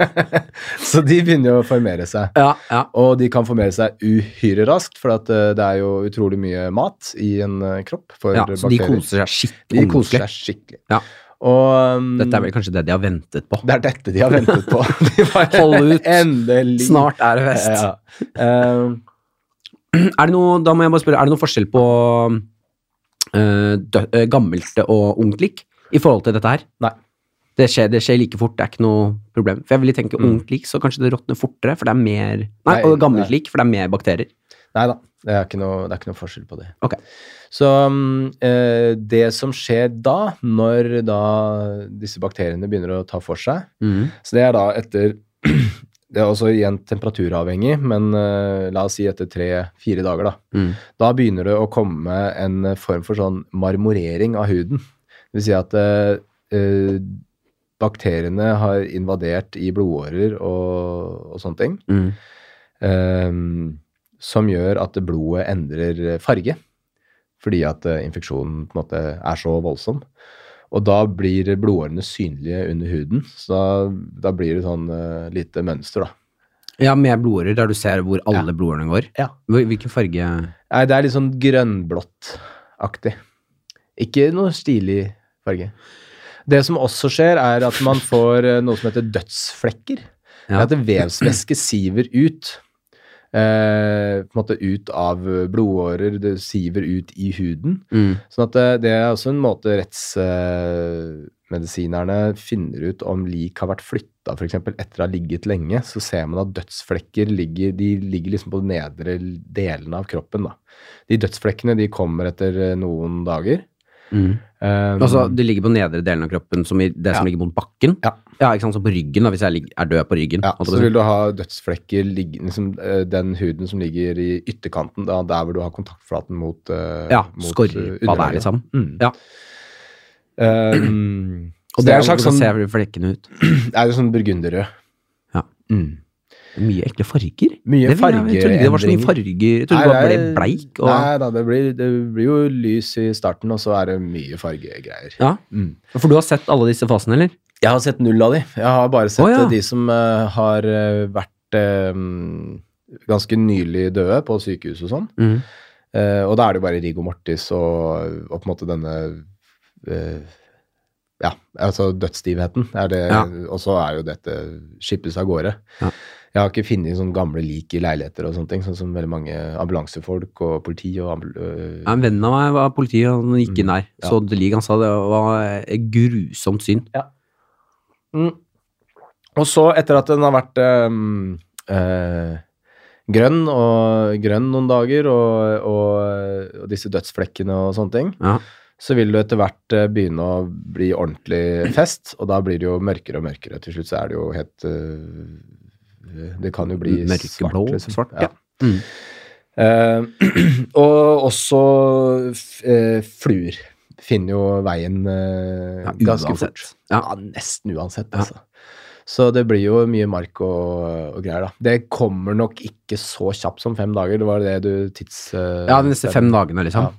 så 0.90 1.02
de 1.04 1.18
begynner 1.20 1.50
jo 1.50 1.56
å 1.60 1.66
formere 1.66 2.06
seg. 2.08 2.30
Ja, 2.38 2.54
ja. 2.70 2.86
Og 2.96 3.18
de 3.20 3.28
kan 3.32 3.44
formere 3.44 3.74
seg 3.76 4.00
uhyre 4.00 4.64
raskt, 4.68 4.96
for 5.00 5.12
eh, 5.12 5.50
det 5.58 5.66
er 5.66 5.82
jo 5.82 5.90
utrolig 6.08 6.38
mye 6.40 6.70
mat 6.72 7.12
i 7.20 7.34
en 7.44 7.58
eh, 7.60 7.82
kropp 7.84 8.16
ja 8.32 8.46
så 8.56 8.70
de 8.72 8.78
koser 8.80 9.20
seg 9.20 9.34
skikkelig. 9.34 9.82
De 9.82 9.84
koser 9.92 10.24
seg 10.24 10.32
skikkelig. 10.38 10.80
Ja. 10.94 11.02
Og 11.42 11.98
um, 11.98 12.08
Dette 12.22 12.38
er 12.38 12.44
vel 12.46 12.54
kanskje 12.54 12.72
det 12.78 12.84
de 12.86 12.94
har 12.94 13.02
ventet 13.02 13.48
på. 13.50 13.58
det 13.66 13.74
er 13.74 13.84
dette 13.84 14.14
de 14.14 14.22
har 14.22 14.32
ventet 14.32 14.68
på. 14.70 14.80
De 15.18 15.26
bare, 15.34 15.50
Hold 15.58 15.96
ut. 15.98 16.06
Endelig. 16.06 16.86
Snart 16.86 17.20
er 17.20 17.40
det 17.40 17.48
fest. 17.50 17.82
Ja. 17.82 18.52
Um, 18.80 19.00
Er 20.16 20.24
det 20.24 20.32
noe, 20.32 20.56
da 20.64 20.72
må 20.72 20.86
jeg 20.86 20.92
bare 20.94 21.02
spørre, 21.02 21.20
er 21.20 21.28
det 21.28 21.34
noe 21.34 21.40
forskjell 21.42 21.66
på 21.68 21.80
gammelt 23.32 24.78
og 24.86 25.18
ungt 25.22 25.40
lik 25.40 25.62
i 25.92 25.98
forhold 26.02 26.24
til 26.26 26.34
dette 26.36 26.48
her? 26.52 26.64
Nei. 26.84 26.90
Det 27.56 27.66
skjer, 27.68 27.88
det 27.92 28.00
skjer 28.00 28.16
like 28.16 28.38
fort, 28.40 28.54
det 28.56 28.64
er 28.64 28.70
ikke 28.72 28.84
noe 28.84 29.08
problem. 29.36 29.58
For 29.66 29.74
jeg 29.76 29.80
ville 29.82 29.92
tenke 29.96 30.16
Mm. 30.18 30.24
ungt 30.30 30.50
lik, 30.50 30.64
så 30.66 30.78
kanskje 30.80 31.02
det 31.04 31.12
råtner 31.12 31.36
fortere, 31.36 31.74
for 31.76 31.84
det 31.84 31.92
er 31.92 32.00
mer 32.00 32.36
Nei, 32.64 32.76
og 32.82 32.98
gammelt 32.98 33.28
lik, 33.30 33.50
for 33.52 33.58
det 33.60 33.66
er 33.66 33.70
mer 33.72 33.88
bakterier. 33.92 34.30
Nei 34.74 34.86
da, 34.88 34.94
det 35.26 35.34
er, 35.34 35.44
ikke 35.44 35.58
noe, 35.60 35.82
det 35.86 35.92
er 35.92 36.00
ikke 36.00 36.08
noe 36.12 36.16
forskjell 36.16 36.46
på 36.48 36.56
det. 36.62 36.68
Okay. 36.82 36.98
Så 37.52 37.68
eh, 38.40 38.94
det 38.96 39.34
som 39.36 39.52
skjer 39.52 39.92
da, 40.00 40.32
når 40.42 41.02
da 41.04 41.20
disse 41.90 42.18
bakteriene 42.24 42.68
begynner 42.72 42.96
å 42.96 43.06
ta 43.06 43.20
for 43.20 43.36
seg, 43.36 43.68
så 44.24 44.32
det 44.38 44.46
er 44.48 44.52
da 44.56 44.64
etter 44.80 45.12
Det 46.12 46.20
er 46.20 46.28
også 46.28 46.50
igjen 46.52 46.76
temperaturavhengig, 46.88 47.78
men 47.80 48.10
uh, 48.12 48.68
la 48.74 48.84
oss 48.84 48.98
si 48.98 49.06
etter 49.08 49.30
tre-fire 49.32 50.04
dager, 50.04 50.28
da. 50.28 50.34
Mm. 50.52 50.70
Da 51.00 51.10
begynner 51.16 51.48
det 51.48 51.56
å 51.56 51.70
komme 51.72 52.18
en 52.36 52.74
form 52.80 53.04
for 53.06 53.16
sånn 53.18 53.42
marmorering 53.56 54.36
av 54.36 54.50
huden. 54.52 54.82
Det 55.32 55.40
vil 55.40 55.46
si 55.46 55.54
at 55.56 55.72
eh, 55.72 56.98
bakteriene 57.80 58.50
har 58.60 58.84
invadert 58.84 59.56
i 59.56 59.70
blodårer 59.72 60.34
og, 60.36 61.32
og 61.32 61.40
sånne 61.40 61.60
ting. 61.62 61.78
Mm. 61.88 62.10
Ehm, 62.84 63.54
som 64.20 64.50
gjør 64.52 64.82
at 64.82 65.00
blodet 65.00 65.46
endrer 65.48 66.20
farge. 66.20 66.58
Fordi 67.42 67.62
at 67.64 67.88
infeksjonen 67.88 68.66
på 68.68 68.76
en 68.76 68.82
måte 68.82 69.00
er 69.16 69.40
så 69.40 69.56
voldsom. 69.64 70.02
Og 70.72 70.84
da 70.88 71.02
blir 71.04 71.50
blodårene 71.60 72.04
synlige 72.04 72.64
under 72.70 72.92
huden. 72.94 73.24
Så 73.36 73.52
da, 73.52 73.64
da 74.24 74.32
blir 74.36 74.56
det 74.56 74.64
sånn 74.64 74.86
uh, 74.88 75.28
lite 75.34 75.64
mønster, 75.66 76.06
da. 76.06 76.16
Ja, 76.80 76.94
med 76.96 77.20
blodårer, 77.20 77.54
der 77.56 77.68
du 77.68 77.76
ser 77.76 78.00
hvor 78.06 78.22
alle 78.28 78.54
blodårene 78.56 78.88
går. 78.88 79.10
Ja. 79.18 79.28
Hvilken 79.52 79.92
farge 79.92 80.30
Nei, 80.32 80.86
det 80.88 80.96
er 80.96 81.04
litt 81.04 81.14
sånn 81.14 81.28
grønnblått-aktig. 81.42 83.12
Ikke 84.00 84.30
noe 84.32 84.54
stilig 84.56 85.04
farge. 85.44 85.68
Det 86.48 86.62
som 86.66 86.80
også 86.80 87.10
skjer, 87.12 87.38
er 87.38 87.66
at 87.68 87.78
man 87.84 88.00
får 88.02 88.48
eh, 88.48 88.62
noe 88.64 88.80
som 88.80 88.88
heter 88.88 89.04
dødsflekker. 89.14 90.00
Ja. 90.48 90.64
At 90.64 90.72
vevsvæske 90.74 91.56
siver 91.58 92.08
ut. 92.16 92.56
Eh, 93.32 94.24
på 94.26 94.32
en 94.32 94.40
måte 94.40 94.56
ut 94.60 94.90
av 94.94 95.48
blodårer, 95.52 96.18
det 96.22 96.40
siver 96.44 96.82
ut 96.82 97.12
i 97.16 97.32
huden. 97.36 97.84
Mm. 97.92 98.16
Sånn 98.32 98.48
at 98.48 98.54
det, 98.56 98.78
det 98.86 98.92
er 98.96 99.10
også 99.10 99.30
en 99.32 99.42
måte 99.42 99.76
rettsmedisinerne 99.80 102.18
finner 102.40 102.80
ut 102.92 103.00
om 103.08 103.26
lik 103.28 103.58
har 103.62 103.68
vært 103.72 103.86
flytta, 103.86 104.30
f.eks. 104.36 104.56
etter 104.76 104.98
å 105.00 105.04
ha 105.06 105.12
ligget 105.12 105.44
lenge. 105.50 105.78
Så 105.88 105.98
ser 106.04 106.24
man 106.30 106.42
at 106.44 106.54
dødsflekker 106.60 107.26
ligger, 107.32 107.68
de 107.78 107.88
ligger 108.04 108.30
liksom 108.36 108.52
på 108.54 108.62
de 108.62 108.66
nedre 108.74 109.12
delene 109.18 109.96
av 109.98 110.04
kroppen. 110.10 110.42
Da. 110.48 110.52
De 111.10 111.14
dødsflekkene 111.24 111.74
de 111.78 111.86
kommer 111.92 112.24
etter 112.30 112.52
eh, 112.70 112.78
noen 112.78 113.14
dager. 113.28 113.58
Mm. 114.12 114.32
Um, 114.62 115.00
Altså, 115.02 115.24
det 115.34 115.44
ligger 115.46 115.64
på 115.64 115.72
nedre 115.72 116.02
delen 116.04 116.22
av 116.22 116.30
kroppen, 116.30 116.64
som 116.68 116.80
i 116.80 116.90
det 116.90 117.14
som 117.16 117.24
Ja. 117.24 117.30
ligger 117.30 117.40
mot 117.46 117.54
bakken? 117.54 117.96
Ja. 118.04 118.12
ikke 118.52 118.60
sant, 118.60 118.74
så 118.74 118.82
på 118.82 118.92
ryggen, 118.92 119.24
da, 119.24 119.30
hvis 119.30 119.40
jeg 119.40 119.64
er 119.76 119.84
død 119.86 120.04
på 120.08 120.16
ryggen. 120.18 120.42
ja, 120.42 120.52
så 120.64 120.80
vil 120.80 120.92
du 120.92 121.00
ha 121.00 121.30
dødsflekker 121.32 122.04
liksom, 122.14 122.78
eh, 122.78 123.04
Den 123.04 123.34
huden 123.34 123.66
som 123.68 123.80
ligger 123.80 124.18
i 124.18 124.42
ytterkanten, 124.46 125.06
da, 125.06 125.22
der 125.22 125.44
hvor 125.44 125.52
du 125.54 125.60
har 125.60 125.70
kontaktflaten 125.70 126.36
mot, 126.36 126.60
uh, 126.70 127.08
ja, 127.10 127.24
mot 127.34 127.50
skorpa 127.50 127.78
eh, 128.00 128.16
der, 128.16 128.32
liksom. 128.38 128.62
Mm. 128.74 128.98
Ja. 129.00 129.10
Um, 130.38 131.52
Og 131.78 131.84
det 131.86 131.92
er 131.94 131.96
en 131.96 132.04
slags 132.04 132.22
sånn, 132.22 132.36
Hvordan 132.38 132.68
ser 132.68 132.72
flekkene 132.72 133.12
ut. 133.16 133.28
det 133.40 133.74
er 133.74 133.86
jo 133.86 133.92
sånn 133.96 134.12
burgunderrød. 134.12 134.66
Ja. 135.34 135.42
Mm. 135.70 136.01
Mye 136.60 136.84
ekle 136.84 137.04
farger. 137.08 137.54
Mye 137.64 137.88
vil 137.88 137.96
jeg- 137.96 137.98
trodde 137.98 138.32
ikke 138.34 138.58
det 138.60 138.72
var 138.72 138.82
så 138.82 138.88
mye 138.90 139.04
farger. 139.06 139.28
Jeg 139.32 139.68
trodde 139.68 139.82
det 139.82 139.92
bare 139.92 140.08
ble 140.08 140.34
bleik. 140.36 140.80
Og, 140.80 140.88
Nei 140.88 141.18
da, 141.18 141.30
det 141.30 141.44
blir, 141.46 141.70
det 141.72 141.88
blir 142.12 142.24
jo 142.26 142.48
lys 142.48 142.90
i 143.00 143.06
starten, 143.16 143.50
og 143.54 143.58
så 143.62 143.72
er 143.80 143.92
det 143.92 144.00
mye 144.02 144.36
fargegreier. 144.36 145.16
ja. 145.18 145.36
Mm. 145.50 145.76
For 145.96 146.08
du 146.08 146.14
har 146.14 146.22
sett 146.26 146.48
alle 146.48 146.68
disse 146.68 146.86
fasene, 146.86 147.14
eller? 147.14 147.30
Jeg 147.62 147.70
har 147.70 147.78
sett 147.78 148.00
null 148.02 148.20
av 148.22 148.32
de. 148.34 148.42
Jeg 148.56 148.66
har 148.66 148.88
bare 148.90 149.08
sett 149.08 149.24
oh, 149.24 149.30
ja. 149.30 149.46
de 149.48 149.62
som 149.62 149.88
uh, 149.88 150.26
har 150.34 150.66
eh, 150.66 151.06
vært 151.14 151.54
uh, 151.54 151.94
ganske 153.06 153.38
nylig 153.38 153.92
døde 153.94 154.18
på 154.26 154.38
sykehus 154.42 154.82
og 154.82 154.90
sånn. 154.90 155.08
Mm. 155.16 155.36
Uh, 155.94 156.24
og 156.26 156.36
da 156.36 156.48
er 156.48 156.56
det 156.56 156.60
jo 156.60 156.66
bare 156.66 156.80
Rigo 156.82 157.04
Mortis 157.06 157.46
og, 157.54 158.26
og 158.28 158.40
på 158.40 158.42
en 158.48 158.52
måte 158.52 158.66
denne 158.66 158.94
Ja, 161.22 161.36
altså 161.58 161.92
dødsstivheten. 161.94 162.68
Er 162.74 162.88
det, 162.90 163.06
Ja. 163.12 163.22
Og 163.48 163.60
så 163.62 163.76
er 163.78 163.96
jo 163.96 164.02
dette 164.02 164.34
skippes 164.82 165.16
av 165.16 165.26
gårde. 165.30 165.54
Ja. 165.80 165.90
Jeg 166.32 166.40
har 166.40 166.48
ikke 166.48 166.64
funnet 166.64 166.96
sånne 166.96 167.12
gamle 167.12 167.42
lik 167.44 167.74
i 167.76 167.80
leiligheter 167.84 168.24
og 168.24 168.32
sånne 168.36 168.48
ting, 168.48 168.62
sånn 168.64 168.76
som 168.78 168.94
veldig 168.96 169.10
mange 169.12 169.34
ambulansefolk 169.60 170.40
og 170.46 170.54
politi 170.64 170.94
og 171.02 171.10
ambul 171.12 171.34
øh, 171.36 171.82
Ja, 171.82 171.92
en 171.92 172.04
venn 172.04 172.22
av 172.24 172.32
meg 172.32 172.54
var 172.56 172.70
politiet, 172.76 173.10
og 173.12 173.26
han 173.26 173.42
gikk 173.42 173.60
inn 173.60 173.72
der. 173.74 173.84
Ja. 174.00 174.06
Så 174.08 174.22
det 174.24 174.38
lik 174.40 174.56
han 174.56 174.64
sa 174.64 174.78
det 174.80 174.88
var 175.12 175.42
et 175.60 175.90
grusomt 175.92 176.64
syn. 176.64 176.80
Mm. 178.16 178.32
Og 179.40 179.46
så, 179.48 179.66
etter 179.76 180.00
at 180.00 180.08
den 180.08 180.24
har 180.24 180.32
vært 180.34 180.58
um, 180.88 181.36
uh, 181.68 182.40
grønn 183.12 183.44
og 183.52 184.16
grønn 184.24 184.50
noen 184.52 184.72
dager, 184.72 185.08
og, 185.12 185.68
og, 185.68 186.58
og 186.64 186.72
disse 186.72 186.90
dødsflekkene 186.92 187.60
og 187.68 187.72
sånne 187.76 187.96
ting, 187.98 188.12
Ja. 188.24 188.38
så 188.80 188.96
vil 188.96 189.12
det 189.12 189.26
etter 189.26 189.40
hvert 189.40 189.76
eh, 189.76 189.88
begynne 189.92 190.24
å 190.24 190.36
bli 190.48 190.92
ordentlig 190.96 191.72
fest, 191.76 192.16
og 192.18 192.28
da 192.32 192.40
blir 192.44 192.60
det 192.60 192.68
jo 192.70 192.80
mørkere 192.80 193.20
og 193.20 193.28
mørkere. 193.28 193.60
Til 193.62 193.76
slutt 193.76 193.90
så 193.92 194.00
er 194.00 194.12
det 194.12 194.16
jo 194.16 194.30
helt 194.36 194.66
eh, 194.68 195.42
Det 196.42 196.52
kan 196.54 196.70
jo 196.72 196.78
bli 196.80 197.02
Mørkeblå, 197.08 197.66
svart. 197.66 197.74
Liksom. 197.76 197.96
svart, 197.96 198.14
ja. 198.20 198.30
Mm. 198.62 198.78
Uh, 199.52 200.06
og 200.80 201.26
også 201.28 201.58
eh, 202.64 203.04
fluer 203.04 203.58
finner 204.02 204.32
jo 204.32 204.44
veien 204.64 205.02
uh, 205.04 205.82
Ja, 205.84 205.92
ganske 206.14 206.32
fort. 206.40 206.62
Ja. 206.90 207.02
Ja, 207.02 207.18
nesten 207.20 207.74
uansett, 207.76 208.08
Ja. 208.12 208.24
altså. 208.24 208.40
Så 209.12 209.32
det 209.34 209.42
blir 209.50 209.58
jo 209.58 209.80
mye 209.90 210.06
mark 210.06 210.40
og, 210.46 211.18
og 211.18 211.24
greier, 211.24 211.48
da. 211.48 211.50
Det 211.58 211.88
kommer 211.92 212.36
nok 212.38 212.60
ikke 212.62 212.96
så 213.00 213.32
kjapt 213.34 213.60
som 213.64 213.74
fem 213.76 213.90
dager, 213.96 214.20
det 214.22 214.28
var 214.28 214.44
det 214.44 214.60
du 214.64 214.72
tids... 214.94 215.32
Uh, 215.34 215.66
Ja, 215.66 215.80
de 215.82 215.90
neste 215.90 216.12
fem 216.14 216.30
dagene, 216.32 216.64
liksom. 216.68 216.86
Ja. 216.86 216.98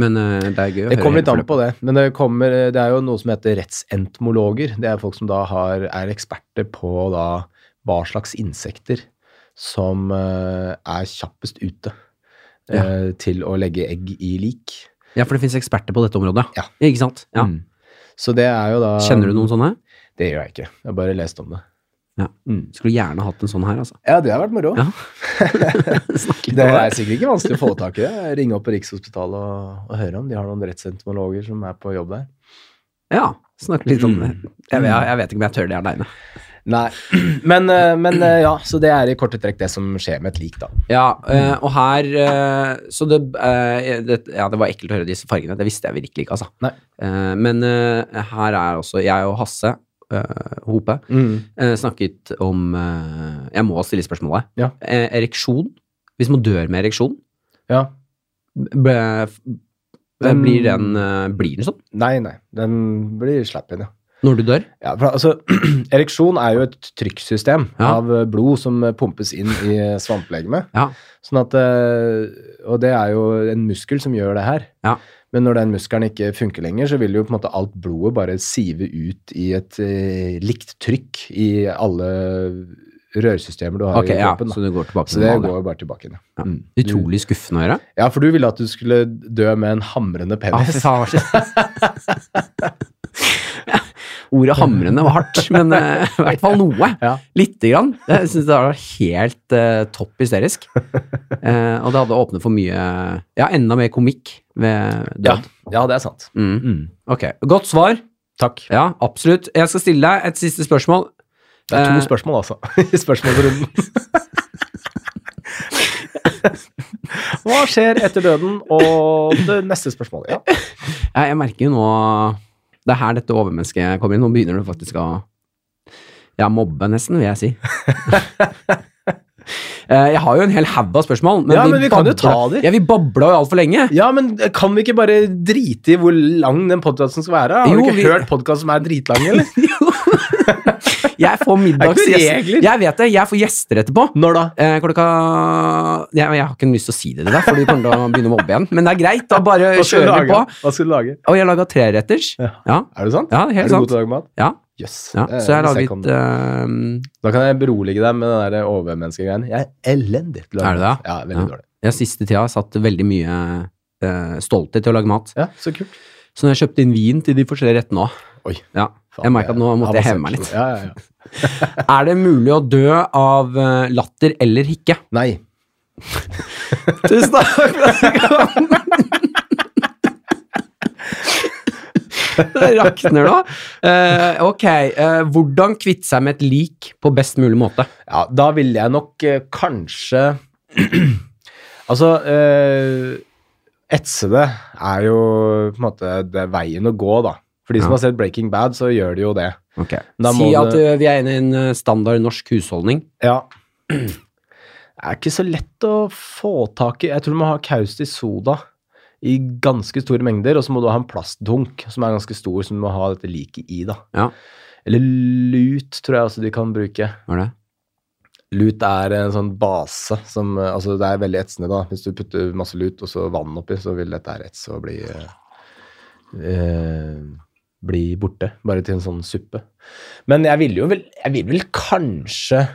Men 0.00 0.16
uh, 0.16 0.38
det 0.46 0.62
er 0.62 0.70
gøy 0.70 0.84
å 0.86 0.92
Det 0.92 0.96
høre 0.96 1.04
kommer 1.04 1.20
litt 1.20 1.32
an 1.32 1.42
på 1.48 1.58
det, 1.60 1.70
men 1.82 1.98
det, 1.98 2.04
kommer, 2.16 2.54
det 2.72 2.80
er 2.80 2.94
jo 2.94 3.02
noe 3.04 3.20
som 3.20 3.34
heter 3.34 3.58
rettsentomologer. 3.60 4.76
Det 4.80 4.88
er 4.88 5.02
folk 5.02 5.18
som 5.18 5.28
da 5.28 5.42
har, 5.50 5.88
er 5.90 6.14
eksperter 6.14 6.70
på 6.70 7.10
da 7.12 7.26
hva 7.88 8.02
slags 8.08 8.36
insekter 8.38 9.02
som 9.56 10.10
eh, 10.14 10.72
er 10.74 11.08
kjappest 11.08 11.60
ute 11.62 11.92
ja. 12.70 12.84
til 13.20 13.42
å 13.46 13.56
legge 13.58 13.88
egg 13.90 14.12
i 14.16 14.36
lik. 14.40 14.76
Ja, 15.18 15.24
for 15.24 15.34
det 15.34 15.42
finnes 15.42 15.58
eksperter 15.58 15.96
på 15.96 16.04
dette 16.04 16.20
området. 16.20 16.46
Ja. 16.58 16.68
Ikke 16.78 17.02
sant? 17.02 17.24
Ja. 17.34 17.46
Mm. 17.48 17.64
Så 18.20 18.34
det 18.36 18.46
er 18.46 18.74
jo 18.74 18.82
da 18.82 18.94
Kjenner 19.02 19.30
du 19.30 19.36
noen 19.36 19.50
sånne? 19.50 19.74
Det 20.18 20.28
gjør 20.28 20.44
jeg 20.44 20.54
ikke. 20.54 20.68
Jeg 20.68 20.90
har 20.90 20.96
bare 20.98 21.16
lest 21.16 21.40
om 21.42 21.54
det. 21.54 21.62
Ja. 22.20 22.26
Mm. 22.50 22.64
Skulle 22.76 22.92
gjerne 22.92 23.24
hatt 23.24 23.44
en 23.44 23.50
sånn 23.50 23.64
her, 23.64 23.78
altså. 23.80 23.96
Ja, 24.04 24.18
det 24.20 24.32
har 24.34 24.42
vært 24.42 24.54
moro. 24.54 24.74
Ja. 24.76 24.88
Det 26.50 26.66
er 26.66 26.92
sikkert 26.92 27.14
ikke 27.14 27.30
vanskelig 27.30 27.56
å 27.56 27.60
få 27.60 27.70
tak 27.78 28.00
i 28.00 28.04
det. 28.04 28.32
Ringe 28.36 28.56
opp 28.56 28.64
på 28.66 28.74
Rikshospitalet 28.74 29.38
og, 29.40 29.86
og 29.86 29.94
høre 29.96 30.20
om 30.20 30.28
de 30.28 30.36
har 30.36 30.44
noen 30.44 30.64
rettsentomologer 30.68 31.46
som 31.46 31.62
er 31.64 31.76
på 31.80 31.94
jobb 31.94 32.12
der. 32.12 32.26
Ja, 33.14 33.30
snakke 33.62 33.88
litt 33.88 34.04
om 34.04 34.18
det. 34.18 34.32
Mm. 34.34 34.50
Jeg, 34.66 34.82
jeg, 34.84 34.90
jeg 34.90 35.20
vet 35.20 35.32
ikke 35.32 35.40
om 35.40 35.46
jeg 35.46 35.56
tør 35.56 35.70
det 35.70 35.78
aleine. 35.78 36.08
Nei, 36.68 36.88
men, 37.50 37.70
eh, 37.72 37.94
men 37.96 38.22
eh, 38.22 38.40
ja, 38.44 38.58
så 38.64 38.78
det 38.82 38.90
er 38.92 39.10
i 39.10 39.16
korte 39.18 39.38
trekk 39.40 39.58
det 39.60 39.70
som 39.72 39.94
skjer 40.00 40.20
med 40.22 40.34
et 40.34 40.40
lik, 40.42 40.58
da. 40.60 40.68
Ja, 40.90 41.04
eh, 41.32 41.54
og 41.56 41.70
her 41.74 42.08
Så 42.92 43.06
det, 43.08 43.20
det 44.06 44.18
Ja, 44.34 44.48
det 44.50 44.58
var 44.60 44.68
ekkelt 44.68 44.92
å 44.92 44.98
høre 44.98 45.08
disse 45.08 45.28
fargene. 45.30 45.56
Det 45.58 45.66
visste 45.66 45.88
jeg 45.88 46.02
virkelig 46.02 46.26
ikke, 46.26 46.36
altså. 46.36 46.50
Nei. 46.64 46.72
Men 47.40 47.62
her 47.64 48.56
er 48.56 48.80
også 48.80 49.02
jeg 49.02 49.28
og 49.28 49.38
Hasse 49.40 49.74
Hope 50.66 50.98
mm. 51.06 51.34
snakket 51.78 52.32
om 52.42 52.74
Jeg 52.74 53.66
må 53.68 53.82
stille 53.86 54.04
spørsmålet. 54.04 54.50
Ja. 54.60 54.72
Ereksjon. 54.82 55.70
Hvis 56.20 56.32
man 56.32 56.44
dør 56.44 56.68
med 56.68 56.84
ereksjon, 56.84 57.16
Ja. 57.70 57.86
blir 58.50 59.30
den 60.66 60.84
Blir 61.38 61.56
den 61.56 61.68
sånn 61.68 61.80
Nei, 61.94 62.18
nei, 62.20 62.36
den 62.52 62.72
blir 63.22 63.46
slapp 63.48 63.70
igjen, 63.70 63.86
ja. 63.86 63.94
Når 64.26 64.36
du 64.36 64.42
dør? 64.48 64.64
Ja, 64.84 64.94
for 65.00 65.10
altså, 65.14 65.32
Ereksjon 65.96 66.36
er 66.40 66.56
jo 66.58 66.64
et 66.66 66.90
trykksystem 67.00 67.68
Ja. 67.78 67.94
av 67.98 68.10
eh, 68.12 68.26
blod 68.30 68.58
som 68.62 68.82
eh, 68.84 68.92
pumpes 68.96 69.32
inn 69.36 69.48
i 69.68 69.78
svamplegemet. 70.02 70.68
Ja. 70.76 70.90
Sånn 71.24 71.40
at, 71.42 71.54
eh, 71.56 72.28
og 72.66 72.80
det 72.84 72.92
er 72.96 73.14
jo 73.14 73.24
en 73.52 73.64
muskel 73.68 74.00
som 74.02 74.12
gjør 74.16 74.36
det 74.40 74.44
her. 74.46 74.68
Ja. 74.86 74.98
Men 75.32 75.44
når 75.46 75.60
den 75.60 75.72
muskelen 75.76 76.08
ikke 76.08 76.32
funker 76.34 76.64
lenger, 76.66 76.88
så 76.90 76.98
vil 76.98 77.14
jo 77.14 77.22
på 77.22 77.30
en 77.30 77.36
måte 77.38 77.52
alt 77.54 77.72
blodet 77.78 78.16
bare 78.16 78.38
sive 78.42 78.88
ut 78.90 79.34
i 79.38 79.52
et 79.54 79.78
eh, 79.78 80.38
likt 80.42 80.74
trykk 80.82 81.26
i 81.30 81.50
alle 81.70 82.08
rørsystemer 83.10 83.78
du 83.80 83.84
har 83.88 83.96
okay, 84.04 84.14
i 84.14 84.20
ja, 84.20 84.28
kroppen. 84.30 84.50
Ja, 84.50 84.54
så 84.54 84.62
det 84.62 84.68
går 84.74 84.84
tilbake 84.90 85.10
Så 85.10 85.18
det 85.22 85.32
går 85.42 85.56
jo 85.58 85.62
bare 85.66 85.78
tilbake 85.80 86.06
igjen. 86.06 86.18
ja. 86.18 86.22
ja. 86.38 86.44
Mm. 86.46 86.58
Utrolig 86.82 87.18
skuffende 87.24 87.58
å 87.58 87.64
gjøre. 87.64 87.78
Ja, 87.98 88.06
for 88.14 88.22
du 88.26 88.28
ville 88.34 88.50
at 88.54 88.60
du 88.62 88.66
skulle 88.70 89.00
dø 89.08 89.48
med 89.58 89.78
en 89.78 89.82
hamrende 89.94 90.38
Ja, 90.38 90.42
penis. 90.44 90.78
faen, 90.82 91.02
hva 91.02 91.10
skjer? 91.10 91.24
Ordet 94.30 94.54
hamrende 94.60 95.02
var 95.02 95.14
hardt, 95.16 95.40
men 95.50 95.72
eh, 95.74 96.04
i 96.20 96.26
hvert 96.26 96.42
fall 96.42 96.54
noe. 96.60 96.90
Ja. 97.02 97.16
Lite 97.38 97.72
grann. 97.72 97.88
Jeg 98.06 98.28
syns 98.30 98.46
det 98.46 98.58
var 98.58 98.76
helt 98.78 99.56
uh, 99.56 99.80
topp 99.90 100.22
hysterisk. 100.22 100.68
Uh, 100.76 101.78
og 101.84 101.90
det 101.90 101.98
hadde 101.98 102.18
åpnet 102.18 102.44
for 102.44 102.54
mye 102.54 102.76
Ja, 103.40 103.48
enda 103.50 103.78
mer 103.78 103.90
komikk 103.90 104.36
ved 104.60 105.10
ja. 105.18 105.34
død. 105.34 105.48
ja, 105.74 105.82
det 105.90 105.96
er 105.96 106.04
sant. 106.04 106.28
Mm. 106.38 106.56
Mm. 106.60 106.84
Ok, 107.10 107.26
Godt 107.50 107.66
svar. 107.70 107.98
Takk. 108.40 108.62
Ja, 108.70 108.92
absolutt. 109.04 109.50
Jeg 109.54 109.68
skal 109.68 109.82
stille 109.82 110.06
deg 110.06 110.30
et 110.30 110.38
siste 110.40 110.64
spørsmål. 110.64 111.10
Det 111.70 111.78
er 111.78 111.90
to 111.94 112.00
spørsmål, 112.02 112.40
altså, 112.40 112.56
i 112.94 112.98
spørsmålsrunden. 112.98 113.66
Hva 117.44 117.64
skjer 117.68 118.00
etter 118.06 118.24
døden? 118.24 118.60
Og 118.72 119.34
det 119.46 119.60
neste 119.66 119.92
spørsmålet. 119.92 120.32
Ja. 120.32 120.56
Jeg 121.26 121.38
merker 121.38 121.66
jo 121.66 121.74
nå 121.74 121.90
Det 122.90 122.96
er 122.96 123.00
her 123.04 123.14
dette 123.20 123.34
overmennesket 123.36 124.00
kommer 124.02 124.18
inn. 124.18 124.24
Nå 124.26 124.32
begynner 124.34 124.58
du 124.58 124.66
faktisk 124.66 124.98
å 124.98 125.08
Ja, 126.40 126.48
mobbe, 126.50 126.88
nesten, 126.90 127.18
vil 127.20 127.28
jeg 127.30 127.38
si. 127.38 127.50
Eh, 129.90 130.12
jeg 130.14 130.20
har 130.22 130.36
jo 130.38 130.42
en 130.44 130.52
hel 130.54 130.66
haug 130.70 130.94
av 130.94 131.02
spørsmål, 131.02 131.40
men, 131.48 131.56
Ja, 131.56 131.64
men 131.66 131.80
vi 131.82 131.88
kan 131.90 132.06
jo 132.06 132.12
ta 132.14 132.30
de. 132.52 132.60
Ja, 132.62 132.70
vi 132.70 132.78
babla 132.86 133.32
jo 133.32 133.38
altfor 133.40 133.58
lenge. 133.58 133.88
ja, 133.90 134.06
men 134.14 134.36
kan 134.54 134.76
vi 134.76 134.84
ikke 134.84 134.94
bare 134.94 135.16
drite 135.26 135.96
i 135.96 135.98
hvor 135.98 136.14
lang 136.14 136.60
den 136.70 136.78
podkasten 136.84 137.24
skal 137.26 137.34
være? 137.34 137.62
Har 137.64 137.72
Jo, 137.72 137.80
du 137.80 137.88
ikke 137.88 137.96
vi- 137.96 138.04
hørt 138.06 138.28
podkast 138.30 138.62
som 138.62 138.70
er 138.70 138.84
dritlang, 138.84 139.24
eller? 139.32 139.42
Jeg 141.20 141.38
får 141.44 141.58
middagsgjester. 141.66 142.48
Jeg 142.64 142.80
vet 142.80 142.96
det, 143.02 143.08
jeg 143.12 143.28
får 143.30 143.38
gjester 143.42 143.80
etterpå. 143.82 144.04
Når 144.22 144.36
da? 144.38 144.44
Eh, 144.56 144.76
klokka 144.84 145.06
jeg, 146.16 146.24
jeg 146.38 146.44
har 146.46 146.54
ikke 146.56 146.70
lyst 146.72 146.88
til 146.90 146.94
å 146.94 146.96
si 146.96 147.12
det 147.18 147.26
til 147.26 147.34
deg, 147.34 147.44
for 147.46 147.58
du 147.60 147.64
kommer 147.68 147.84
til 147.84 147.92
å 147.92 148.08
begynne 148.14 148.30
å 148.30 148.34
mobbe 148.36 148.48
igjen. 148.54 148.66
Men 148.74 148.88
det 148.88 148.94
er 148.94 149.00
greit, 149.02 149.26
da 149.30 149.40
bare 149.44 149.70
kjører 149.84 150.24
vi 150.24 150.32
på. 150.32 150.40
Hva 150.64 150.72
skal 150.74 150.88
du 150.88 150.92
lage? 150.94 151.14
Og 151.30 151.38
jeg 151.38 151.48
laga 151.50 151.66
treretters. 151.74 152.30
Ja. 152.40 152.50
Ja, 152.70 152.78
Er 152.96 153.04
det 153.10 153.14
sant? 153.16 153.32
ja 153.34 153.42
helt 153.48 153.64
er 153.66 153.70
du 153.70 153.76
god 153.78 153.88
til 153.92 153.96
å 153.96 154.00
lage 154.00 154.12
mat? 154.14 154.28
Ja, 154.40 154.50
Jøss. 154.80 154.96
ja. 155.14 155.26
Så 155.36 155.52
jeg 155.52 155.56
har 155.58 155.66
laget 155.68 156.06
det. 156.06 156.14
eh, 156.16 157.10
Da 157.26 157.32
kan 157.34 157.46
jeg 157.48 157.58
berolige 157.60 158.00
deg 158.04 158.14
med 158.16 158.28
den 158.32 158.54
der 158.56 158.68
overmenneskegreiene. 158.70 159.50
Jeg 159.50 159.60
er 159.66 159.92
elendig 159.96 160.46
til 160.48 160.60
å 160.60 160.64
lage 160.64 160.80
mat. 160.86 161.04
Ja, 161.04 161.18
veldig 161.26 161.36
Ja. 161.44 161.48
dårlig. 161.54 161.66
Jeg 161.80 161.88
har 161.92 161.96
siste 161.96 162.26
tida 162.28 162.46
satt 162.52 162.72
veldig 162.76 163.04
mye 163.08 163.36
eh, 164.04 164.38
stolthet 164.40 164.82
til 164.84 164.92
å 164.92 164.96
lage 164.96 165.08
mat. 165.08 165.32
Ja, 165.36 165.48
så 165.60 165.72
kult. 165.76 165.88
Så 166.36 166.46
når 166.46 166.54
jeg 166.54 166.60
kjøpte 166.68 166.82
inn 166.84 166.92
vin 166.94 167.20
til 167.26 167.34
de 167.34 167.44
forskjellige 167.44 167.82
rettene 167.82 168.08
òg 168.46 168.60
ja. 168.76 168.86
Jeg 169.24 169.34
merker 169.34 169.54
at 169.54 169.60
nå 169.60 169.70
måtte 169.80 169.98
jeg 170.00 170.08
heve 170.10 170.22
meg 170.24 170.36
litt. 170.38 170.50
Ja, 170.54 170.66
ja, 170.72 170.90
ja. 170.90 170.92
Er 171.96 172.08
det 172.08 172.16
mulig 172.18 172.52
å 172.54 172.60
dø 172.64 172.88
av 172.96 173.56
eh, 173.60 173.92
latter 173.94 174.34
eller 174.40 174.66
hikke? 174.66 174.96
Nei. 175.16 175.28
Tusen 177.08 177.32
takk 177.34 177.50
for 177.54 177.68
at 177.90 178.00
du 178.00 178.20
kom. 178.20 178.70
Det 182.40 182.68
rakner 182.78 183.26
nå. 183.26 183.38
Uh, 183.84 184.38
ok, 184.46 184.66
uh, 184.96 185.22
hvordan 185.28 185.74
kvitte 185.80 186.08
seg 186.08 186.24
med 186.24 186.38
et 186.38 186.44
lik 186.46 186.92
på 187.02 187.12
best 187.14 187.40
mulig 187.40 187.58
måte? 187.60 187.84
Ja, 188.06 188.24
da 188.30 188.50
ville 188.56 188.78
jeg 188.78 188.94
nok 188.94 189.26
uh, 189.26 189.42
kanskje 189.52 190.22
Altså 191.90 192.12
Etse 193.90 194.28
det 194.30 194.44
er 194.46 195.06
jo 195.08 195.16
på 195.74 195.80
en 195.80 195.82
måte 195.82 196.12
det 196.30 196.44
veien 196.52 196.86
å 196.86 196.92
gå, 196.94 197.16
da. 197.26 197.32
For 197.70 197.76
de 197.78 197.82
som 197.84 197.92
Ja. 197.92 197.94
har 197.94 198.00
sett 198.02 198.16
Breaking 198.18 198.48
Bad, 198.50 198.72
så 198.74 198.88
gjør 198.90 199.14
de 199.14 199.22
jo 199.22 199.32
det. 199.38 199.52
Okay. 199.78 200.00
Da 200.18 200.32
må 200.34 200.48
Si 200.50 200.54
at 200.58 200.72
du- 200.74 200.78
eh, 200.82 200.96
vi 200.98 201.06
er 201.06 201.20
inne 201.22 201.30
i 201.30 201.36
en 201.38 201.54
eh, 201.54 201.72
standard 201.78 202.18
norsk 202.20 202.48
husholdning. 202.50 203.04
Ja. 203.22 203.44
Det 203.88 204.10
er 205.06 205.14
ikke 205.14 205.30
så 205.32 205.44
lett 205.48 205.86
å 205.86 206.10
få 206.10 206.74
tak 206.74 207.04
i 207.04 207.12
Jeg 207.12 207.22
tror 207.22 207.32
du 207.32 207.38
må 207.38 207.46
ha 207.46 207.58
kaustisk 207.58 208.10
soda 208.18 208.56
i 209.22 209.38
ganske 209.38 210.02
store 210.02 210.18
mengder, 210.26 210.56
og 210.58 210.64
så 210.64 210.70
må 210.74 210.80
du 210.82 210.88
ha 210.88 210.96
en 210.96 211.04
plastdunk 211.06 211.84
som 211.92 212.02
er 212.04 212.18
ganske 212.18 212.34
stor, 212.34 212.62
som 212.64 212.76
du 212.76 212.82
må 212.82 212.90
ha 212.90 213.14
dette 213.14 213.30
liket 213.30 213.64
i, 213.70 213.84
da. 213.84 213.94
Ja. 214.14 214.30
Eller 214.84 214.98
lut, 214.98 215.90
tror 216.02 216.16
jeg 216.16 216.24
også 216.26 216.40
de 216.42 216.50
kan 216.50 216.72
bruke. 216.74 217.06
Hva 217.28 217.34
er 217.36 217.44
det? 217.44 217.52
Lut 218.52 218.82
er 218.82 219.12
en 219.14 219.30
sånn 219.30 219.52
base 219.60 220.18
som 220.26 220.58
eh, 220.58 220.72
Altså, 220.74 220.98
det 220.98 221.06
er 221.06 221.18
veldig 221.22 221.38
etsende, 221.44 221.68
da. 221.70 221.84
Hvis 221.84 222.02
du 222.02 222.12
putter 222.12 222.52
masse 222.52 222.74
lut 222.74 223.00
og 223.00 223.08
så 223.08 223.30
vann 223.30 223.56
oppi, 223.56 223.76
så 223.78 223.94
vil 223.94 224.10
dette 224.10 224.26
her 224.32 224.42
etse 224.48 224.72
og 224.74 224.82
bli 224.82 224.96
eh, 226.40 227.20
Bli 227.82 228.16
borte. 228.20 228.50
Bare 228.66 228.82
til 228.84 228.98
en 228.98 229.00
sånn 229.04 229.22
suppe. 229.24 229.62
Men 230.28 230.44
jeg 230.44 230.58
vil 230.60 230.74
jo 230.82 230.86
vel 230.90 231.04
Jeg 231.24 231.32
vil 231.32 231.46
vel 231.48 231.62
kanskje 231.72 232.66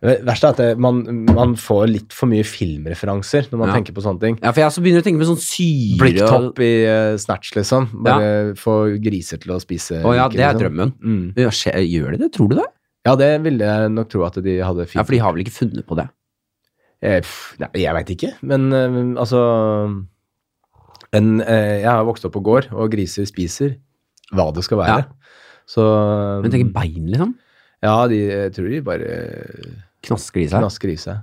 Det 0.00 0.14
verste 0.24 0.48
er 0.48 0.54
at 0.54 0.60
det, 0.62 0.68
man, 0.80 1.00
man 1.28 1.50
får 1.60 1.82
litt 1.90 2.14
for 2.16 2.30
mye 2.30 2.44
filmreferanser 2.48 3.50
når 3.50 3.58
man 3.60 3.68
Ja. 3.68 3.74
tenker 3.76 3.92
på 3.92 4.00
sånne 4.04 4.20
ting. 4.22 4.38
Ja, 4.40 4.48
for 4.52 4.62
jeg 4.62 4.70
også 4.70 4.80
begynner 4.84 5.02
å 5.02 5.04
tenke 5.04 5.20
på 5.20 5.28
sånn 5.28 5.42
syre 5.44 5.98
Blikktopp 6.00 6.62
i 6.64 6.70
uh, 6.88 7.16
Snatch, 7.20 7.50
liksom. 7.52 7.90
Bare 8.06 8.30
få 8.56 8.76
griser 9.04 9.36
til 9.42 9.52
å 9.52 9.58
spise. 9.60 9.98
Å 10.00 10.14
ja, 10.16 10.24
det 10.32 10.40
er 10.40 10.54
liksom. 10.54 10.62
drømmen. 10.62 10.94
Mm. 11.04 11.26
Ja, 11.36 11.50
skje- 11.52 11.84
Gjør 11.84 12.16
de 12.16 12.22
det? 12.24 12.30
Tror 12.32 12.48
du 12.48 12.56
det? 12.62 12.64
Ja, 13.04 13.14
det 13.20 13.28
ville 13.44 13.68
jeg 13.68 13.92
nok 13.92 14.08
tro 14.12 14.24
at 14.24 14.40
de 14.40 14.56
hadde 14.64 14.86
fint. 14.88 14.96
Ja, 15.02 15.04
for 15.04 15.12
de 15.12 15.20
har 15.20 15.36
vel 15.36 15.44
ikke 15.44 15.56
funnet 15.58 15.84
på 15.88 16.00
det? 16.00 16.08
Eh, 17.04 17.20
pff, 17.20 17.36
Nei, 17.60 17.68
jeg 17.84 17.96
veit 18.00 18.14
ikke, 18.16 18.32
men 18.40 18.66
uh, 18.72 19.20
altså 19.20 19.44
en, 21.12 21.40
eh, 21.40 21.80
Jeg 21.82 21.90
har 21.90 22.04
vokst 22.04 22.24
opp 22.24 22.32
på 22.36 22.42
gård, 22.42 22.68
og 22.72 22.90
griser 22.92 23.26
spiser 23.26 23.76
hva 24.32 24.52
det 24.54 24.62
skal 24.64 24.78
være. 24.78 25.06
Så 25.66 25.82
Men 26.42 26.50
tenk 26.50 26.72
bein, 26.72 27.06
liksom. 27.10 27.34
Ja, 27.82 28.06
de 28.06 28.16
jeg 28.28 28.52
tror 28.52 28.68
de 28.70 28.80
bare 28.82 29.08
Knasker 30.02 30.40
de 30.42 30.48
seg. 30.48 30.60
knasker 30.60 30.88
i 30.92 30.96
seg. 30.96 31.22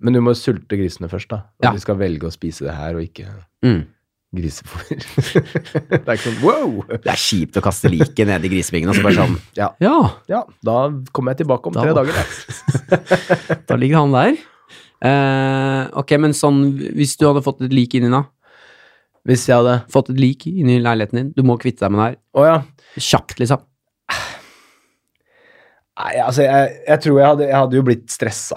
Men 0.00 0.14
du 0.14 0.20
må 0.20 0.32
sulte 0.34 0.76
grisene 0.78 1.08
først, 1.10 1.28
da. 1.28 1.36
Og 1.60 1.64
Ja. 1.64 1.72
de 1.72 1.78
skal 1.80 1.96
velge 1.96 2.22
å 2.26 2.32
spise 2.32 2.64
det 2.64 2.74
her, 2.74 2.94
og 2.96 3.02
ikke 3.02 3.26
Mm. 3.62 3.86
grisefôr. 4.34 4.88
det 5.90 6.08
er 6.08 6.16
ikke 6.16 6.30
sånn 6.30 6.42
wow! 6.42 6.84
Det 6.88 7.06
er 7.06 7.18
kjipt 7.20 7.56
å 7.58 7.62
kaste 7.62 7.90
liket 7.90 8.26
ned 8.26 8.44
i 8.44 8.48
grisebingen 8.48 8.88
og 8.88 8.94
så 8.96 9.02
bare 9.02 9.14
sånn 9.18 9.38
Ja, 9.56 9.68
Ja, 9.80 10.10
ja, 10.28 10.42
da 10.64 10.88
kommer 11.12 11.34
jeg 11.34 11.46
tilbake 11.46 11.66
om 11.66 11.72
Da- 11.74 11.82
tre 11.82 11.92
dager. 11.92 12.12
da. 12.16 13.56
da 13.68 13.76
ligger 13.76 13.96
han 14.06 14.12
der. 14.12 14.36
Uh, 15.02 15.88
ok, 15.96 16.10
men 16.20 16.32
sånn 16.36 16.76
Hvis 16.94 17.16
du 17.16 17.24
hadde 17.26 17.42
fått 17.42 17.62
et 17.64 17.72
lik 17.72 17.94
inni 17.96 18.10
da 18.10 18.24
Hvis 19.28 19.42
jeg 19.50 19.56
hadde 19.60 19.74
Fått 19.92 20.08
et 20.14 20.20
lik 20.20 20.46
inni 20.48 20.78
leiligheten 20.80 21.18
din, 21.20 21.32
du 21.36 21.42
må 21.44 21.58
kvitte 21.60 21.84
deg 21.84 21.92
med 21.92 22.00
det 22.00 22.06
her. 22.08 22.16
Å 22.40 22.46
ja. 22.48 22.58
Kjapt, 22.96 23.36
liksom. 23.42 23.60
Nei, 26.00 26.14
altså, 26.24 26.44
jeg, 26.46 26.70
jeg 26.88 27.02
tror 27.04 27.18
jeg 27.20 27.28
hadde, 27.28 27.48
jeg 27.50 27.58
hadde 27.60 27.76
jo 27.76 27.82
blitt 27.84 28.06
stressa. 28.12 28.56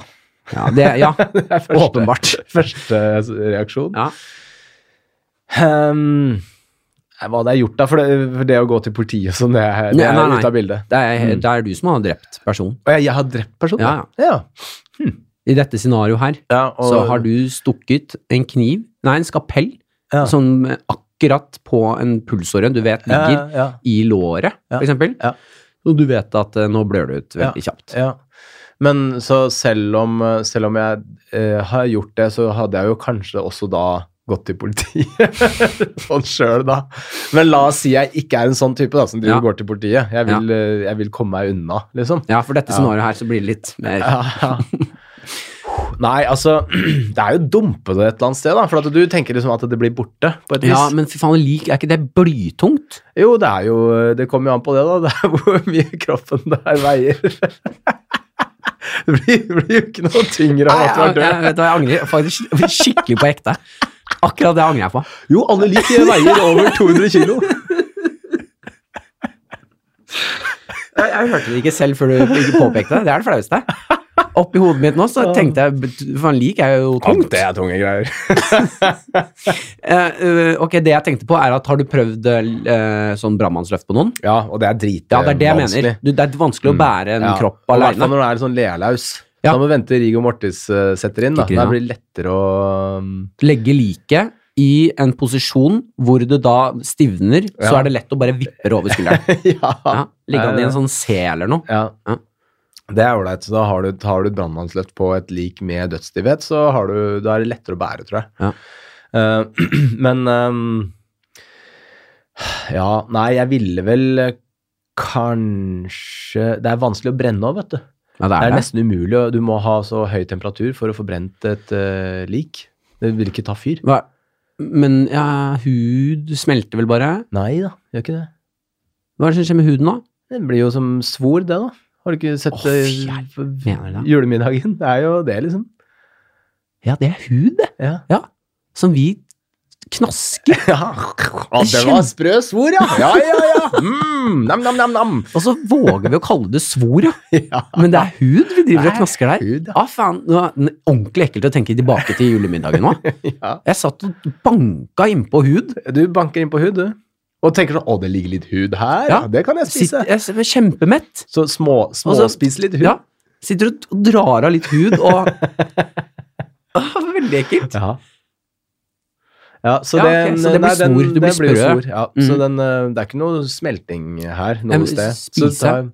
Ja, 0.53 0.69
det, 0.75 0.85
ja. 1.01 1.09
Det 1.35 1.43
er 1.49 1.63
første, 1.65 1.81
åpenbart. 1.83 2.31
Første 2.51 3.01
reaksjon. 3.55 3.97
Ja. 3.99 4.07
Um, 5.59 6.39
hva 7.23 7.39
hadde 7.41 7.53
jeg 7.55 7.61
gjort 7.63 7.75
da? 7.79 7.87
For 7.91 7.99
det, 7.99 8.15
for 8.37 8.47
det 8.49 8.57
å 8.59 8.67
gå 8.69 8.79
til 8.85 8.95
politiet 8.95 9.31
og 9.33 9.37
sånn, 9.37 9.53
det, 9.55 9.63
er- 9.63 9.91
det 9.91 9.99
Nei, 9.99 10.07
er 10.09 10.17
nei, 10.17 10.25
nei. 10.31 10.39
ute 10.39 10.49
av 10.49 10.55
bildet. 10.55 10.87
Det 10.91 10.99
er, 11.03 11.19
Mm. 11.23 11.41
det 11.43 11.51
er 11.51 11.61
du 11.67 11.71
som 11.77 11.91
har 11.91 12.01
drept 12.07 12.39
personen. 12.47 12.73
Og 12.87 12.91
jeg, 12.95 13.03
jeg 13.09 13.15
har 13.19 13.27
drept 13.35 13.53
personen? 13.59 13.83
Ja, 13.83 14.23
ja. 14.23 15.11
I 15.43 15.55
dette 15.59 15.75
scenarioet 15.75 16.21
her 16.21 16.35
ja 16.53 16.61
og, 16.71 16.85
så 16.87 17.01
har 17.09 17.19
du 17.19 17.31
stukket 17.51 18.13
en 18.31 18.45
kniv, 18.47 18.85
nei, 19.03 19.17
en 19.19 19.25
skapell, 19.27 19.73
ja. 20.13 20.23
som 20.29 20.67
akkurat 20.69 21.59
på 21.67 21.83
en 21.99 22.19
pulsåre 22.27 22.69
du 22.73 22.81
vet 22.85 23.05
ligger 23.09 23.49
ja, 23.55 23.67
i 23.83 24.03
låret, 24.07 24.59
Ja. 24.71 24.81
Ja. 24.83 25.33
Og 25.83 25.97
du 25.99 26.05
vet 26.07 26.35
at 26.39 26.55
eh, 26.55 26.69
nå 26.71 26.85
blør 26.87 27.09
det 27.11 27.17
ut 27.23 27.35
veldig 27.41 27.63
kjapt. 27.65 27.97
ja. 27.99 28.13
Men 28.83 29.21
så 29.23 29.45
selv 29.53 29.95
om, 29.95 30.17
selv 30.43 30.67
om 30.67 30.75
jeg 30.75 31.03
eh, 31.31 31.59
har 31.69 31.85
gjort 31.87 32.15
det, 32.19 32.25
så 32.35 32.49
hadde 32.51 32.79
jeg 32.81 32.89
jo 32.91 32.95
kanskje 32.99 33.39
også 33.43 33.69
da 33.71 33.83
gått 34.27 34.45
til 34.47 34.55
politiet. 34.59 35.39
sånn 36.07 36.23
sjøl, 36.27 36.63
da. 36.67 36.81
Men 37.35 37.49
la 37.51 37.65
oss 37.69 37.81
si 37.83 37.93
jeg 37.93 38.11
ikke 38.23 38.39
er 38.41 38.51
en 38.51 38.57
sånn 38.57 38.75
type 38.79 38.95
da, 38.97 39.05
som 39.07 39.19
driver 39.23 39.37
Ja. 39.37 39.43
går 39.45 39.57
til 39.59 39.67
politiet. 39.69 40.11
Jeg 40.15 40.27
vil, 40.29 40.51
ja. 40.51 40.89
jeg 40.89 40.99
vil 41.03 41.11
komme 41.15 41.35
meg 41.37 41.53
unna, 41.53 41.81
liksom. 41.95 42.23
Ja, 42.31 42.41
for 42.43 42.55
dette 42.57 42.71
Ja. 42.73 42.79
scenarioet 42.79 43.03
her 43.07 43.19
så 43.19 43.27
blir 43.29 43.43
det 43.43 43.49
litt 43.53 43.73
mer 43.83 43.99
ja. 44.03 44.53
Nei, 46.01 46.23
altså 46.29 46.61
Det 47.15 47.21
er 47.21 47.35
jo 47.37 47.43
dumpe 47.57 47.93
det 47.97 48.07
et 48.07 48.15
eller 48.15 48.29
annet 48.31 48.39
sted, 48.39 48.55
da. 48.57 48.65
For 48.71 48.81
at 48.81 48.89
du 48.93 49.01
tenker 49.11 49.37
liksom 49.37 49.53
at 49.53 49.65
det 49.69 49.79
blir 49.81 49.93
borte, 49.95 50.33
på 50.49 50.57
et 50.57 50.65
vis. 50.65 50.73
Ja, 50.73 50.87
men 50.95 51.09
fy 51.09 51.19
faen, 51.21 51.37
lik, 51.41 51.69
er 51.69 51.77
ikke 51.77 51.91
det 51.91 51.99
blytungt? 52.17 53.01
Jo, 53.19 53.35
det 53.41 53.49
er 53.49 53.67
jo 53.69 53.77
Det 54.17 54.27
kommer 54.31 54.51
jo 54.51 54.57
an 54.57 54.65
på 54.65 54.75
det, 54.77 54.83
da. 54.89 54.99
Det 55.05 55.13
er 55.13 55.33
hvor 55.35 55.69
mye 55.69 56.01
kroppen 56.05 56.45
der 56.55 56.81
veier. 56.83 57.21
Det 59.03 59.15
blir, 59.15 59.39
blir 59.47 59.73
jo 59.77 59.81
ikke 59.87 60.03
noe 60.05 60.21
tyngre 60.31 60.71
av 60.71 60.81
at 60.83 60.95
du 60.95 61.01
er 61.01 61.05
jeg, 61.07 61.15
død. 61.15 61.23
jeg, 61.23 61.43
vet 61.43 61.55
du, 61.57 61.61
jeg 61.63 61.79
angrer 61.79 62.07
faktisk 62.07 62.55
skikkelig 62.77 63.17
på 63.19 63.29
ekte. 63.29 63.55
Akkurat 64.23 64.57
det 64.57 64.63
angrer 64.63 64.83
jeg 64.85 64.93
på. 64.93 65.03
Jo, 65.33 65.43
alle 65.51 65.69
lik 65.71 65.89
veier 66.07 66.41
over 66.43 66.69
200 66.77 67.09
kilo. 67.15 67.37
Jeg, 70.93 71.09
jeg 71.09 71.29
hørte 71.31 71.49
det 71.49 71.59
ikke 71.63 71.73
selv 71.73 71.97
før 71.99 72.13
du 72.13 72.51
påpekte 72.59 72.99
det. 72.99 73.05
Det 73.07 73.13
er 73.15 73.23
det 73.23 73.27
flaueste. 73.27 73.63
Oppi 74.39 74.61
hodet 74.61 74.81
mitt 74.81 74.95
nå 74.97 75.05
så 75.11 75.27
tenkte 75.35 75.67
jeg 75.67 75.91
faen, 76.21 76.37
lik 76.39 76.61
er 76.63 76.79
jo 76.81 76.95
tungt. 77.03 77.27
det 77.33 77.41
er 77.43 77.53
tunge 77.57 77.77
greier. 77.81 78.09
Eh, 79.83 80.21
øh, 80.23 80.53
ok, 80.63 80.77
det 80.79 80.93
jeg 80.93 81.03
tenkte 81.05 81.25
på, 81.27 81.35
er 81.35 81.51
at 81.53 81.65
har 81.67 81.77
du 81.77 81.83
prøvd 81.89 82.27
uh, 82.31 83.13
sånn 83.19 83.35
brannmannsløft 83.37 83.83
på 83.89 83.95
noen? 83.97 84.13
Ja, 84.23 84.37
og 84.47 84.61
det 84.63 84.69
er 84.69 84.77
dritvanskelig. 84.79 85.11
Ja, 85.11 85.25
det 85.27 85.33
er 85.33 85.39
det 85.41 85.47
jeg 85.49 85.57
vanskelig. 85.59 85.83
mener. 85.89 85.99
Du, 85.99 86.11
det 86.11 86.23
er 86.23 86.37
vanskelig 86.39 86.71
å 86.71 86.77
bære 86.79 87.17
en 87.17 87.25
Ja, 87.27 87.33
kropp 87.41 87.59
og 87.67 87.75
i 87.75 87.83
hvert 87.83 87.99
fall 87.99 88.11
når 88.13 88.21
du 88.21 88.25
er 88.29 88.41
sånn 88.45 88.55
lealaus. 88.57 89.07
Ja. 89.43 89.51
Da 89.51 89.57
må 89.59 89.67
du 89.67 89.73
vente 89.73 89.99
Riggo 89.99 90.23
Mortis 90.23 90.63
uh, 90.71 90.93
setter 90.99 91.27
inn. 91.27 91.35
da. 91.35 91.45
Da 91.51 91.67
blir 91.67 91.83
det 91.83 91.91
lettere 91.91 92.31
å 92.31 92.45
um, 93.03 93.11
Legge 93.43 93.75
liket 93.75 94.31
i 94.63 94.91
en 95.01 95.11
posisjon 95.17 95.81
hvor 95.99 96.23
det 96.29 96.39
da 96.45 96.57
stivner, 96.85 97.47
så 97.57 97.79
er 97.79 97.87
det 97.87 97.95
lett 97.95 98.13
å 98.13 98.19
bare 98.21 98.35
vippe 98.37 98.69
det 98.69 98.77
over 98.77 98.93
skulderen. 98.93 99.41
Ja. 99.57 99.73
Ja, 99.83 100.03
Ligge 100.31 100.45
han 100.47 100.61
i 100.61 100.67
en 100.69 100.75
sånn 100.75 100.91
C 100.91 101.17
eller 101.25 101.49
noe. 101.51 101.67
Ja. 101.67 101.89
Ja. 102.07 102.17
Det 102.91 103.03
er 103.05 103.15
ålreit. 103.15 103.45
Så 103.45 103.53
da 103.55 103.63
har 103.69 103.85
du, 103.85 103.91
tar 103.95 104.23
du 104.25 104.29
et 104.31 104.35
brannmannsløft 104.37 104.91
på 104.99 105.13
et 105.15 105.31
lik 105.31 105.61
med 105.63 105.93
dødsstivhet, 105.93 106.43
så 106.43 106.65
har 106.75 106.89
du, 106.91 106.97
da 107.23 107.37
er 107.37 107.45
det 107.45 107.51
lettere 107.53 107.77
å 107.77 107.81
bære, 107.83 108.07
tror 108.09 108.19
jeg. 108.19 108.29
Ja. 108.43 108.51
Uh, 109.13 109.63
men 110.05 110.23
ehm, 110.27 110.61
Ja, 112.73 113.03
nei, 113.13 113.27
jeg 113.37 113.49
ville 113.51 113.83
vel 113.85 114.21
kanskje 114.97 116.47
Det 116.61 116.69
er 116.71 116.79
vanskelig 116.81 117.11
å 117.13 117.17
brenne 117.17 117.45
av, 117.49 117.59
vet 117.61 117.75
du. 117.75 117.77
Ja, 118.19 118.27
det 118.27 118.29
Det 118.29 118.37
er 118.39 118.45
er 118.47 118.51
det. 118.53 118.57
nesten 118.61 118.81
umulig. 118.81 119.21
Du 119.33 119.39
må 119.45 119.59
ha 119.61 119.75
så 119.85 120.03
høy 120.09 120.23
temperatur 120.29 120.73
for 120.77 120.89
å 120.89 120.95
få 120.97 121.05
brent 121.05 121.45
et 121.49 121.71
uh, 121.73 122.25
lik. 122.29 122.67
Det 123.01 123.13
vil 123.17 123.29
ikke 123.31 123.45
ta 123.45 123.55
fyr. 123.57 123.81
Hva? 123.85 124.01
Men 124.61 125.07
ja, 125.11 125.57
hud 125.63 126.29
smelter 126.37 126.77
vel 126.81 126.89
bare? 126.89 127.23
Nei 127.33 127.61
da, 127.63 127.73
gjør 127.93 128.03
ikke 128.05 128.17
det. 128.19 128.27
Hva 129.17 129.27
er 129.27 129.33
det 129.33 129.39
som 129.39 129.47
skjer 129.49 129.59
med 129.61 129.69
huden 129.69 129.89
da? 129.89 129.95
Det 130.33 130.41
blir 130.49 130.61
jo 130.63 130.69
som 130.73 130.91
svor, 131.05 131.41
det, 131.45 131.57
da. 131.57 131.69
Har 132.03 132.11
du 132.11 132.19
ikke 132.19 132.37
sett 132.41 132.53
oh, 132.53 134.03
julemiddagen? 134.03 134.75
Det 134.79 134.87
er 134.89 135.05
jo 135.05 135.13
det, 135.23 135.37
liksom. 135.45 135.67
Ja, 136.83 136.97
det 136.99 137.13
er 137.13 137.19
hud, 137.29 137.53
det. 137.59 137.69
Ja. 137.79 137.97
Ja. 138.11 138.25
Som 138.75 138.91
vi 138.95 139.13
knasker. 139.93 140.57
Ja, 141.53 141.61
det 141.69 141.81
var 141.85 142.01
sprø 142.07 142.37
svor, 142.41 142.73
ja. 142.73 142.83
Ja, 142.97 143.11
ja, 143.21 143.33
ja. 143.51 143.67
Mm, 143.77 144.39
nam, 144.47 144.63
nam, 144.65 144.77
nam, 144.79 144.93
nam. 144.95 145.11
Og 145.35 145.43
så 145.45 145.53
våger 145.69 146.09
vi 146.09 146.17
å 146.17 146.23
kalle 146.23 146.49
det 146.51 146.63
svor, 146.65 147.05
ja. 147.05 147.13
Ja. 147.53 147.61
Men 147.77 147.93
det 147.93 148.01
er 148.01 148.13
hud 148.17 148.55
vi 148.57 148.63
driver 148.71 148.87
og 148.87 148.89
er 148.89 148.97
knasker 148.97 149.31
der. 149.31 149.43
hud, 149.45 149.69
ja. 149.69 149.75
Ah, 149.77 149.89
faen. 149.89 150.23
Det 150.25 150.35
var 150.35 150.55
ordentlig 150.89 151.27
ekkelt 151.27 151.47
å 151.49 151.53
tenke 151.53 151.77
tilbake 151.77 152.17
til 152.17 152.33
julemiddagen 152.33 152.83
nå. 152.87 152.95
ja. 153.29 153.53
Jeg 153.69 153.79
satt 153.79 154.07
og 154.07 154.29
banka 154.45 155.07
innpå 155.13 155.43
hud. 155.45 155.75
Du 155.93 156.03
banker 156.15 156.43
inn 156.43 156.51
på 156.53 156.61
hud, 156.63 156.81
du. 156.81 157.02
Og 157.43 157.51
tenker 157.55 157.75
sånn 157.77 157.89
Å, 157.91 157.97
det 157.99 158.09
ligger 158.13 158.31
litt 158.37 158.45
hud 158.51 158.75
her. 158.79 159.09
Ja, 159.11 159.21
det 159.27 159.41
kan 159.45 159.57
jeg 159.59 159.67
spise. 159.67 160.03
Jeg 160.07 160.21
er 160.31 160.47
kjempemett. 160.47 161.25
Så 161.27 161.43
små, 161.51 161.89
små 161.91 162.15
så- 162.15 162.23
småspis 162.29 162.59
litt 162.63 162.77
hud. 162.79 162.85
Ja. 162.87 162.97
Sitter 163.43 163.73
og 163.73 164.03
drar 164.07 164.45
av 164.47 164.51
litt 164.55 164.69
hud 164.71 164.95
og 164.99 165.27
Veldig 167.13 167.39
ekkelt. 167.43 167.75
Ja. 167.77 167.97
Ja, 169.63 169.77
så, 169.87 169.97
Ja, 169.97 170.03
den, 170.03 170.33
ok, 170.33 170.39
så 170.43 170.51
det 170.51 170.59
blir 170.59 170.67
nei, 170.67 170.75
den, 170.75 170.95
du 171.13 171.19
blir 171.23 171.31
sprø. 171.37 171.53
svor, 171.55 171.85
Ja, 171.87 172.01
Så 172.19 172.33
Mm. 172.35 172.39
den, 172.41 172.59
eh, 172.59 172.87
det 172.93 172.97
er 172.99 173.05
ikke 173.07 173.19
noe 173.21 173.43
smelting 173.47 174.07
her 174.27 174.59
noe 174.63 174.85
sted. 174.85 175.13
Så 175.15 175.47
det 175.47 175.57
tar, 175.59 175.87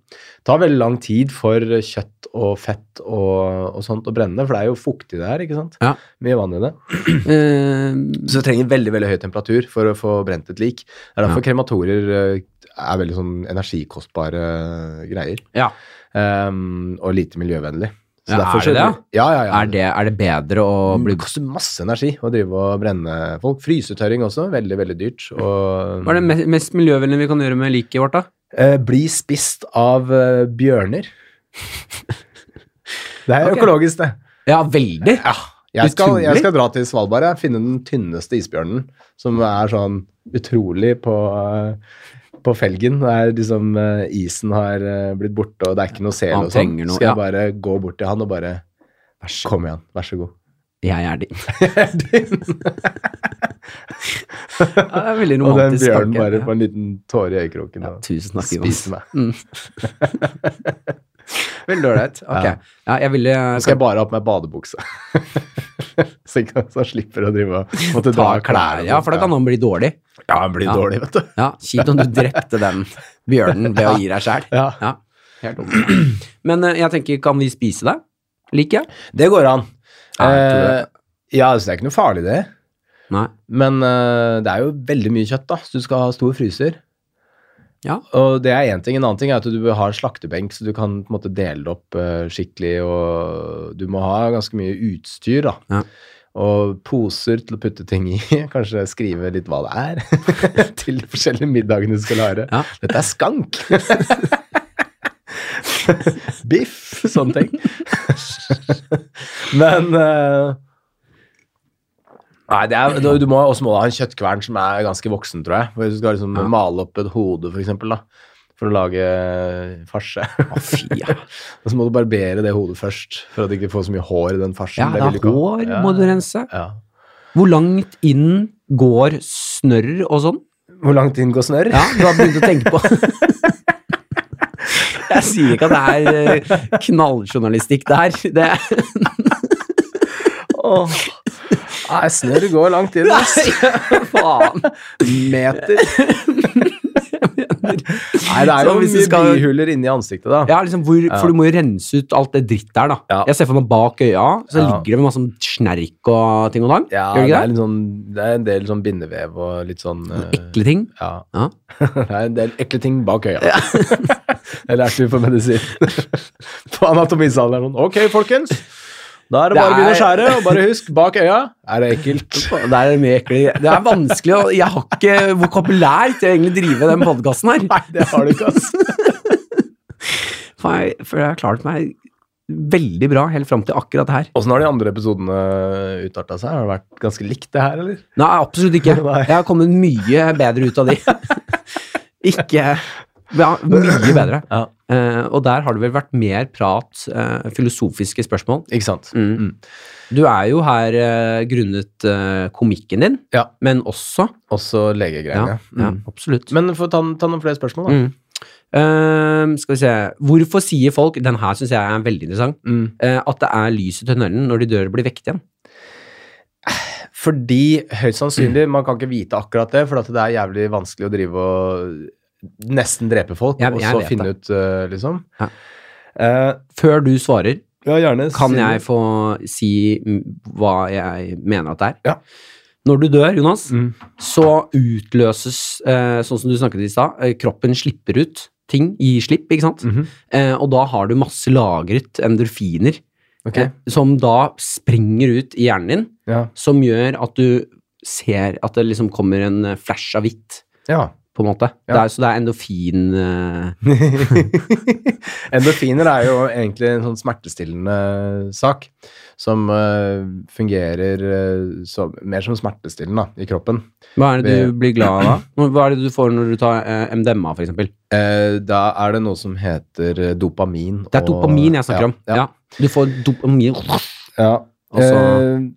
tar 0.43 0.57
veldig 0.63 0.77
lang 0.79 0.97
tid 0.99 1.31
for 1.31 1.59
kjøtt 1.61 2.29
og 2.33 2.57
fett 2.57 3.01
og, 3.05 3.75
og 3.77 3.83
sånt 3.85 4.05
å 4.09 4.13
brenne, 4.13 4.41
for 4.45 4.53
det 4.57 4.61
er 4.63 4.69
jo 4.71 4.75
fuktig 4.75 5.17
det 5.21 5.27
her, 5.29 5.39
ikke 5.45 5.55
sant? 5.57 5.77
Ja. 5.81 5.95
Mye 6.21 6.35
vann 6.41 6.53
i 6.57 6.63
det. 6.65 6.73
Eh, 7.29 7.93
Så 8.25 8.41
det 8.41 8.45
trenger 8.49 8.67
veldig 8.73 8.91
veldig 8.91 9.09
høy 9.13 9.17
temperatur 9.21 9.67
for 9.69 9.85
å 9.85 9.95
få 9.97 10.25
brent 10.25 10.49
et 10.49 10.59
lik. 10.59 10.83
Det 10.85 11.17
er 11.21 11.27
derfor 11.27 11.41
krematorier 11.45 12.09
eh, 12.09 12.41
er 12.79 12.97
veldig 12.97 13.15
sånn 13.17 13.33
energikostbare 13.49 15.07
greier. 15.09 15.37
ja. 15.53 15.69
Um, 16.15 16.97
og 17.05 17.13
lite 17.13 17.37
miljøvennlig. 17.37 17.91
Så 18.29 18.37
Ja, 18.37 18.45
er 18.45 18.61
det 18.61 18.73
det? 18.75 18.87
Ja, 19.17 19.27
ja, 19.33 19.43
ja. 19.47 19.53
Er, 19.59 19.69
det, 19.73 19.83
er 19.89 20.09
det 20.09 20.15
bedre 20.19 20.63
å 20.63 20.73
bli 21.01 21.15
Det 21.15 21.23
koster 21.23 21.45
masse 21.45 21.81
energi 21.85 22.11
å 22.21 22.31
drive 22.33 22.59
og 22.63 22.81
brenne 22.83 23.15
folk. 23.43 23.61
Frysetørring 23.65 24.25
også, 24.27 24.49
veldig, 24.53 24.77
veldig 24.83 24.97
dyrt. 24.99 25.25
Og 25.35 26.05
Hva 26.05 26.13
er 26.13 26.19
det 26.19 26.25
me- 26.29 26.49
mest 26.57 26.77
miljøvennlige 26.77 27.23
vi 27.25 27.29
kan 27.31 27.41
gjøre 27.45 27.57
med 27.59 27.73
liket 27.73 28.03
vårt, 28.03 28.17
da? 28.19 28.23
Eh, 28.53 28.77
bli 28.81 29.03
spist 29.11 29.65
av 29.77 30.11
eh, 30.13 30.45
bjørner. 30.45 31.09
Det 33.29 33.35
er 33.35 33.45
okay. 33.45 33.59
økologisk, 33.59 33.99
det. 34.01 34.13
Ja, 34.49 34.63
veldig. 34.65 35.19
Ja. 35.21 35.35
Jeg 35.77 35.93
skal, 35.93 36.15
jeg 36.23 36.39
skal 36.41 36.53
dra 36.55 36.65
til 36.73 36.85
Svalbard 36.89 37.27
og 37.27 37.41
finne 37.41 37.59
den 37.61 37.75
tynneste 37.85 38.39
isbjørnen, 38.39 38.87
som 39.21 39.37
er 39.45 39.69
sånn 39.69 39.99
utrolig 40.33 40.95
på, 41.03 41.13
eh, 41.37 41.99
på 42.45 42.55
felgen. 42.57 43.01
Der 43.03 43.27
er 43.27 43.35
liksom 43.35 43.77
eh, 43.79 44.05
Isen 44.21 44.55
har 44.55 44.81
eh, 44.81 45.13
blitt 45.19 45.35
borte, 45.37 45.69
og 45.69 45.77
det 45.77 45.85
er 45.85 45.93
ikke 45.93 46.07
noe 46.07 46.15
sel 46.15 46.35
og 46.39 46.51
sånn. 46.53 46.75
noe, 46.79 46.97
Skal 46.97 47.09
jeg 47.09 47.13
ja. 47.13 47.19
bare 47.19 47.45
gå 47.53 47.77
bort 47.83 47.99
til 48.01 48.11
han 48.11 48.25
og 48.25 48.31
bare 48.31 48.57
Kom 49.49 49.65
igjen, 49.67 49.81
vær 49.91 50.05
så 50.07 50.15
god. 50.15 50.29
Jeg 50.87 51.03
er 51.03 51.17
din. 51.19 51.35
Ja, 54.59 54.65
det 54.65 55.09
er 55.11 55.17
veldig 55.19 55.37
og 55.43 55.59
den 55.59 55.77
bjørnen 55.79 56.13
bare 56.17 56.41
får 56.43 56.51
en 56.55 56.61
liten 56.63 56.87
tåre 57.11 57.35
i 57.35 57.37
øyekroken 57.45 57.81
ja, 57.85 57.89
og 57.93 57.97
Tusen 58.03 58.35
takk, 58.39 58.49
spiser 58.49 58.89
meg. 58.95 59.03
Veldig 61.69 61.89
ålreit. 61.91 62.21
Ok. 62.29 62.45
Ja. 62.47 62.53
Ja, 62.89 62.95
jeg 63.03 63.11
ville 63.13 63.33
Nå 63.37 63.61
skal 63.61 63.75
jeg 63.75 63.81
bare 63.81 64.01
ha 64.01 64.07
på 64.09 64.15
meg 64.15 64.23
badebukse. 64.25 64.79
så, 66.29 66.41
ikke, 66.41 66.63
så 66.73 66.85
slipper 66.87 67.27
å 67.27 67.31
drive 67.35 67.61
og 67.63 67.75
måtte 67.93 68.13
ta 68.15 68.29
klær, 68.45 68.81
ja, 68.87 68.99
for 69.05 69.13
da 69.13 69.21
kan 69.21 69.33
han 69.35 69.45
bli 69.45 69.59
dårlig. 69.61 69.91
Ja, 70.25 70.39
han 70.43 70.53
blir 70.55 70.67
Ja. 70.69 70.75
dårlig, 70.77 71.01
vet 71.03 71.17
du. 71.19 71.21
Ja, 71.37 71.49
Kjipt 71.61 71.91
om 71.93 71.99
du 71.99 72.05
drepte 72.19 72.61
den 72.61 72.85
bjørnen 73.29 73.75
ved 73.77 73.89
å 73.91 73.95
gi 73.99 74.09
deg 74.11 74.25
sjæl. 74.25 74.47
Ja. 74.55 74.67
Ja, 74.81 74.93
helt 75.43 75.61
dumt. 75.61 76.29
Men 76.49 76.63
eh, 76.69 76.79
jeg 76.81 76.93
tenker, 76.97 77.21
kan 77.29 77.37
vi 77.41 77.49
spise 77.53 77.85
det? 77.89 77.97
Liker 78.57 78.81
jeg? 78.81 78.99
Det 79.21 79.29
går 79.29 79.45
an. 79.51 79.67
Ja, 80.19 80.29
jeg 80.33 80.47
det. 80.49 80.71
Eh, 80.79 80.85
ja, 81.39 81.51
altså, 81.53 81.67
det 81.69 81.73
er 81.75 81.77
ikke 81.79 81.89
noe 81.91 81.93
farlig, 81.99 82.25
det. 82.25 82.39
Nei. 83.13 83.25
Men 83.61 83.79
uh, 83.81 84.37
det 84.45 84.49
er 84.51 84.63
jo 84.65 84.73
veldig 84.85 85.11
mye 85.13 85.25
kjøtt, 85.29 85.45
da, 85.49 85.57
så 85.65 85.77
du 85.79 85.85
skal 85.85 86.03
ha 86.07 86.11
stor 86.13 86.33
fryser. 86.37 86.75
Ja. 87.87 88.01
Og 88.17 88.41
det 88.43 88.51
er 88.51 88.73
én 88.73 88.81
ting. 88.83 88.97
En 88.97 89.05
annen 89.07 89.19
ting 89.21 89.31
er 89.31 89.37
at 89.39 89.47
du 89.47 89.61
bør 89.63 89.77
ha 89.79 89.85
en 89.89 89.95
slaktebenk, 89.95 90.51
så 90.55 90.65
du 90.67 90.73
kan 90.75 91.03
på 91.05 91.09
en 91.11 91.15
måte 91.15 91.31
dele 91.31 91.63
det 91.63 91.71
opp 91.71 91.95
uh, 91.95 92.27
skikkelig, 92.31 92.75
og 92.83 92.99
du 93.79 93.85
må 93.91 93.99
ha 94.03 94.31
ganske 94.35 94.55
mye 94.59 94.75
utstyr, 94.91 95.41
da. 95.47 95.53
Ja. 95.71 95.81
Og 96.39 96.83
poser 96.85 97.37
til 97.41 97.55
å 97.55 97.61
putte 97.61 97.83
ting 97.87 98.07
i. 98.11 98.19
Kanskje 98.53 98.87
skrive 98.89 99.31
litt 99.33 99.49
hva 99.51 99.59
det 99.65 99.73
er 99.79 99.95
til 100.81 100.95
de 101.01 101.07
forskjellige 101.09 101.49
middagene 101.49 101.97
du 101.97 102.01
skal 102.03 102.17
lage. 102.23 102.43
Ja. 102.51 102.61
Dette 102.83 102.97
er 102.99 103.07
skank! 103.07 103.51
Biff! 106.51 106.75
Sånne 107.09 107.33
ting. 107.39 107.51
Men 109.57 109.83
eh, 109.95 110.47
Nei, 112.49 112.63
det 112.71 112.77
er, 112.79 112.95
du, 113.03 113.09
du 113.21 113.27
må 113.29 113.37
også 113.45 113.61
må 113.67 113.75
ha 113.77 113.83
en 113.85 113.93
kjøttkvern 113.93 114.41
som 114.45 114.57
er 114.57 114.81
ganske 114.87 115.11
voksen, 115.13 115.43
tror 115.45 115.55
jeg. 115.59 115.67
Hvis 115.77 115.93
du 115.93 115.99
skal 116.01 116.15
liksom 116.17 116.33
Ja. 116.39 116.47
male 116.49 116.81
opp 116.87 116.97
et 116.97 117.11
hode, 117.13 117.51
for 117.53 117.59
eksempel, 117.61 117.93
da. 117.93 117.99
For 118.59 118.67
å 118.67 118.73
lage 118.75 119.03
farse. 119.87 120.25
Å, 120.43 120.59
fy, 120.59 120.81
ja. 120.99 121.13
Og 121.63 121.69
så 121.71 121.75
må 121.79 121.85
du 121.87 121.93
barbere 121.95 122.41
det 122.43 122.51
hodet 122.55 122.75
først, 122.81 123.21
for 123.35 123.45
at 123.45 123.49
du 123.53 123.55
ikke 123.59 123.69
får 123.71 123.85
så 123.87 123.93
mye 123.95 124.03
hår 124.09 124.33
i 124.35 124.41
den 124.41 124.53
farsen. 124.57 124.81
ja, 124.83 124.89
Det 124.91 125.21
det 125.21 125.23
ha. 125.23 125.31
hår 125.37 125.63
Ja. 125.69 125.81
må 125.85 125.93
du 125.95 126.01
rense. 126.09 126.41
Ja. 126.51 126.65
Hvor 127.37 127.47
langt 127.47 127.95
inn 128.01 128.49
går 128.75 129.19
snørr 129.23 130.01
og 130.09 130.19
sånn? 130.25 130.39
Hvor 130.83 130.93
langt 130.97 131.17
inn 131.21 131.31
går 131.35 131.43
snørr? 131.45 131.69
Ja, 131.71 131.83
du 131.95 132.03
har 132.07 132.13
begynt 132.17 132.39
å 132.39 132.45
tenke 132.49 132.71
på 132.73 132.79
Jeg 135.09 135.23
sier 135.25 135.55
ikke 135.55 135.67
at 135.67 135.73
det 135.73 135.79
er 135.89 136.77
knalljournalistikk, 136.85 137.83
knalljournalistikk 137.85 137.87
der. 137.89 138.09
Det 138.33 138.49
Åh. 140.59 140.91
Nei, 141.89 142.07
snørr 142.13 142.47
går 142.53 142.69
langt 142.75 142.95
inn. 142.99 143.09
ass. 143.11 143.37
Faen. 144.13 144.61
Meter. 145.33 145.77
Nei, 147.59 148.43
det 148.45 148.53
er 148.53 148.67
jo 148.67 148.73
mye 148.79 149.03
skal- 149.05 149.27
bihuler 149.35 149.69
inni 149.73 149.89
ansiktet, 149.91 150.29
da. 150.31 150.45
Ja, 150.49 150.59
liksom 150.63 150.83
hvor, 150.85 151.01
For 151.19 151.27
du 151.27 151.33
må 151.37 151.45
jo 151.47 151.53
rense 151.57 151.99
ut 152.01 152.13
alt 152.13 152.31
det 152.33 152.45
dritt 152.47 152.71
der, 152.73 152.87
da. 152.93 152.97
Ja. 153.09 153.23
Jeg 153.27 153.35
ser 153.35 153.45
for 153.49 153.53
meg 153.59 153.67
bak 153.69 153.97
øya, 154.05 154.25
så 154.49 154.57
Ja. 154.59 154.65
ligger 154.69 154.83
det 154.85 154.99
med 154.99 155.05
masse 155.07 155.19
sånn 155.19 155.33
snerk 155.39 156.07
og 156.07 156.51
ting 156.53 156.63
og 156.63 156.69
tang. 156.69 156.85
Ja, 156.91 157.13
det 157.13 157.27
det 157.27 157.35
er, 157.35 157.55
sånn, 157.55 158.13
det 158.13 158.23
er 158.23 158.33
en 158.35 158.43
del 158.43 158.65
sånn 158.65 158.83
bindevev 158.83 159.37
og 159.37 159.67
litt 159.67 159.79
sånn 159.79 160.07
Noen 160.07 160.31
Ekle 160.33 160.63
ting. 160.63 160.87
Ja. 161.01 161.23
Ja. 161.33 161.49
det 161.79 162.09
er 162.11 162.25
en 162.25 162.33
del 162.33 162.51
ekle 162.57 162.79
ting 162.81 163.03
bak 163.05 163.25
øya. 163.25 163.39
det 164.67 164.77
lærte 164.77 164.97
vi 164.97 165.07
på 165.07 165.19
medisin. 165.21 165.59
på 166.73 166.87
er 166.89 167.61
sånn 167.61 167.75
Ok, 167.75 167.97
folkens. 168.09 168.51
Da 169.29 169.43
er 169.45 169.53
det 169.53 169.59
bare 169.59 169.69
å 169.69 169.75
begynne 169.77 169.93
å 169.93 169.97
skjære, 169.99 170.27
og 170.33 170.45
bare 170.47 170.61
husk, 170.65 170.87
bak 170.97 171.17
øya 171.21 171.37
er 171.69 171.83
det 171.83 171.89
ekkelt. 171.99 172.37
Det 172.71 172.79
er 172.79 172.95
mye 172.97 173.17
ekkelt. 173.19 173.59
Det 173.61 173.69
er 173.69 173.83
vanskelig, 173.85 174.35
og 174.39 174.53
jeg 174.57 174.73
har 174.73 174.85
ikke 174.97 175.17
vokabulær 175.43 176.15
til 176.17 176.29
å 176.29 176.31
egentlig 176.33 176.53
drive 176.57 176.89
den 176.89 177.05
podkasten 177.05 177.51
her. 177.53 177.65
Nei, 177.69 177.81
det 177.93 178.07
har 178.09 178.25
du 178.25 178.33
ikke, 178.33 178.49
ass. 178.49 178.71
For 180.59 180.75
jeg, 180.75 181.05
for 181.07 181.21
jeg 181.21 181.23
har 181.23 181.37
klart 181.39 181.61
meg 181.63 181.93
veldig 182.49 183.07
bra 183.13 183.21
helt 183.31 183.47
fram 183.47 183.61
til 183.63 183.77
akkurat 183.79 184.09
det 184.09 184.15
her. 184.17 184.25
Åssen 184.35 184.51
har 184.51 184.59
de 184.59 184.67
andre 184.67 184.91
episodene 184.91 185.37
utarta 186.03 186.35
seg? 186.41 186.51
Har 186.51 186.65
det 186.65 186.71
vært 186.73 187.03
ganske 187.05 187.27
likt, 187.29 187.47
det 187.55 187.61
her, 187.63 187.77
eller? 187.79 188.01
Nei, 188.19 188.29
absolutt 188.41 188.75
ikke. 188.81 188.97
Jeg 189.29 189.31
har 189.37 189.45
kommet 189.47 189.71
mye 189.71 190.25
bedre 190.35 190.67
ut 190.67 190.81
av 190.83 190.89
de. 190.91 190.97
ikke 192.33 192.65
ja, 193.37 193.57
Mye 193.63 194.13
bedre. 194.15 194.41
Ja. 194.51 194.65
Uh, 194.89 195.27
og 195.37 195.43
der 195.45 195.61
har 195.61 195.75
det 195.77 195.83
vel 195.83 195.91
vært 195.93 196.07
mer 196.17 196.47
prat, 196.49 196.89
uh, 197.13 197.45
filosofiske 197.53 198.23
spørsmål. 198.25 198.63
Ikke 198.73 198.87
sant? 198.87 199.11
Mm. 199.13 199.35
Mm. 199.37 199.51
Du 200.17 200.23
er 200.25 200.47
jo 200.49 200.63
her 200.65 200.95
uh, 200.97 201.43
grunnet 201.45 202.07
komikken 202.57 203.05
din, 203.05 203.19
Ja. 203.35 203.43
men 203.61 203.83
også 203.85 204.25
Også 204.49 204.87
Ja, 204.89 204.97
legegreiene. 204.97 205.59
ja 205.77 205.91
Mm. 205.91 206.01
absolutt. 206.09 206.51
Men 206.57 206.73
få 206.73 206.89
ta, 206.89 207.03
ta 207.21 207.27
noen 207.29 207.41
flere 207.43 207.53
spørsmål, 207.59 207.85
da. 207.85 207.99
Mm. 207.99 209.57
Skal 209.61 209.75
vi 209.75 209.79
se 209.81 209.93
Hvorfor 210.21 210.61
sier 210.61 210.91
folk 210.93 211.15
Den 211.21 211.35
her 211.41 211.53
syns 211.57 211.71
jeg 211.73 211.81
er 211.81 212.03
veldig 212.05 212.27
interessant. 212.29 212.57
Mm. 212.65 212.91
at 213.01 213.39
det 213.41 213.49
er 213.53 213.69
lys 213.73 214.01
i 214.01 214.05
tunnelen 214.05 214.47
når 214.49 214.59
de 214.59 214.65
dør 214.73 214.85
og 214.89 214.93
blir 214.97 215.05
vekket 215.05 215.27
igjen. 215.29 215.41
Fordi 217.19 217.83
høyst 217.99 218.21
sannsynlig, 218.21 218.67
man 218.71 218.85
kan 218.87 218.95
ikke 218.97 219.09
vite 219.11 219.35
akkurat 219.37 219.71
det, 219.73 219.85
for 219.89 219.99
at 219.99 220.07
det 220.07 220.21
er 220.21 220.35
jævlig 220.37 220.69
vanskelig 220.71 221.07
å 221.07 221.11
drive 221.11 221.35
og 221.35 222.09
nesten 222.65 223.09
drepe 223.09 223.35
folk, 223.35 223.59
Jeg- 223.59 223.73
og 223.73 223.81
så 223.81 224.01
finne 224.07 224.23
det. 224.23 224.35
ut, 224.37 224.49
uh, 224.49 224.87
liksom. 224.91 225.23
Ja. 225.39 225.49
Uh, 226.19 226.53
Før 226.75 227.03
du 227.03 227.11
svarer, 227.19 227.59
ja, 227.85 227.95
gjerne. 227.99 228.31
kan 228.33 228.49
si 228.51 228.55
jeg 228.57 228.81
få 228.81 229.47
si 229.47 229.99
mm, 230.05 230.23
hva 230.57 230.89
jeg 230.91 231.37
mener 231.43 231.71
at 231.71 231.77
det 231.79 231.87
er? 231.87 231.95
Ja. 232.05 232.15
Når 232.87 232.99
du 233.01 233.07
dør, 233.09 233.35
Jonas, 233.35 233.69
Mm. 233.71 233.93
så 234.19 234.69
utløses, 234.73 235.81
uh, 235.85 236.21
sånn 236.23 236.39
som 236.39 236.49
du 236.49 236.57
snakket 236.57 236.81
i 236.85 236.87
stad, 236.91 237.37
kroppen 237.39 237.75
slipper 237.75 238.17
ut 238.23 238.49
ting, 238.69 238.95
gir 239.01 239.19
slipp, 239.21 239.47
ikke 239.49 239.61
sant? 239.65 239.83
Mhm. 239.83 240.07
eh, 240.31 240.53
og 240.53 240.69
da 240.69 240.85
har 240.85 241.07
du 241.07 241.15
masse 241.15 241.47
lagret 241.49 242.19
endorfiner, 242.21 242.99
Ok. 243.47 243.57
eh, 243.57 243.69
som 243.89 244.15
da 244.17 244.51
springer 244.59 245.39
ut 245.39 245.55
i 245.55 245.65
hjernen 245.65 245.87
din, 245.87 246.07
Ja. 246.27 246.47
som 246.53 246.79
gjør 246.79 247.19
at 247.19 247.33
du 247.35 247.65
ser 248.05 248.57
at 248.61 248.73
det 248.75 248.85
liksom 248.85 249.09
kommer 249.09 249.41
en 249.41 249.75
flash 249.75 250.13
av 250.15 250.21
hvitt, 250.23 250.61
ja. 250.87 251.09
På 251.39 251.45
en 251.45 251.49
måte. 251.53 251.69
Ja. 251.87 251.93
Det 251.95 252.01
er, 252.01 252.11
så 252.13 252.23
det 252.23 252.29
er 252.29 252.41
endorfin... 252.43 253.07
Eh, 255.49 255.55
Endorfiner 255.55 256.07
er 256.11 256.25
jo 256.27 256.35
egentlig 256.47 256.89
en 256.91 257.05
sånn 257.07 257.17
smertestillende 257.19 257.95
sak, 258.55 258.85
som 259.39 259.65
uh, 259.71 260.21
fungerer 260.53 261.23
uh, 261.23 261.81
så, 261.89 262.09
mer 262.21 262.45
som 262.45 262.57
smertestillende 262.59 263.25
da, 263.25 263.43
i 263.43 263.47
kroppen. 263.49 263.81
hva 264.19 264.35
er 264.35 264.43
det 264.45 264.55
du 264.69 264.75
blir 264.79 264.93
glad 264.97 265.19
av 265.19 265.25
da? 265.25 265.67
Hva 265.73 265.87
er 265.87 265.95
det 265.95 266.05
du 266.05 266.13
får 266.13 266.33
når 266.35 266.53
du 266.53 266.59
tar 266.61 266.81
uh, 266.85 267.15
MDMA, 267.17 267.55
eksempel? 267.65 267.91
Eh, 268.13 268.59
da 268.65 268.83
er 269.05 269.17
det 269.17 269.23
noe 269.25 269.37
som 269.39 269.55
heter 269.59 270.33
dopamin. 270.39 271.03
Det 271.09 271.21
er 271.21 271.25
og- 271.25 271.33
dopamin 271.33 271.79
jeg 271.79 271.87
snakker 271.89 272.07
ja, 272.07 272.11
om. 272.11 272.15
Ja. 272.29 272.47
Du 272.79 272.89
får 272.91 273.13
dopamin 273.27 273.77
Ja. 274.37 274.53
Altså- 274.89 275.69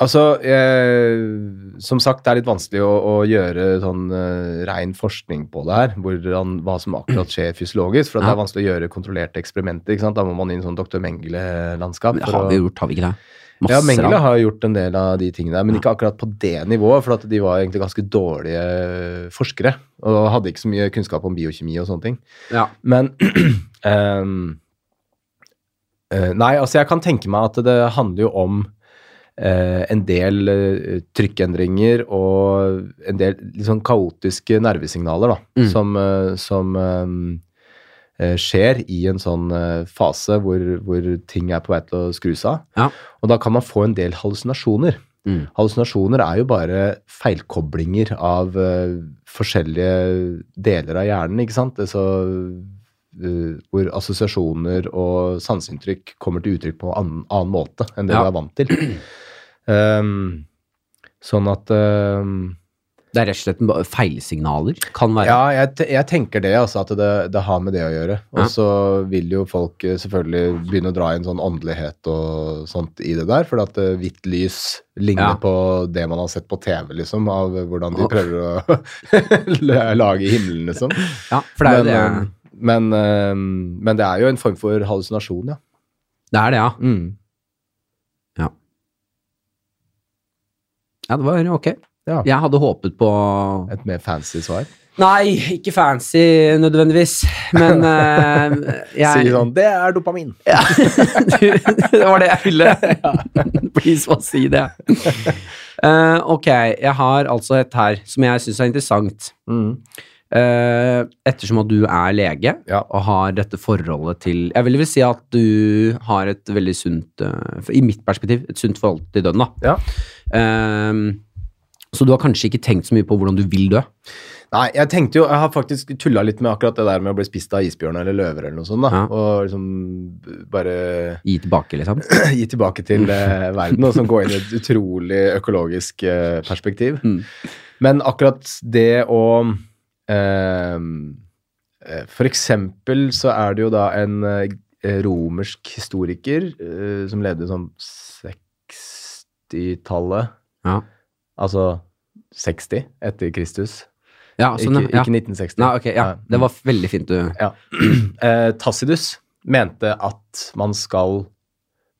altså, 0.00 0.20
eh, 0.40 1.63
som 1.82 2.00
sagt, 2.02 2.24
det 2.24 2.32
er 2.32 2.38
litt 2.40 2.48
vanskelig 2.48 2.82
å, 2.84 2.90
å 2.90 3.14
gjøre 3.28 3.68
sånn 3.82 4.08
uh, 4.12 4.64
rein 4.68 4.94
forskning 4.96 5.46
på 5.52 5.64
det 5.68 5.78
her, 5.78 5.94
hvordan, 6.00 6.58
hva 6.66 6.76
som 6.82 6.98
akkurat 6.98 7.30
skjer 7.30 7.56
fysiologisk, 7.58 8.12
for 8.12 8.20
Ja. 8.20 8.28
det 8.28 8.34
er 8.34 8.42
vanskelig 8.42 8.64
å 8.64 8.68
gjøre 8.72 8.90
kontrollerte 8.92 9.42
eksperimenter, 9.42 9.94
ikke 9.94 10.06
sant? 10.06 10.18
Da 10.18 10.26
må 10.26 10.36
man 10.38 10.52
inn 10.52 10.62
i 10.62 10.66
sånn 10.66 10.78
dr. 10.78 11.00
Mengele-landskap. 11.02 12.20
Har 12.28 12.50
vi 12.50 12.60
gjort, 12.60 12.78
har 12.82 12.90
vi 12.90 12.98
ikke 12.98 13.10
det? 13.10 13.40
Masse 13.62 13.76
Ja, 13.76 13.82
Mengele 13.86 14.18
har 14.18 14.36
gjort 14.40 14.64
en 14.66 14.74
del 14.74 14.96
av 14.98 15.18
de 15.20 15.30
tingene 15.32 15.56
der, 15.56 15.64
men 15.64 15.78
ikke 15.78 15.92
akkurat 15.94 16.18
på 16.18 16.26
det 16.42 16.66
nivået, 16.68 17.04
for 17.06 17.14
at 17.14 17.28
de 17.30 17.40
var 17.40 17.60
egentlig 17.60 17.84
ganske 17.84 18.02
dårlige 18.02 19.30
forskere, 19.34 19.74
og 20.02 20.30
hadde 20.34 20.50
ikke 20.50 20.64
så 20.64 20.72
mye 20.72 20.90
kunnskap 20.94 21.24
om 21.24 21.36
biokjemi 21.36 21.78
og 21.80 21.88
sånne 21.88 22.02
ting. 22.02 22.18
Ja. 22.52 22.66
Men 22.82 23.14
um, 23.86 24.58
uh, 26.14 26.32
Nei, 26.34 26.54
altså 26.58 26.80
jeg 26.80 26.90
kan 26.90 27.02
tenke 27.04 27.30
meg 27.30 27.52
at 27.52 27.62
det 27.64 27.78
handler 27.94 28.26
jo 28.26 28.32
om 28.34 28.64
eh, 28.64 28.73
en 29.36 30.04
del 30.06 30.48
eh, 30.48 31.00
trykkendringer 31.16 32.04
og 32.08 32.84
en 33.08 33.16
del 33.18 33.34
litt 33.40 33.66
sånn 33.66 33.80
kaotiske 33.82 34.60
nervesignaler 34.62 35.34
da, 35.34 35.38
Mm. 35.58 35.68
som, 35.72 35.96
eh, 35.96 36.34
som 36.36 36.76
eh, 38.20 38.36
skjer 38.38 38.84
i 38.88 39.06
en 39.10 39.18
sånn 39.18 39.50
eh, 39.50 39.84
fase 39.90 40.38
hvor, 40.40 40.62
hvor 40.86 41.08
ting 41.26 41.50
er 41.50 41.60
på 41.66 41.74
vei 41.74 41.80
til 41.88 41.98
å 41.98 42.12
skru 42.14 42.34
seg 42.38 42.52
av. 42.52 42.60
Ja. 42.78 42.90
Og 43.22 43.28
da 43.32 43.38
kan 43.42 43.52
man 43.56 43.62
få 43.66 43.84
en 43.88 43.94
del 43.98 44.12
hallusinasjoner. 44.12 45.00
Mm. 45.26 45.48
Hallusinasjoner 45.56 46.20
er 46.20 46.36
jo 46.42 46.44
bare 46.44 46.80
feilkoblinger 47.08 48.12
av 48.20 48.54
uh, 48.60 49.00
forskjellige 49.24 50.42
deler 50.54 50.98
av 51.00 51.06
hjernen, 51.08 51.40
ikke 51.40 51.56
sant? 51.56 51.80
Så, 51.88 52.02
eh, 53.24 53.56
hvor 53.72 53.88
assosiasjoner 53.96 54.86
og 54.92 55.40
sanseinntrykk 55.40 56.14
kommer 56.20 56.44
til 56.44 56.58
uttrykk 56.58 56.78
på 56.82 56.90
en 56.92 56.98
annen, 57.00 57.24
annen 57.30 57.52
måte 57.54 57.86
enn 57.96 58.06
det 58.06 58.14
Ja. 58.14 58.22
du 58.22 58.28
er 58.28 58.36
vant 58.36 58.54
til. 58.54 58.68
Um, 59.70 60.44
sånn 61.24 61.46
at 61.48 61.70
um, 61.72 62.34
Det 63.14 63.22
er 63.22 63.28
rett 63.30 63.38
og 63.38 63.44
slett 63.46 63.86
feilsignaler. 63.94 64.76
Kan 64.92 65.14
være. 65.14 65.30
Ja, 65.30 65.52
jeg, 65.54 65.86
jeg 65.94 66.06
tenker 66.10 66.42
det, 66.42 66.50
altså, 66.58 66.82
at 66.82 66.90
det, 66.98 67.08
det 67.32 67.42
har 67.46 67.60
med 67.62 67.72
det 67.76 67.84
å 67.86 67.92
gjøre. 67.94 68.16
Og 68.34 68.40
Ja. 68.42 68.46
så 68.50 68.66
vil 69.08 69.30
jo 69.30 69.44
folk 69.46 69.84
eh, 69.86 69.94
selvfølgelig 70.02 70.64
begynne 70.66 70.90
å 70.90 70.96
dra 70.96 71.12
inn 71.14 71.22
sånn 71.24 71.38
åndelighet 71.40 72.10
og 72.10 72.64
sånt 72.68 72.98
i 73.06 73.14
det 73.14 73.28
der, 73.30 73.46
for 73.46 73.62
at 73.62 73.78
eh, 73.78 73.94
hvitt 74.02 74.26
lys 74.26 74.58
ligner 74.98 75.36
Ja. 75.36 75.38
på 75.40 75.54
det 75.94 76.08
man 76.10 76.18
har 76.24 76.28
sett 76.34 76.48
på 76.50 76.58
TV, 76.60 76.90
liksom, 76.98 77.30
av 77.30 77.54
hvordan 77.70 77.94
de 78.00 78.08
prøver 78.10 78.42
å 78.50 78.80
lage 80.02 80.28
himmelen, 80.34 80.66
liksom. 80.72 80.90
Ja, 81.30 81.40
for 81.54 81.64
det 81.64 81.72
er 81.72 81.78
jo 81.78 81.84
det. 81.88 81.94
men, 81.94 82.90
eh, 82.92 82.92
men, 82.92 82.92
eh, 82.98 83.34
men 83.88 83.96
det 84.02 84.04
er 84.10 84.24
jo 84.26 84.32
en 84.34 84.42
form 84.42 84.58
for 84.58 84.84
hallusinasjon, 84.90 85.54
ja. 85.54 85.60
Det 86.34 86.40
er 86.42 86.50
det, 86.50 86.58
ja. 86.66 86.70
Mm. 86.82 87.14
Ja, 91.08 91.16
det 91.18 91.24
var 91.26 91.52
ok. 91.56 91.74
Ja. 92.04 92.20
Jeg 92.26 92.36
hadde 92.36 92.60
håpet 92.60 92.96
på 93.00 93.10
Et 93.72 93.84
mer 93.88 94.00
fancy 94.04 94.42
svar. 94.44 94.66
Nei, 95.00 95.34
ikke 95.56 95.72
fancy 95.74 96.20
nødvendigvis, 96.62 97.24
men 97.56 97.80
uh, 97.82 98.52
jeg 99.00 99.24
Si 99.24 99.32
sånn 99.34 99.50
Det 99.56 99.64
er 99.66 99.94
dopamin. 99.96 100.30
Ja, 100.46 100.60
det 101.90 102.04
var 102.04 102.22
det 102.22 102.28
jeg 102.30 102.40
ville. 102.44 102.68
Please, 103.80 104.06
bare 104.06 104.22
si 104.22 104.44
det. 104.52 104.62
Uh, 105.82 106.20
ok, 106.36 106.46
jeg 106.78 106.94
har 107.00 107.26
altså 107.32 107.58
et 107.64 107.74
her 107.74 107.98
som 108.06 108.28
jeg 108.28 108.44
syns 108.44 108.60
er 108.62 108.70
interessant. 108.70 109.32
Mm. 109.50 109.72
Uh, 110.34 111.02
ettersom 111.26 111.60
at 111.64 111.68
du 111.70 111.80
er 111.84 112.14
lege 112.14 112.54
Ja. 112.70 112.80
og 112.88 113.04
har 113.06 113.34
dette 113.36 113.58
forholdet 113.60 114.22
til 114.24 114.48
Jeg 114.50 114.66
vil 114.66 114.78
vel 114.80 114.88
si 114.88 115.02
at 115.04 115.20
du 115.30 115.94
har 116.08 116.30
et 116.32 116.50
veldig 116.50 116.74
sunt 116.74 117.22
I 117.70 117.82
mitt 117.84 118.00
perspektiv, 118.06 118.46
et 118.50 118.58
sunt 118.58 118.80
forhold 118.80 119.04
til 119.14 119.26
døden, 119.26 119.42
da. 119.44 119.74
Ja. 119.74 119.76
Eh, 120.32 120.92
så 121.94 122.06
du 122.06 122.14
har 122.14 122.22
kanskje 122.22 122.50
ikke 122.50 122.62
tenkt 122.64 122.88
så 122.88 122.96
mye 122.96 123.06
på 123.06 123.18
hvordan 123.18 123.36
du 123.38 123.44
vil 123.50 123.68
dø? 123.72 123.82
Nei, 124.54 124.68
jeg 124.76 124.90
tenkte 124.92 125.18
jo 125.18 125.24
Jeg 125.26 125.40
har 125.42 125.50
faktisk 125.54 125.88
tulla 125.98 126.22
litt 126.22 126.40
med 126.44 126.52
akkurat 126.52 126.76
det 126.78 126.86
der 126.86 127.02
med 127.02 127.14
å 127.14 127.18
bli 127.18 127.26
spist 127.26 127.54
av 127.56 127.64
isbjørn 127.66 127.98
eller 128.00 128.14
løver 128.14 128.46
eller 128.46 128.58
noe 128.58 128.68
sånt, 128.68 128.84
da. 128.86 128.90
Ja. 128.94 129.02
Og 129.08 129.48
liksom 129.48 129.64
bare 130.52 130.76
Gi 131.26 131.38
tilbake, 131.42 131.80
liksom? 131.80 132.02
gi 132.38 132.46
tilbake 132.50 132.84
til 132.86 133.08
eh, 133.10 133.50
verden, 133.58 133.88
og 133.88 133.96
sånn 133.96 134.10
gå 134.10 134.22
inn 134.22 134.34
i 134.34 134.38
et 134.38 134.54
utrolig 134.60 135.22
økologisk 135.34 136.06
eh, 136.06 136.38
perspektiv. 136.46 137.00
Mm. 137.02 137.18
Men 137.84 138.04
akkurat 138.06 138.46
det 138.62 139.04
å 139.10 139.24
eh, 139.42 140.78
eh, 140.78 142.04
For 142.14 142.30
eksempel 142.30 143.08
så 143.16 143.32
er 143.34 143.56
det 143.56 143.66
jo 143.66 143.72
da 143.74 143.88
en 143.98 144.20
eh, 144.28 145.00
romersk 145.04 145.74
historiker 145.80 146.52
eh, 146.52 147.04
som 147.10 147.24
levde 147.24 147.50
sånn 147.50 147.70
60-tallet, 149.54 150.28
Ja. 150.64 150.80
altså 151.38 151.80
60 152.34 152.84
etter 153.02 153.30
Kristus. 153.30 153.84
Ja, 154.38 154.56
sånn, 154.58 154.80
ikke, 154.82 154.90
ja. 154.90 155.02
ikke 155.04 155.14
1960. 155.14 155.60
Nei, 155.62 155.76
ok, 155.78 155.84
ja. 155.94 156.06
Det 156.28 156.40
var 156.42 156.50
veldig 156.66 156.90
fint 156.90 157.08
du 157.08 157.18
Ja. 157.40 157.52
Eh, 158.24 158.50
Tassidus 158.58 159.18
mente 159.44 159.92
at 160.00 160.50
man 160.56 160.74
skal, 160.74 161.26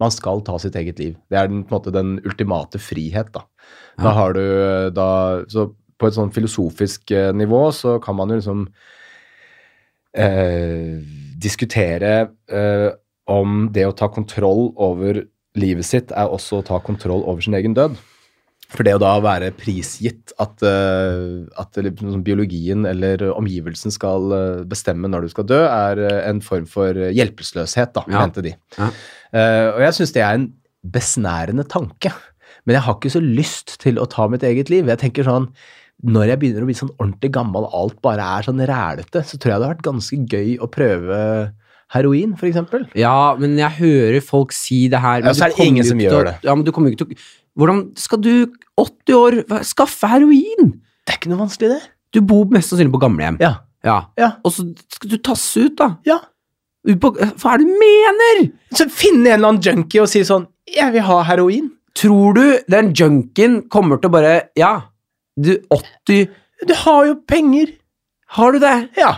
man 0.00 0.10
skal 0.10 0.42
ta 0.42 0.58
sitt 0.58 0.74
eget 0.74 0.98
liv. 0.98 1.14
Det 1.30 1.38
er 1.38 1.48
den, 1.48 1.62
på 1.64 1.74
en 1.74 1.78
måte 1.78 1.92
den 1.94 2.16
ultimate 2.24 2.78
frihet, 2.78 3.30
da. 3.34 3.44
Da 4.00 4.10
har 4.16 4.32
du 4.34 4.90
da 4.90 5.44
Så 5.46 5.68
på 5.98 6.08
et 6.08 6.16
sånn 6.16 6.32
filosofisk 6.34 7.12
eh, 7.14 7.30
nivå 7.32 7.68
så 7.70 8.00
kan 8.02 8.16
man 8.18 8.32
jo 8.32 8.40
liksom 8.40 8.64
eh, 10.18 10.98
diskutere 11.38 12.14
eh, 12.50 12.88
om 13.30 13.68
det 13.72 13.86
å 13.86 13.94
ta 13.96 14.08
kontroll 14.12 14.72
over 14.74 15.22
livet 15.58 15.86
sitt 15.86 16.12
er 16.14 16.32
også 16.32 16.60
å 16.60 16.66
ta 16.66 16.80
kontroll 16.82 17.22
over 17.24 17.44
sin 17.44 17.54
egen 17.54 17.76
død. 17.76 17.96
For 18.74 18.86
det 18.86 18.94
å 18.96 19.02
da 19.02 19.12
være 19.22 19.52
prisgitt 19.54 20.32
at, 20.40 20.62
eh, 20.66 21.44
at 21.60 21.76
liksom 21.78 22.24
biologien 22.26 22.86
eller 22.88 23.22
omgivelsen 23.34 23.92
skal 23.94 24.32
eh, 24.34 24.64
bestemme 24.66 25.10
når 25.10 25.26
du 25.26 25.34
skal 25.34 25.46
dø, 25.46 25.60
er 25.68 26.00
eh, 26.02 26.20
en 26.30 26.40
form 26.42 26.66
for 26.70 26.96
hjelpeløshet, 26.96 27.92
da, 27.94 28.02
Ja. 28.08 28.24
mente 28.24 28.42
de. 28.42 28.54
Ja. 28.78 28.90
Uh, 29.34 29.68
og 29.74 29.80
jeg 29.82 29.94
syns 29.96 30.12
det 30.14 30.22
er 30.22 30.36
en 30.38 30.48
besnærende 30.94 31.64
tanke. 31.66 32.12
Men 32.64 32.76
jeg 32.76 32.84
har 32.86 32.94
ikke 32.96 33.14
så 33.14 33.22
lyst 33.22 33.78
til 33.82 33.98
å 33.98 34.08
ta 34.10 34.28
mitt 34.30 34.44
eget 34.46 34.70
liv. 34.70 34.86
Jeg 34.86 35.02
tenker 35.02 35.26
sånn, 35.26 35.50
Når 36.04 36.26
jeg 36.26 36.38
begynner 36.40 36.64
å 36.64 36.66
bli 36.66 36.74
sånn 36.74 36.90
ordentlig 36.98 37.30
gammel 37.32 37.68
alt 37.72 38.00
bare 38.02 38.20
er 38.20 38.42
sånn 38.42 38.58
rælete, 38.58 39.22
så 39.24 39.38
tror 39.38 39.52
jeg 39.52 39.60
det 39.60 39.66
har 39.68 39.74
vært 39.76 39.86
ganske 39.86 40.16
gøy 40.26 40.58
å 40.58 40.66
prøve 40.68 41.18
heroin, 41.94 42.34
f.eks. 42.38 42.58
Ja, 42.98 43.34
men 43.40 43.56
jeg 43.60 43.70
hører 43.78 44.20
folk 44.24 44.52
si 44.56 44.84
det 44.92 45.00
her. 45.00 45.22
men 45.22 45.30
Ja, 45.30 45.34
så 45.38 45.46
er 45.48 45.54
det 45.56 45.66
ingen 45.66 45.86
som 45.86 45.98
gjør 46.02 46.24
det. 46.28 46.34
å-. 46.40 46.46
Ja, 46.48 46.54
men 46.58 46.64
du 46.66 46.72
kommer 46.74 46.90
jo 46.90 46.96
ikke 46.98 47.06
til 47.06 47.16
å 47.16 47.24
Hvordan 47.54 47.80
skal 48.02 48.18
du, 48.18 48.32
80 48.82 49.14
år, 49.14 49.34
skaffe 49.62 50.08
heroin? 50.10 50.72
Det 51.06 51.12
er 51.14 51.18
ikke 51.20 51.30
noe 51.30 51.44
vanskelig, 51.44 51.68
det. 51.76 51.82
Du 52.16 52.18
bor 52.26 52.48
mest 52.50 52.72
sannsynlig 52.72 52.90
på 52.96 52.98
gamlehjem. 53.04 53.36
Ja. 53.42 53.52
Ja. 53.86 53.98
Ja. 54.18 54.32
Og 54.42 54.50
så 54.56 54.64
skal 54.90 55.12
du 55.12 55.18
tasse 55.22 55.68
ut, 55.68 55.76
da. 55.78 55.92
ja. 56.08 56.18
Hva 56.84 57.54
er 57.54 57.62
det 57.62 57.64
du 57.64 57.78
mener? 57.80 58.40
Så 58.76 58.84
finne 58.92 59.30
en 59.30 59.38
eller 59.38 59.48
annen 59.54 59.62
junkie 59.64 60.02
og 60.02 60.08
si 60.12 60.20
sånn 60.28 60.42
Jeg 60.68 60.92
vil 60.92 61.06
ha 61.06 61.22
heroin. 61.24 61.70
Tror 61.96 62.34
du 62.36 62.42
den 62.68 62.90
junkien 62.92 63.62
kommer 63.72 63.96
til 64.02 64.10
å 64.10 64.12
bare 64.18 64.32
Ja, 64.58 64.72
du 65.40 65.54
80 65.72 66.26
Du 66.68 66.74
har 66.82 67.06
jo 67.08 67.14
penger. 67.24 67.72
Har 68.36 68.52
du 68.52 68.58
det? 68.60 68.74
Ja. 69.00 69.14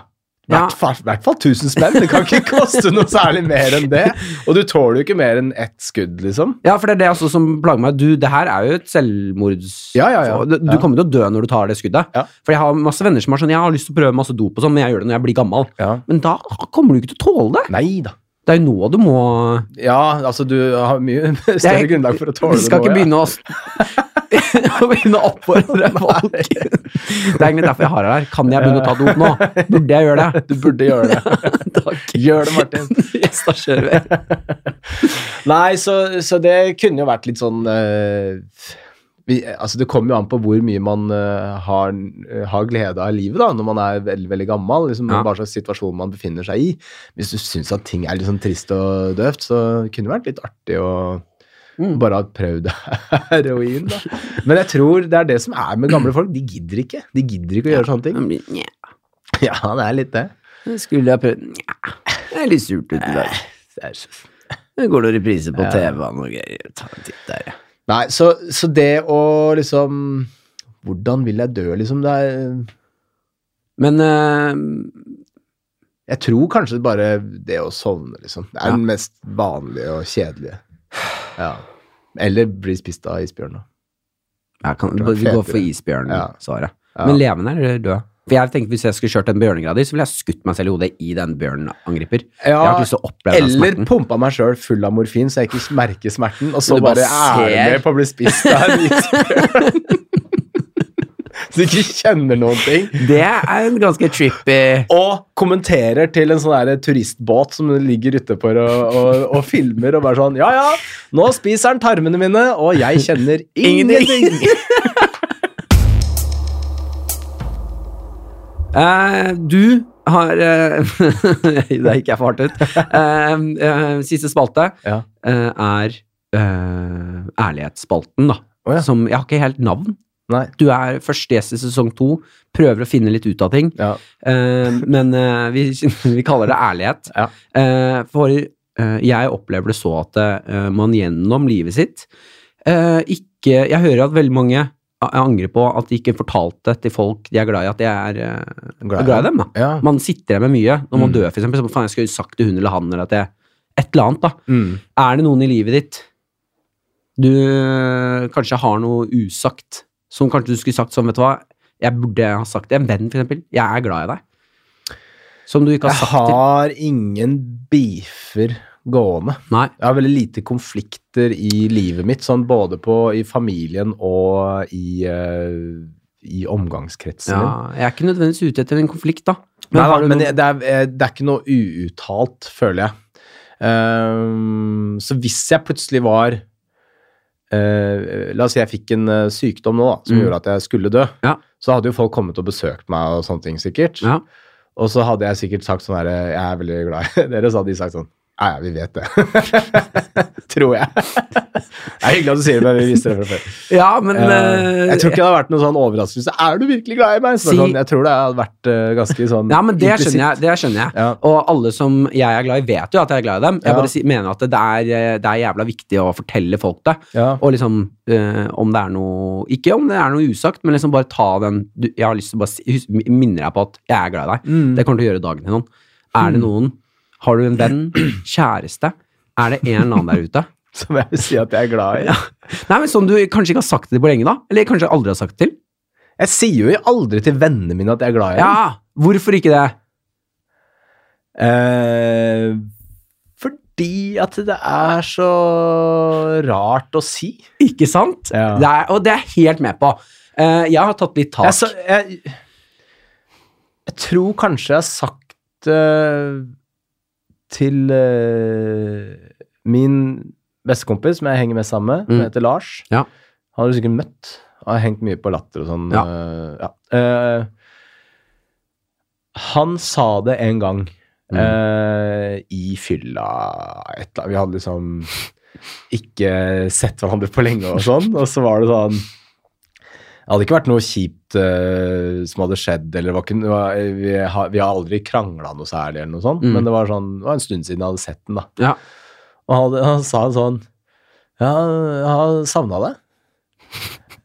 I 0.47 0.55
Ja. 0.55 0.67
hvert 0.71 1.01
hvert 1.03 1.25
fall 1.27 1.35
1000 1.35 1.71
spenn. 1.73 1.97
Det 1.99 2.09
kan 2.09 2.23
ikke 2.23 2.45
koste 2.53 2.93
noe 2.95 3.03
særlig 3.11 3.41
mer 3.49 3.75
enn 3.75 3.89
det. 3.91 4.05
Og 4.47 4.55
du 4.55 4.63
tåler 4.63 5.01
jo 5.01 5.05
ikke 5.07 5.17
mer 5.19 5.41
enn 5.41 5.49
ett 5.59 5.75
skudd, 5.83 6.21
liksom. 6.23 6.53
Ja, 6.65 6.77
for 6.79 6.87
det 6.87 6.95
er 6.95 7.01
det 7.03 7.09
også 7.17 7.29
som 7.33 7.49
plager 7.65 7.83
meg. 7.83 7.97
Du, 7.99 8.15
det 8.17 8.31
her 8.31 8.47
er 8.47 8.69
jo 8.69 8.77
et 8.79 8.87
selvmords... 8.93 9.73
Ja, 9.99 10.07
ja, 10.15 10.23
ja. 10.29 10.37
Du, 10.47 10.55
du 10.63 10.77
kommer 10.79 11.01
til 11.01 11.07
å 11.07 11.11
dø 11.17 11.25
når 11.35 11.49
du 11.49 11.51
tar 11.51 11.67
det 11.67 11.77
skuddet. 11.81 12.13
Ja. 12.15 12.23
For 12.47 12.55
jeg 12.55 12.61
har 12.63 12.79
masse 12.79 13.03
venner 13.03 13.21
som 13.25 13.35
har 13.35 13.43
sånn 13.43 13.51
Jeg 13.57 13.59
har 13.65 13.75
lyst 13.75 13.91
til 13.91 13.97
å 13.97 13.99
prøve 13.99 14.15
masse 14.23 14.37
dop 14.39 14.55
og 14.55 14.63
sånn, 14.63 14.77
men 14.77 14.85
jeg 14.87 14.95
gjør 14.95 15.03
det 15.03 15.11
når 15.11 15.19
jeg 15.19 15.25
blir 15.27 15.39
gammel. 15.43 15.67
Ja. 15.83 15.91
Men 16.07 16.23
da 16.23 16.37
kommer 16.71 16.95
du 16.95 17.03
ikke 17.03 17.17
til 17.17 17.19
å 17.19 17.25
tåle 17.27 17.53
det. 17.59 17.67
Nei 17.75 18.01
da. 18.07 18.15
Det 18.47 18.55
er 18.55 18.61
jo 18.61 18.69
nå 18.71 18.89
du 18.95 18.99
må 19.03 19.17
Ja, 19.83 19.99
altså, 20.23 20.45
du 20.47 20.55
har 20.79 21.01
mye 21.03 21.33
større 21.43 21.81
Jeg- 21.81 21.89
grunnlag 21.91 22.15
for 22.23 22.31
å 22.31 22.35
tåle 22.39 22.55
det 22.55 22.63
Vi 22.63 22.67
skal 22.71 22.79
ikke 22.85 22.93
nå. 22.95 22.99
begynne 23.01 23.19
å 23.19 23.27
å 24.83 24.89
begynne 24.91 25.21
å 25.21 25.33
oppfordre 25.33 25.91
folk. 25.97 26.55
Det 27.37 27.41
er 27.41 27.49
egentlig 27.49 27.67
derfor 27.67 27.87
jeg 27.87 27.93
har 27.93 28.07
deg 28.07 28.15
her. 28.15 28.29
Kan 28.33 28.53
jeg 28.53 28.65
begynne 28.65 28.81
å 28.81 28.87
ta 28.87 28.95
dop 28.99 29.21
nå? 29.21 29.31
Burde 29.69 29.99
jeg 29.99 30.09
gjøre 30.09 30.25
det? 30.25 30.43
Du 30.49 30.55
burde 30.63 30.89
gjøre 30.89 31.11
det. 31.13 31.37
Takk. 31.77 32.17
Gjør 32.17 32.49
det, 32.49 32.57
Martin. 32.57 32.89
Yes, 33.21 33.43
da 33.47 33.55
kjører 33.57 33.87
vi. 33.93 35.13
Nei, 35.51 35.71
så, 35.81 35.97
så 36.25 36.41
det 36.43 36.57
kunne 36.81 37.03
jo 37.03 37.09
vært 37.09 37.29
litt 37.29 37.41
sånn 37.41 37.63
uh, 37.67 38.39
vi, 39.27 39.41
altså 39.43 39.81
Det 39.81 39.89
kommer 39.91 40.13
jo 40.13 40.19
an 40.21 40.29
på 40.31 40.39
hvor 40.43 40.61
mye 40.63 40.83
man 40.83 41.09
uh, 41.11 41.59
har, 41.67 41.95
har 42.53 42.69
glede 42.71 43.03
av 43.03 43.11
i 43.11 43.19
livet 43.19 43.43
da, 43.43 43.51
når 43.59 43.67
man 43.73 43.81
er 43.83 44.05
veldig 44.07 44.31
veldig 44.33 44.49
gammel. 44.53 44.91
liksom 44.93 45.11
Ja. 45.11 45.23
Hva 45.27 45.35
slags 45.39 45.55
situasjon 45.59 45.97
man 45.99 46.15
befinner 46.15 46.47
seg 46.47 46.63
i. 46.63 46.69
Hvis 47.19 47.35
du 47.35 47.41
syns 47.43 47.75
at 47.75 47.87
ting 47.89 48.07
er 48.07 48.19
litt 48.19 48.31
sånn 48.31 48.43
trist 48.43 48.71
og 48.75 49.17
døvt, 49.19 49.49
så 49.49 49.59
kunne 49.91 50.07
det 50.07 50.15
vært 50.15 50.31
litt 50.31 50.45
artig 50.47 50.79
å 50.83 50.93
Mm. 51.79 51.99
bare 52.01 52.17
ha 52.21 52.25
prøvd 52.33 52.71
heroin. 53.31 53.89
da. 53.91 53.99
Men 54.47 54.57
jeg 54.63 54.69
tror 54.73 55.05
det 55.11 55.19
er 55.19 55.27
det 55.29 55.41
som 55.45 55.53
er 55.61 55.77
med 55.83 55.91
gamle 55.93 56.13
folk. 56.17 56.31
De 56.33 56.41
gidder 56.41 56.81
ikke. 56.85 57.03
De 57.15 57.23
gidder 57.23 57.59
ikke 57.61 57.69
å 57.73 57.75
gjøre 57.77 57.91
sånne 57.91 58.07
ting. 58.07 58.41
Ja, 58.57 58.71
Ja, 59.43 59.59
det 59.77 59.85
er 59.89 59.97
litt 59.99 60.13
det. 60.15 60.25
Skulle 60.81 61.13
jeg 61.13 61.21
prøvd 61.23 61.43
Nja, 61.51 61.77
det 62.33 62.41
er 62.43 62.49
litt 62.51 62.63
surt 62.65 62.89
uti 62.97 63.13
der. 63.19 63.37
det 63.77 63.85
er 63.91 63.93
så... 63.99 64.09
Det 64.77 64.87
går 64.93 65.05
noen 65.07 65.15
repriser 65.17 65.55
på 65.57 65.63
Ja. 65.65 65.71
TV 65.73 66.01
og 66.07 66.25
greier. 66.33 66.73
Ta 66.77 66.89
en 66.93 67.05
titt 67.07 67.23
der, 67.29 67.45
ja. 67.51 67.55
Nei, 67.93 68.01
så, 68.11 68.33
så 68.51 68.67
det 68.75 69.03
å 69.07 69.21
liksom 69.57 70.01
Hvordan 70.87 71.23
vil 71.27 71.39
jeg 71.45 71.53
dø, 71.55 71.69
liksom? 71.79 72.01
Det 72.05 72.11
er 72.11 72.35
Men 73.85 74.01
uh, 74.03 74.53
Jeg 76.11 76.21
tror 76.27 76.49
kanskje 76.53 76.81
bare 76.83 77.07
det 77.23 77.59
å 77.63 77.71
sovne, 77.75 78.19
liksom. 78.23 78.47
Det 78.53 78.61
er 78.63 78.71
Ja. 78.73 78.77
den 78.77 78.87
mest 78.91 79.13
vanlige 79.39 79.95
og 80.01 80.05
kjedelige. 80.07 80.59
Ja. 81.39 81.53
Eller 82.19 82.47
bli 82.49 82.77
spist 82.79 83.07
av 83.07 83.23
isbjørn. 83.25 83.59
da. 83.59 83.65
Jeg 84.65 84.79
kan, 84.81 84.97
vi 84.97 85.25
går 85.29 85.45
for 85.45 85.61
isbjørn-svaret. 85.61 86.77
Ja. 86.97 87.07
Men 87.07 87.19
levende 87.21 87.53
eller 87.57 87.81
død? 87.85 88.05
For 88.27 88.35
jeg 88.35 88.51
tenkte 88.51 88.73
Hvis 88.73 88.83
jeg 88.83 88.95
skulle 88.97 89.13
kjørt 89.13 89.29
en 89.31 89.39
bjørnegrader, 89.39 89.85
så 89.87 89.95
ville 89.95 90.03
jeg 90.03 90.19
skutt 90.19 90.41
meg 90.49 90.57
selv 90.59 90.73
i 90.73 90.73
hodet 90.75 90.89
i 90.99 91.13
den 91.15 91.37
å 92.99 93.03
oppleve 93.07 93.37
den 93.37 93.53
eller 93.53 93.87
pumpa 93.87 94.19
meg 94.19 94.35
sjøl 94.35 94.57
full 94.59 94.83
av 94.89 94.97
morfin, 94.97 95.31
så 95.31 95.45
jeg 95.45 95.53
ikke 95.53 95.77
merker 95.79 96.11
smerten, 96.11 96.51
og 96.57 96.65
så 96.65 96.81
bare 96.83 97.05
bare 97.05 97.53
er 97.53 97.71
med 97.77 97.85
på 97.85 97.93
å 97.93 97.99
bli 98.01 98.09
spist 98.09 98.49
av 98.51 98.67
en 98.67 98.83
isbjørn. 98.89 100.16
Du 101.57 101.63
ikke 101.65 101.83
kjenner 101.89 102.39
noen 102.39 102.59
ting. 102.63 102.87
Det 103.09 103.21
er 103.25 103.67
en 103.67 103.79
ganske 103.81 104.09
trippy 104.13 104.59
Og 104.93 105.25
kommenterer 105.39 106.11
til 106.13 106.33
en 106.35 106.41
sånn 106.43 106.73
turistbåt 106.85 107.57
som 107.57 107.71
ligger 107.83 108.19
ute 108.21 108.37
på 108.41 108.53
og, 108.53 108.59
og, 108.61 109.25
og 109.39 109.43
filmer 109.47 109.97
og 109.99 110.05
bare 110.07 110.19
sånn 110.21 110.39
Ja, 110.41 110.51
ja, 110.55 110.69
nå 111.17 111.29
spiser 111.37 111.73
han 111.73 111.83
tarmene 111.83 112.19
mine, 112.21 112.45
og 112.61 112.77
jeg 112.79 113.03
kjenner 113.07 113.43
ingenting. 113.57 114.25
uh, 118.77 119.33
du 119.53 119.85
har 120.07 120.39
uh, 120.39 120.97
Det 121.43 121.97
gikk 121.99 122.09
jeg 122.13 122.19
for 122.21 122.27
hardt 122.31 122.41
ut. 122.47 122.55
Uh, 122.93 124.01
siste 124.07 124.29
spalte 124.33 124.71
Ja. 124.87 125.03
er 125.27 126.03
ærlighetsspalten, 126.37 128.29
da. 128.29 128.37
Oh, 128.67 128.75
ja. 128.75 128.83
Som 128.85 129.07
Jeg 129.09 129.17
har 129.17 129.25
ikke 129.25 129.41
helt 129.41 129.63
navn. 129.63 129.95
Nei. 130.33 130.43
Du 130.59 130.67
er 130.75 130.99
først 131.05 131.31
gjest 131.31 131.55
i 131.55 131.59
sesong 131.61 131.93
to, 131.95 132.17
prøver 132.57 132.83
å 132.83 132.89
finne 132.89 133.13
litt 133.15 133.27
ut 133.29 133.43
av 133.47 133.53
ting. 133.53 133.69
Ja. 133.79 133.93
Uh, 134.27 134.81
men 134.91 135.13
uh, 135.15 135.49
vi, 135.55 135.69
vi 136.17 136.25
kaller 136.27 136.51
det 136.51 136.57
ærlighet. 136.59 137.13
Ja. 137.15 137.29
Uh, 137.57 138.01
for 138.11 138.33
jeg 138.77 139.31
opplever 139.33 139.71
det 139.73 139.75
så 139.79 139.89
at 140.03 140.19
man 140.77 140.93
gjennom 140.93 141.47
livet 141.49 141.73
sitt 141.73 142.03
ikke 142.69 143.55
Jeg 143.71 143.79
hører 143.81 144.03
at 144.05 144.13
veldig 144.13 144.35
mange 144.37 144.59
Jeg 144.59 145.17
angrer 145.17 145.49
på 145.49 145.63
at 145.65 145.89
de 145.89 145.97
ikke 145.97 146.13
fortalte 146.19 146.75
til 146.85 146.93
folk 146.93 147.31
de 147.33 147.41
er 147.41 147.49
glad 147.49 147.65
i, 147.65 147.71
at 147.71 147.81
de 147.81 147.87
er 147.89 148.19
glad, 148.85 149.09
i 149.09 149.25
dem. 149.31 149.41
Ja. 149.57 149.71
Man 149.81 149.97
sitter 149.97 150.35
igjen 150.37 150.45
med 150.45 150.53
mye. 150.59 150.77
Når 150.91 151.01
man 151.01 151.09
Mm. 151.09 151.15
dør, 151.17 151.31
for 151.31 151.41
eksempel, 151.41 151.73
faen, 151.73 151.89
jeg 151.89 151.95
skulle 151.95 152.13
sagt 152.19 152.37
til 152.37 152.51
hun 152.51 152.59
eller 152.61 152.75
han 152.77 152.93
eller 152.93 153.07
at 153.09 153.17
jeg 153.17 153.33
Et 153.81 153.89
eller 153.97 154.11
annet, 154.11 154.21
da. 154.29 154.31
Mm. 154.53 154.69
Er 155.07 155.17
det 155.17 155.25
noen 155.31 155.47
i 155.47 155.51
livet 155.55 155.79
ditt 155.79 156.03
du 157.17 157.33
kanskje 158.37 158.61
har 158.61 158.77
noe 158.85 159.09
usagt, 159.09 159.86
som 160.17 160.31
kanskje 160.33 160.55
du 160.55 160.61
skulle 160.61 160.77
sagt 160.79 160.97
sånn, 160.97 161.11
vet 161.11 161.19
du 161.19 161.25
hva, 161.25 161.35
jeg 161.83 161.93
burde 162.01 162.31
ha 162.39 162.47
sagt 162.49 162.71
det. 162.71 162.81
En 162.81 162.89
venn, 162.89 163.11
for 163.13 163.21
eksempel. 163.21 163.43
Jeg 163.53 163.65
er 163.65 163.85
glad 163.85 164.07
i 164.07 164.15
deg. 164.15 164.97
Som 165.47 165.67
du 165.67 165.75
ikke 165.75 165.91
har 165.91 165.95
Jeg 165.95 166.01
sagt 166.01 166.15
til. 166.17 166.31
Jeg 166.33 166.39
har 166.41 166.73
ingen 166.89 167.37
beefer 167.71 168.57
gående. 168.87 169.35
Nei. 169.53 169.67
Jeg 169.75 169.87
har 169.87 169.99
veldig 169.99 170.15
lite 170.15 170.43
konflikter 170.47 171.35
i 171.35 171.67
livet 171.71 172.07
mitt, 172.09 172.25
sånn 172.27 172.47
både 172.49 172.79
på, 172.83 172.97
i 173.19 173.23
familien 173.27 173.93
og 173.99 174.73
i, 174.75 175.05
uh, 175.11 175.85
i 176.27 176.45
omgangskretsen 176.51 177.35
Ja, 177.35 177.43
min. 177.43 177.77
jeg 177.77 177.89
er 177.89 177.95
ikke 177.95 178.09
nødvendigvis 178.09 178.43
ute 178.47 178.65
etter 178.65 178.81
en 178.81 178.91
konflikt, 178.91 179.27
da. 179.29 179.37
Men, 179.69 179.81
Nei, 179.81 179.87
da, 179.91 180.11
men 180.11 180.23
det, 180.23 180.31
det, 180.39 180.47
er, 180.47 180.61
eh, 180.63 180.85
det 180.87 181.03
er 181.03 181.15
ikke 181.15 181.27
noe 181.27 181.43
uuttalt, 181.51 182.47
føler 182.55 182.87
jeg. 182.87 183.03
Um, 183.57 184.99
så 185.03 185.17
hvis 185.19 185.41
jeg 185.51 185.65
plutselig 185.67 186.03
var 186.05 186.37
eh, 187.53 188.33
La 188.35 188.45
oss 188.45 188.53
si 188.57 188.61
jeg 188.61 188.69
fikk 188.73 188.91
en 188.97 189.09
eh, 189.09 189.29
sykdom 189.31 189.77
nå 189.77 189.87
da, 189.91 189.97
som 190.07 190.17
Mm. 190.17 190.23
gjorde 190.25 190.37
at 190.43 190.45
jeg 190.55 190.63
skulle 190.67 190.91
dø. 190.91 191.05
Ja. 191.25 191.37
Så 191.61 191.73
hadde 191.75 191.87
jo 191.91 191.93
folk 191.97 192.13
kommet 192.13 192.39
og 192.39 192.45
besøkt 192.47 192.89
meg 192.89 193.17
og 193.19 193.25
sånne 193.25 193.43
ting, 193.43 193.57
sikkert. 193.59 194.03
Ja. 194.03 194.21
Og 194.77 194.91
så 194.93 195.05
hadde 195.09 195.25
jeg 195.25 195.37
sikkert 195.41 195.65
sagt 195.65 195.83
sånn 195.87 195.97
herre 195.97 196.17
Jeg 196.35 196.43
er 196.43 196.57
veldig 196.61 196.81
glad 196.89 197.05
i 197.17 197.29
dere, 197.33 197.51
så 197.51 197.59
hadde 197.63 197.73
de 197.73 197.79
sagt 197.79 197.93
sånn 197.97 198.09
Ja, 198.37 198.47
ja, 198.53 198.57
vi 198.61 198.71
vet 198.77 198.93
det. 198.93 199.05
Tror 200.53 200.75
jeg. 200.77 200.87
Det 200.93 202.05
er 202.05 202.13
hyggelig 202.19 202.33
at 202.35 202.41
du 202.41 202.43
sier 202.45 202.61
det, 202.61 202.67
men 202.69 202.77
vi 202.83 202.89
visste 202.91 203.13
det 203.15 203.17
fra 203.23 203.29
før. 203.31 203.47
Ja, 203.73 203.87
men 204.05 204.19
øh, 204.21 204.83
jeg 204.91 204.99
tror 205.01 205.11
ikke 205.13 205.17
det 205.21 205.25
hadde 205.25 205.37
vært 205.39 205.53
noen 205.55 205.63
sånn 205.63 205.79
overraskelse. 205.81 206.35
Er 206.45 206.61
du 206.61 206.67
virkelig 206.69 206.99
glad 206.99 207.17
i 207.17 207.23
meg? 207.25 207.39
Så 207.41 207.55
Si- 207.55 207.59
sånn, 207.63 207.73
jeg 207.81 207.89
tror 207.91 208.05
det 208.07 208.13
hadde 208.13 208.39
vært 208.43 208.71
uh, 208.71 208.91
ganske 209.01 209.29
sånn 209.33 209.55
Ja, 209.55 209.63
men 209.65 209.79
det 209.81 209.89
implisitt. 209.89 210.13
skjønner 210.13 210.27
jeg. 210.29 210.43
Det 210.45 210.57
skjønner 210.63 210.83
jeg. 210.83 210.93
Ja. 211.01 211.09
Og 211.31 211.39
alle 211.55 211.73
som 211.79 211.97
jeg 212.13 212.29
er 212.43 212.47
glad 212.51 212.61
i, 212.63 212.67
vet 212.75 212.99
jo 212.99 213.03
at 213.03 213.15
jeg 213.17 213.25
er 213.25 213.27
glad 213.31 213.41
i 213.41 213.47
dem. 213.49 213.61
Jeg 213.65 213.73
Ja. 213.73 213.77
bare 213.81 213.93
si, 213.97 214.05
mener 214.13 214.31
at 214.37 214.45
det 214.45 214.61
er, 214.61 215.19
det 215.25 215.33
er 215.33 215.43
jævla 215.47 215.69
viktig 215.73 216.03
å 216.05 216.07
fortelle 216.21 216.61
folk 216.63 216.81
det. 216.91 216.97
Ja. 217.17 217.29
Og 217.41 217.57
liksom 217.57 217.81
uh, 218.13 218.45
om 218.61 218.73
det 218.77 218.85
er 218.85 218.93
noe 219.01 219.45
Ikke 219.57 219.75
om 219.81 219.89
det 219.89 219.97
er 219.97 220.13
noe 220.13 220.29
usagt, 220.29 220.61
men 220.63 220.77
liksom 220.77 220.93
bare 220.93 221.09
ta 221.09 221.31
den 221.43 221.65
du, 221.75 221.89
Jeg 221.97 222.05
har 222.07 222.15
lyst 222.21 222.35
til 222.35 222.39
å 222.39 222.45
bare 222.45 222.53
si, 222.53 222.81
minne 223.09 223.41
deg 223.41 223.53
på 223.57 223.65
at 223.71 223.81
jeg 223.89 223.97
er 223.97 224.13
glad 224.13 224.29
i 224.29 224.37
deg. 224.37 224.51
Mm. 224.53 224.75
Det 224.77 224.85
kommer 224.85 225.01
til 225.01 225.09
å 225.09 225.11
gjøre 225.15 225.25
dagen 225.25 225.45
til 225.49 225.57
noen. 225.57 225.67
Er 226.17 226.37
det 226.37 226.41
noen 226.45 226.75
Har 227.27 227.41
du 227.41 227.47
en 227.49 227.59
venn? 227.59 227.81
Kjæreste? 228.25 228.93
Er 229.37 229.53
det 229.53 229.61
en 229.65 229.83
eller 229.83 229.99
annen 230.01 230.13
der 230.13 230.27
ute? 230.29 230.45
Som 230.77 230.99
jeg 231.01 231.09
vil 231.11 231.23
si 231.25 231.39
at 231.41 231.55
jeg 231.57 231.69
er 231.69 231.73
glad 231.73 232.03
i. 232.03 232.09
Ja. 232.11 232.17
Nei, 232.71 232.81
men 232.83 232.91
Som 232.93 233.09
du 233.09 233.15
kanskje 233.33 233.55
ikke 233.55 233.63
har 233.65 233.71
sagt 233.71 233.91
det 233.91 233.97
til 233.97 234.05
på 234.05 234.11
lenge, 234.13 234.27
da? 234.29 234.37
Eller 234.53 234.69
kanskje 234.69 234.91
aldri 234.93 235.13
har 235.15 235.19
sagt 235.19 235.37
det 235.37 235.47
til? 235.47 235.57
Jeg 236.17 236.33
sier 236.33 236.71
jo 236.73 236.85
aldri 236.89 237.21
til 237.25 237.37
vennene 237.41 237.77
mine 237.77 237.93
at 237.93 238.05
jeg 238.05 238.15
er 238.15 238.17
glad 238.17 238.37
i 238.37 238.39
dem. 238.39 238.47
Ja! 238.47 238.79
Hvorfor 238.97 239.37
ikke 239.37 239.53
det? 239.53 239.67
Eh, 241.45 242.55
fordi 243.37 244.17
at 244.25 244.39
det 244.49 244.57
er 244.57 245.05
så 245.05 245.31
rart 246.47 246.97
å 246.97 247.03
si. 247.05 247.35
Ikke 247.61 247.89
sant? 247.91 248.33
Ja. 248.33 248.55
Det 248.61 248.71
er, 248.71 248.87
og 248.95 249.05
det 249.05 249.13
er 249.13 249.25
jeg 249.27 249.35
helt 249.51 249.65
med 249.67 249.77
på. 249.83 249.93
Eh, 250.37 250.65
jeg 250.73 250.81
har 250.81 250.97
tatt 250.97 251.21
litt 251.21 251.33
tak. 251.37 251.51
Jeg, 251.51 251.59
så, 251.59 251.69
jeg, 251.85 252.37
jeg 253.91 253.99
tror 254.07 254.33
kanskje 254.41 254.73
jeg 254.75 254.81
har 254.81 254.89
sagt 254.89 255.69
eh, 255.73 256.41
til 257.53 257.91
uh, 257.93 259.15
min 259.65 260.33
bestekompis, 260.67 261.19
som 261.21 261.29
jeg 261.31 261.39
henger 261.39 261.55
med 261.61 261.67
sammen 261.69 261.87
med, 261.93 262.07
som 262.09 262.17
Mm. 262.19 262.25
heter 262.27 262.43
Lars. 262.43 262.83
Ja. 262.91 263.05
Han 263.57 263.63
har 263.65 263.69
du 263.71 263.77
sikkert 263.79 263.97
møtt. 263.97 264.33
Han 264.67 264.75
har 264.75 264.83
hengt 264.83 265.03
mye 265.07 265.17
på 265.17 265.31
Latter 265.31 265.63
og 265.63 265.69
sånn. 265.71 265.87
Ja. 265.95 266.03
Uh, 266.03 266.57
ja. 266.61 266.71
Eh, 266.99 267.45
han 269.53 269.77
sa 269.79 270.21
det 270.27 270.39
en 270.41 270.59
gang 270.63 270.89
Mm. 271.33 272.45
i 272.55 272.77
fylla 272.79 273.25
et 273.99 274.11
eller 274.15 274.23
annet. 274.23 274.29
Vi 274.31 274.37
hadde 274.39 274.55
liksom 274.55 275.07
ikke 275.97 276.71
sett 276.71 277.01
hverandre 277.03 277.27
på 277.35 277.43
lenge 277.43 277.67
og 277.73 277.81
sånn, 277.83 278.13
og 278.15 278.29
så 278.31 278.43
var 278.45 278.61
det 278.63 278.69
sånn 278.71 279.01
det 280.27 280.33
hadde 280.35 280.43
ikke 280.49 280.57
vært 280.57 280.69
noe 280.73 280.83
kjipt 280.83 281.37
uh, 281.39 282.25
som 282.27 282.43
hadde 282.43 282.57
skjedd, 282.59 282.89
eller 282.99 283.15
var 283.15 283.23
ikke, 283.23 283.37
vi, 284.01 284.15
har, 284.27 284.49
vi 284.51 284.59
har 284.59 284.73
aldri 284.75 284.99
krangla 285.07 285.53
noe 285.55 285.69
særlig, 285.71 286.01
eller 286.03 286.11
noe 286.17 286.25
sånt, 286.25 286.43
Mm. 286.43 286.53
men 286.57 286.67
det 286.67 286.73
var, 286.75 286.89
sånn, 286.91 287.11
det 287.21 287.29
var 287.29 287.39
en 287.39 287.45
stund 287.45 287.69
siden 287.69 287.85
jeg 287.85 287.87
hadde 287.93 288.03
sett 288.03 288.21
den. 288.27 288.41
da. 288.41 288.45
Ja. 288.65 288.73
Og 289.47 289.55
han, 289.55 289.77
han 289.87 290.03
sa 290.03 290.25
sånn 290.35 290.57
Ja, 291.39 291.53
jeg 291.55 292.11
har 292.11 292.45
savna 292.51 292.81
det. 292.83 292.93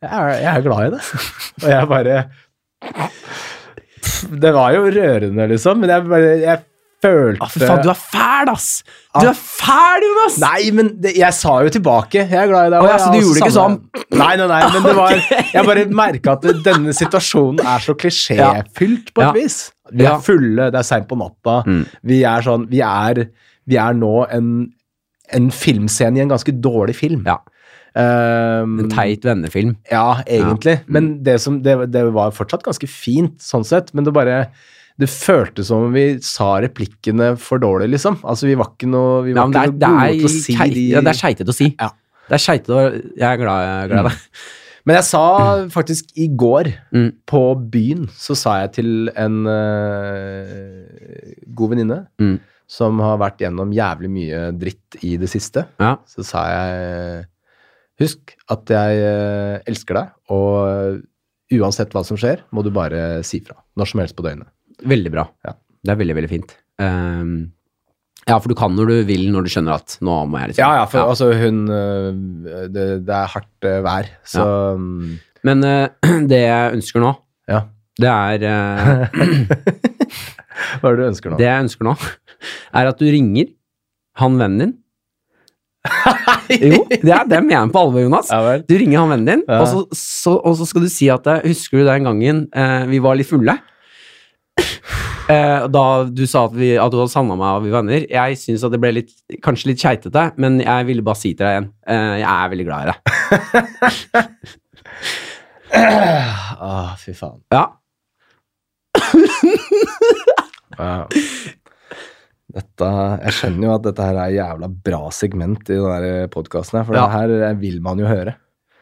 Jeg 0.02 0.10
er, 0.10 0.30
jeg 0.42 0.52
er 0.56 0.66
glad 0.66 0.88
i 0.88 0.92
det. 0.96 1.02
Og 1.62 1.70
jeg 1.70 1.90
bare 1.92 2.16
Det 4.42 4.52
var 4.56 4.74
jo 4.74 4.88
rørende, 4.90 5.48
liksom, 5.54 5.82
men 5.84 5.94
jeg 5.94 6.42
Jeg 6.42 6.64
følte 7.02 7.42
ah, 7.44 7.50
for 7.52 7.64
faen, 7.66 7.82
du 7.84 7.90
er 7.92 8.00
fæl, 8.00 8.50
ass! 8.54 8.68
Du 9.18 9.28
er 9.28 9.38
fæl, 9.38 10.06
Jonas! 10.06 10.38
Nei, 10.44 10.72
men 10.78 10.90
det, 11.04 11.14
jeg 11.20 11.34
sa 11.36 11.56
jo 11.66 11.72
tilbake. 11.74 12.24
Jeg 12.30 12.38
er 12.44 12.50
glad 12.52 12.70
i 12.70 12.74
deg. 12.74 12.78
Å, 12.80 12.86
og 12.86 12.92
ja, 12.92 12.98
så 13.02 13.12
du 13.12 13.18
gjorde 13.20 13.36
det 13.38 13.44
ikke 13.44 13.56
sånn? 13.58 13.78
Nei, 14.22 14.32
nei, 14.40 14.48
nei, 14.52 14.60
men 14.76 14.86
det 14.88 14.96
var 15.00 15.16
Jeg 15.58 15.68
bare 15.68 15.86
merka 16.02 16.36
at 16.38 16.48
denne 16.66 16.94
situasjonen 16.96 17.62
er 17.74 17.84
så 17.84 17.96
klisjéfylt 18.00 19.14
på 19.16 19.24
et 19.24 19.28
Ja. 19.28 19.32
vis. 19.36 19.60
Vi 19.92 20.06
er 20.08 20.22
fulle, 20.24 20.70
det 20.72 20.80
er 20.80 20.88
seint 20.88 21.08
på 21.10 21.18
natta. 21.20 21.58
Mm. 21.68 21.82
Vi 22.08 22.22
er 22.24 22.46
sånn 22.46 22.68
Vi 22.72 22.80
er, 22.86 23.26
vi 23.68 23.80
er 23.82 23.98
nå 23.98 24.14
en, 24.32 24.52
en 25.36 25.50
filmscene 25.52 26.22
i 26.22 26.24
en 26.24 26.32
ganske 26.32 26.54
dårlig 26.64 26.96
film. 27.02 27.26
Ja. 27.28 27.40
Um, 27.92 28.78
En 28.80 28.88
teit 28.94 29.26
vennefilm. 29.28 29.74
ja, 29.92 30.22
egentlig. 30.24 30.78
Ja. 30.80 30.86
Mm. 30.88 30.94
Men 30.96 31.10
det, 31.28 31.34
som, 31.44 31.58
det, 31.66 31.74
det 31.92 32.06
var 32.16 32.32
fortsatt 32.32 32.64
ganske 32.64 32.88
fint, 32.88 33.36
sånn 33.44 33.66
sett. 33.68 33.92
Men 33.94 34.08
det 34.08 34.14
bare 34.16 34.46
Det 35.02 35.10
føltes 35.10 35.68
som 35.72 35.88
om 35.88 35.94
vi 35.96 36.06
sa 36.26 36.52
replikkene 36.62 37.32
for 37.42 37.62
dårlig, 37.64 37.90
liksom. 37.96 38.20
Altså, 38.22 38.46
vi 38.50 38.56
var 38.60 38.72
ikke 38.76 38.90
noe 38.92 39.22
Vi 39.26 39.34
var 39.36 39.50
ja, 39.50 39.64
er, 39.66 39.72
ikke 39.74 39.90
noe 39.90 40.08
gode 40.08 40.18
til 40.22 40.30
å 40.30 40.34
si 40.38 40.56
de 40.76 40.88
ja, 40.94 41.02
det 41.02 41.14
er 41.16 41.18
skeitete 41.22 41.54
å 41.54 41.58
si. 41.58 41.70
Ja. 41.80 41.90
Det 42.30 42.38
er 42.38 42.44
skeitete 42.46 42.76
å 42.78 42.84
Jeg 42.94 43.28
er 43.32 43.40
glad, 43.42 43.64
jeg 43.66 43.78
er 43.86 43.92
glad 43.94 44.06
i 44.06 44.10
deg. 44.12 44.20
Men 44.90 44.98
jeg 44.98 45.06
sa 45.06 45.24
faktisk 45.70 46.08
i 46.18 46.26
går, 46.42 46.72
Mm. 46.92 47.10
på 47.30 47.42
byen, 47.74 48.08
så 48.18 48.34
sa 48.38 48.56
jeg 48.64 48.72
til 48.80 49.12
en 49.16 49.36
uh, 49.46 50.56
god 51.54 51.70
venninne 51.76 52.00
Mm. 52.20 52.40
som 52.68 53.00
har 53.04 53.18
vært 53.22 53.44
gjennom 53.44 53.74
jævlig 53.76 54.10
mye 54.10 54.42
dritt 54.58 54.98
i 55.04 55.18
det 55.18 55.30
siste, 55.30 55.66
Ja. 55.80 55.98
så 56.08 56.24
sa 56.26 56.46
jeg 56.50 57.26
Husk 58.02 58.32
at 58.50 58.66
jeg 58.66 59.02
uh, 59.06 59.60
elsker 59.70 59.94
deg, 59.94 60.08
og 60.34 61.04
uansett 61.54 61.92
hva 61.94 62.02
som 62.08 62.18
skjer, 62.18 62.40
må 62.52 62.64
du 62.66 62.72
bare 62.74 63.22
si 63.24 63.40
fra. 63.46 63.54
Når 63.78 63.86
som 63.92 64.00
helst 64.02 64.16
på 64.18 64.24
døgnet. 64.26 64.48
Veldig 64.88 65.12
bra. 65.14 65.26
Ja. 65.46 65.56
Det 65.82 65.94
er 65.94 66.00
veldig, 66.00 66.16
veldig 66.20 66.30
fint. 66.32 66.54
Um, 66.82 67.52
ja, 68.28 68.38
for 68.38 68.52
du 68.52 68.56
kan 68.58 68.74
når 68.78 68.90
du 68.92 68.96
vil, 69.10 69.24
når 69.34 69.46
du 69.46 69.52
skjønner 69.54 69.80
at 69.80 69.96
nå 70.06 70.16
må 70.30 70.40
jeg 70.42 70.52
liksom 70.52 70.62
Ja, 70.62 70.72
ja, 70.82 70.86
for 70.90 71.10
altså 71.10 71.32
hun 71.34 71.64
eh, 71.74 72.10
det, 72.70 72.86
det 73.08 73.16
er 73.18 73.32
hardt 73.34 73.68
eh, 73.68 73.80
vær, 73.86 74.10
så 74.30 74.46
ja. 74.46 74.76
Men 75.48 75.66
uh, 75.66 75.88
det 76.32 76.42
jeg 76.44 76.76
ønsker 76.78 77.02
nå, 77.02 77.16
ja. 77.50 77.64
det 77.98 78.12
er 78.12 78.46
uh, 78.46 79.18
Hva 80.82 80.92
er 80.92 80.94
det 80.94 81.02
du 81.02 81.08
ønsker 81.08 81.34
nå? 81.34 81.40
Det 81.42 81.48
jeg 81.50 81.66
ønsker 81.66 81.90
nå, 81.90 81.96
er 82.78 82.92
at 82.92 83.02
du 83.02 83.10
ringer 83.10 83.50
han 84.22 84.38
vennen 84.38 84.62
din, 84.62 84.78
Jo, 86.52 86.84
det 86.92 87.10
er 87.10 87.26
det 87.26 87.40
mener 87.42 87.56
jeg 87.56 87.72
på 87.74 87.82
alvor, 87.82 88.04
Jonas. 88.04 88.28
Ja. 88.30 88.58
Du 88.62 88.74
ringer 88.78 89.00
han 89.02 89.14
vennen 89.16 89.30
din, 89.32 89.44
Ja. 89.50 89.64
og, 89.64 89.70
så, 89.72 89.80
så, 89.98 90.36
og 90.38 90.60
så 90.60 90.68
skal 90.70 90.86
du 90.86 90.92
si 90.94 91.08
at 91.10 91.26
Husker 91.42 91.82
du 91.82 91.88
den 91.88 92.06
gangen 92.06 92.44
eh, 92.54 92.84
vi 92.92 93.00
var 93.02 93.18
litt 93.18 93.30
fulle? 93.32 93.56
Eh, 95.32 95.64
da 95.72 95.84
du 96.12 96.26
sa 96.28 96.42
at, 96.50 96.56
vi, 96.58 96.74
at 96.82 96.92
du 96.92 96.98
hadde 97.00 97.12
savna 97.14 97.38
meg 97.40 97.60
og 97.60 97.64
vi 97.64 97.72
venner. 97.72 98.04
Jeg 98.10 98.36
syns 98.42 98.66
at 98.68 98.74
det 98.74 98.80
ble 98.84 98.90
litt, 98.98 99.14
kanskje 99.46 99.70
litt 99.72 99.80
keitete, 99.80 100.26
men 100.42 100.58
jeg 100.60 100.88
ville 100.90 101.06
bare 101.08 101.20
si 101.22 101.32
til 101.32 101.46
deg 101.46 101.54
igjen 101.56 101.68
eh, 101.88 102.16
Jeg 102.20 102.28
er 102.34 102.52
veldig 102.52 102.66
glad 102.68 102.82
i 102.82 102.92
deg. 102.92 102.98
Ah, 105.72 106.92
fy 107.00 107.14
faen. 107.16 107.40
Ja. 107.54 107.62
Wow. 110.78 111.06
Dette, 112.52 112.88
jeg 113.24 113.34
skjønner 113.38 113.68
jo 113.70 113.74
at 113.78 113.86
dette 113.86 114.04
her 114.10 114.18
er 114.26 114.34
jævla 114.36 114.68
bra 114.90 115.00
segment 115.16 115.70
i 115.72 115.78
denne 115.80 116.28
podkasten 116.34 116.84
for 116.84 116.98
Ja. 116.98 117.06
det 117.08 117.16
her 117.16 117.34
eh, 117.52 117.56
vil 117.62 117.80
man 117.86 118.02
jo 118.04 118.10
høre. 118.10 118.36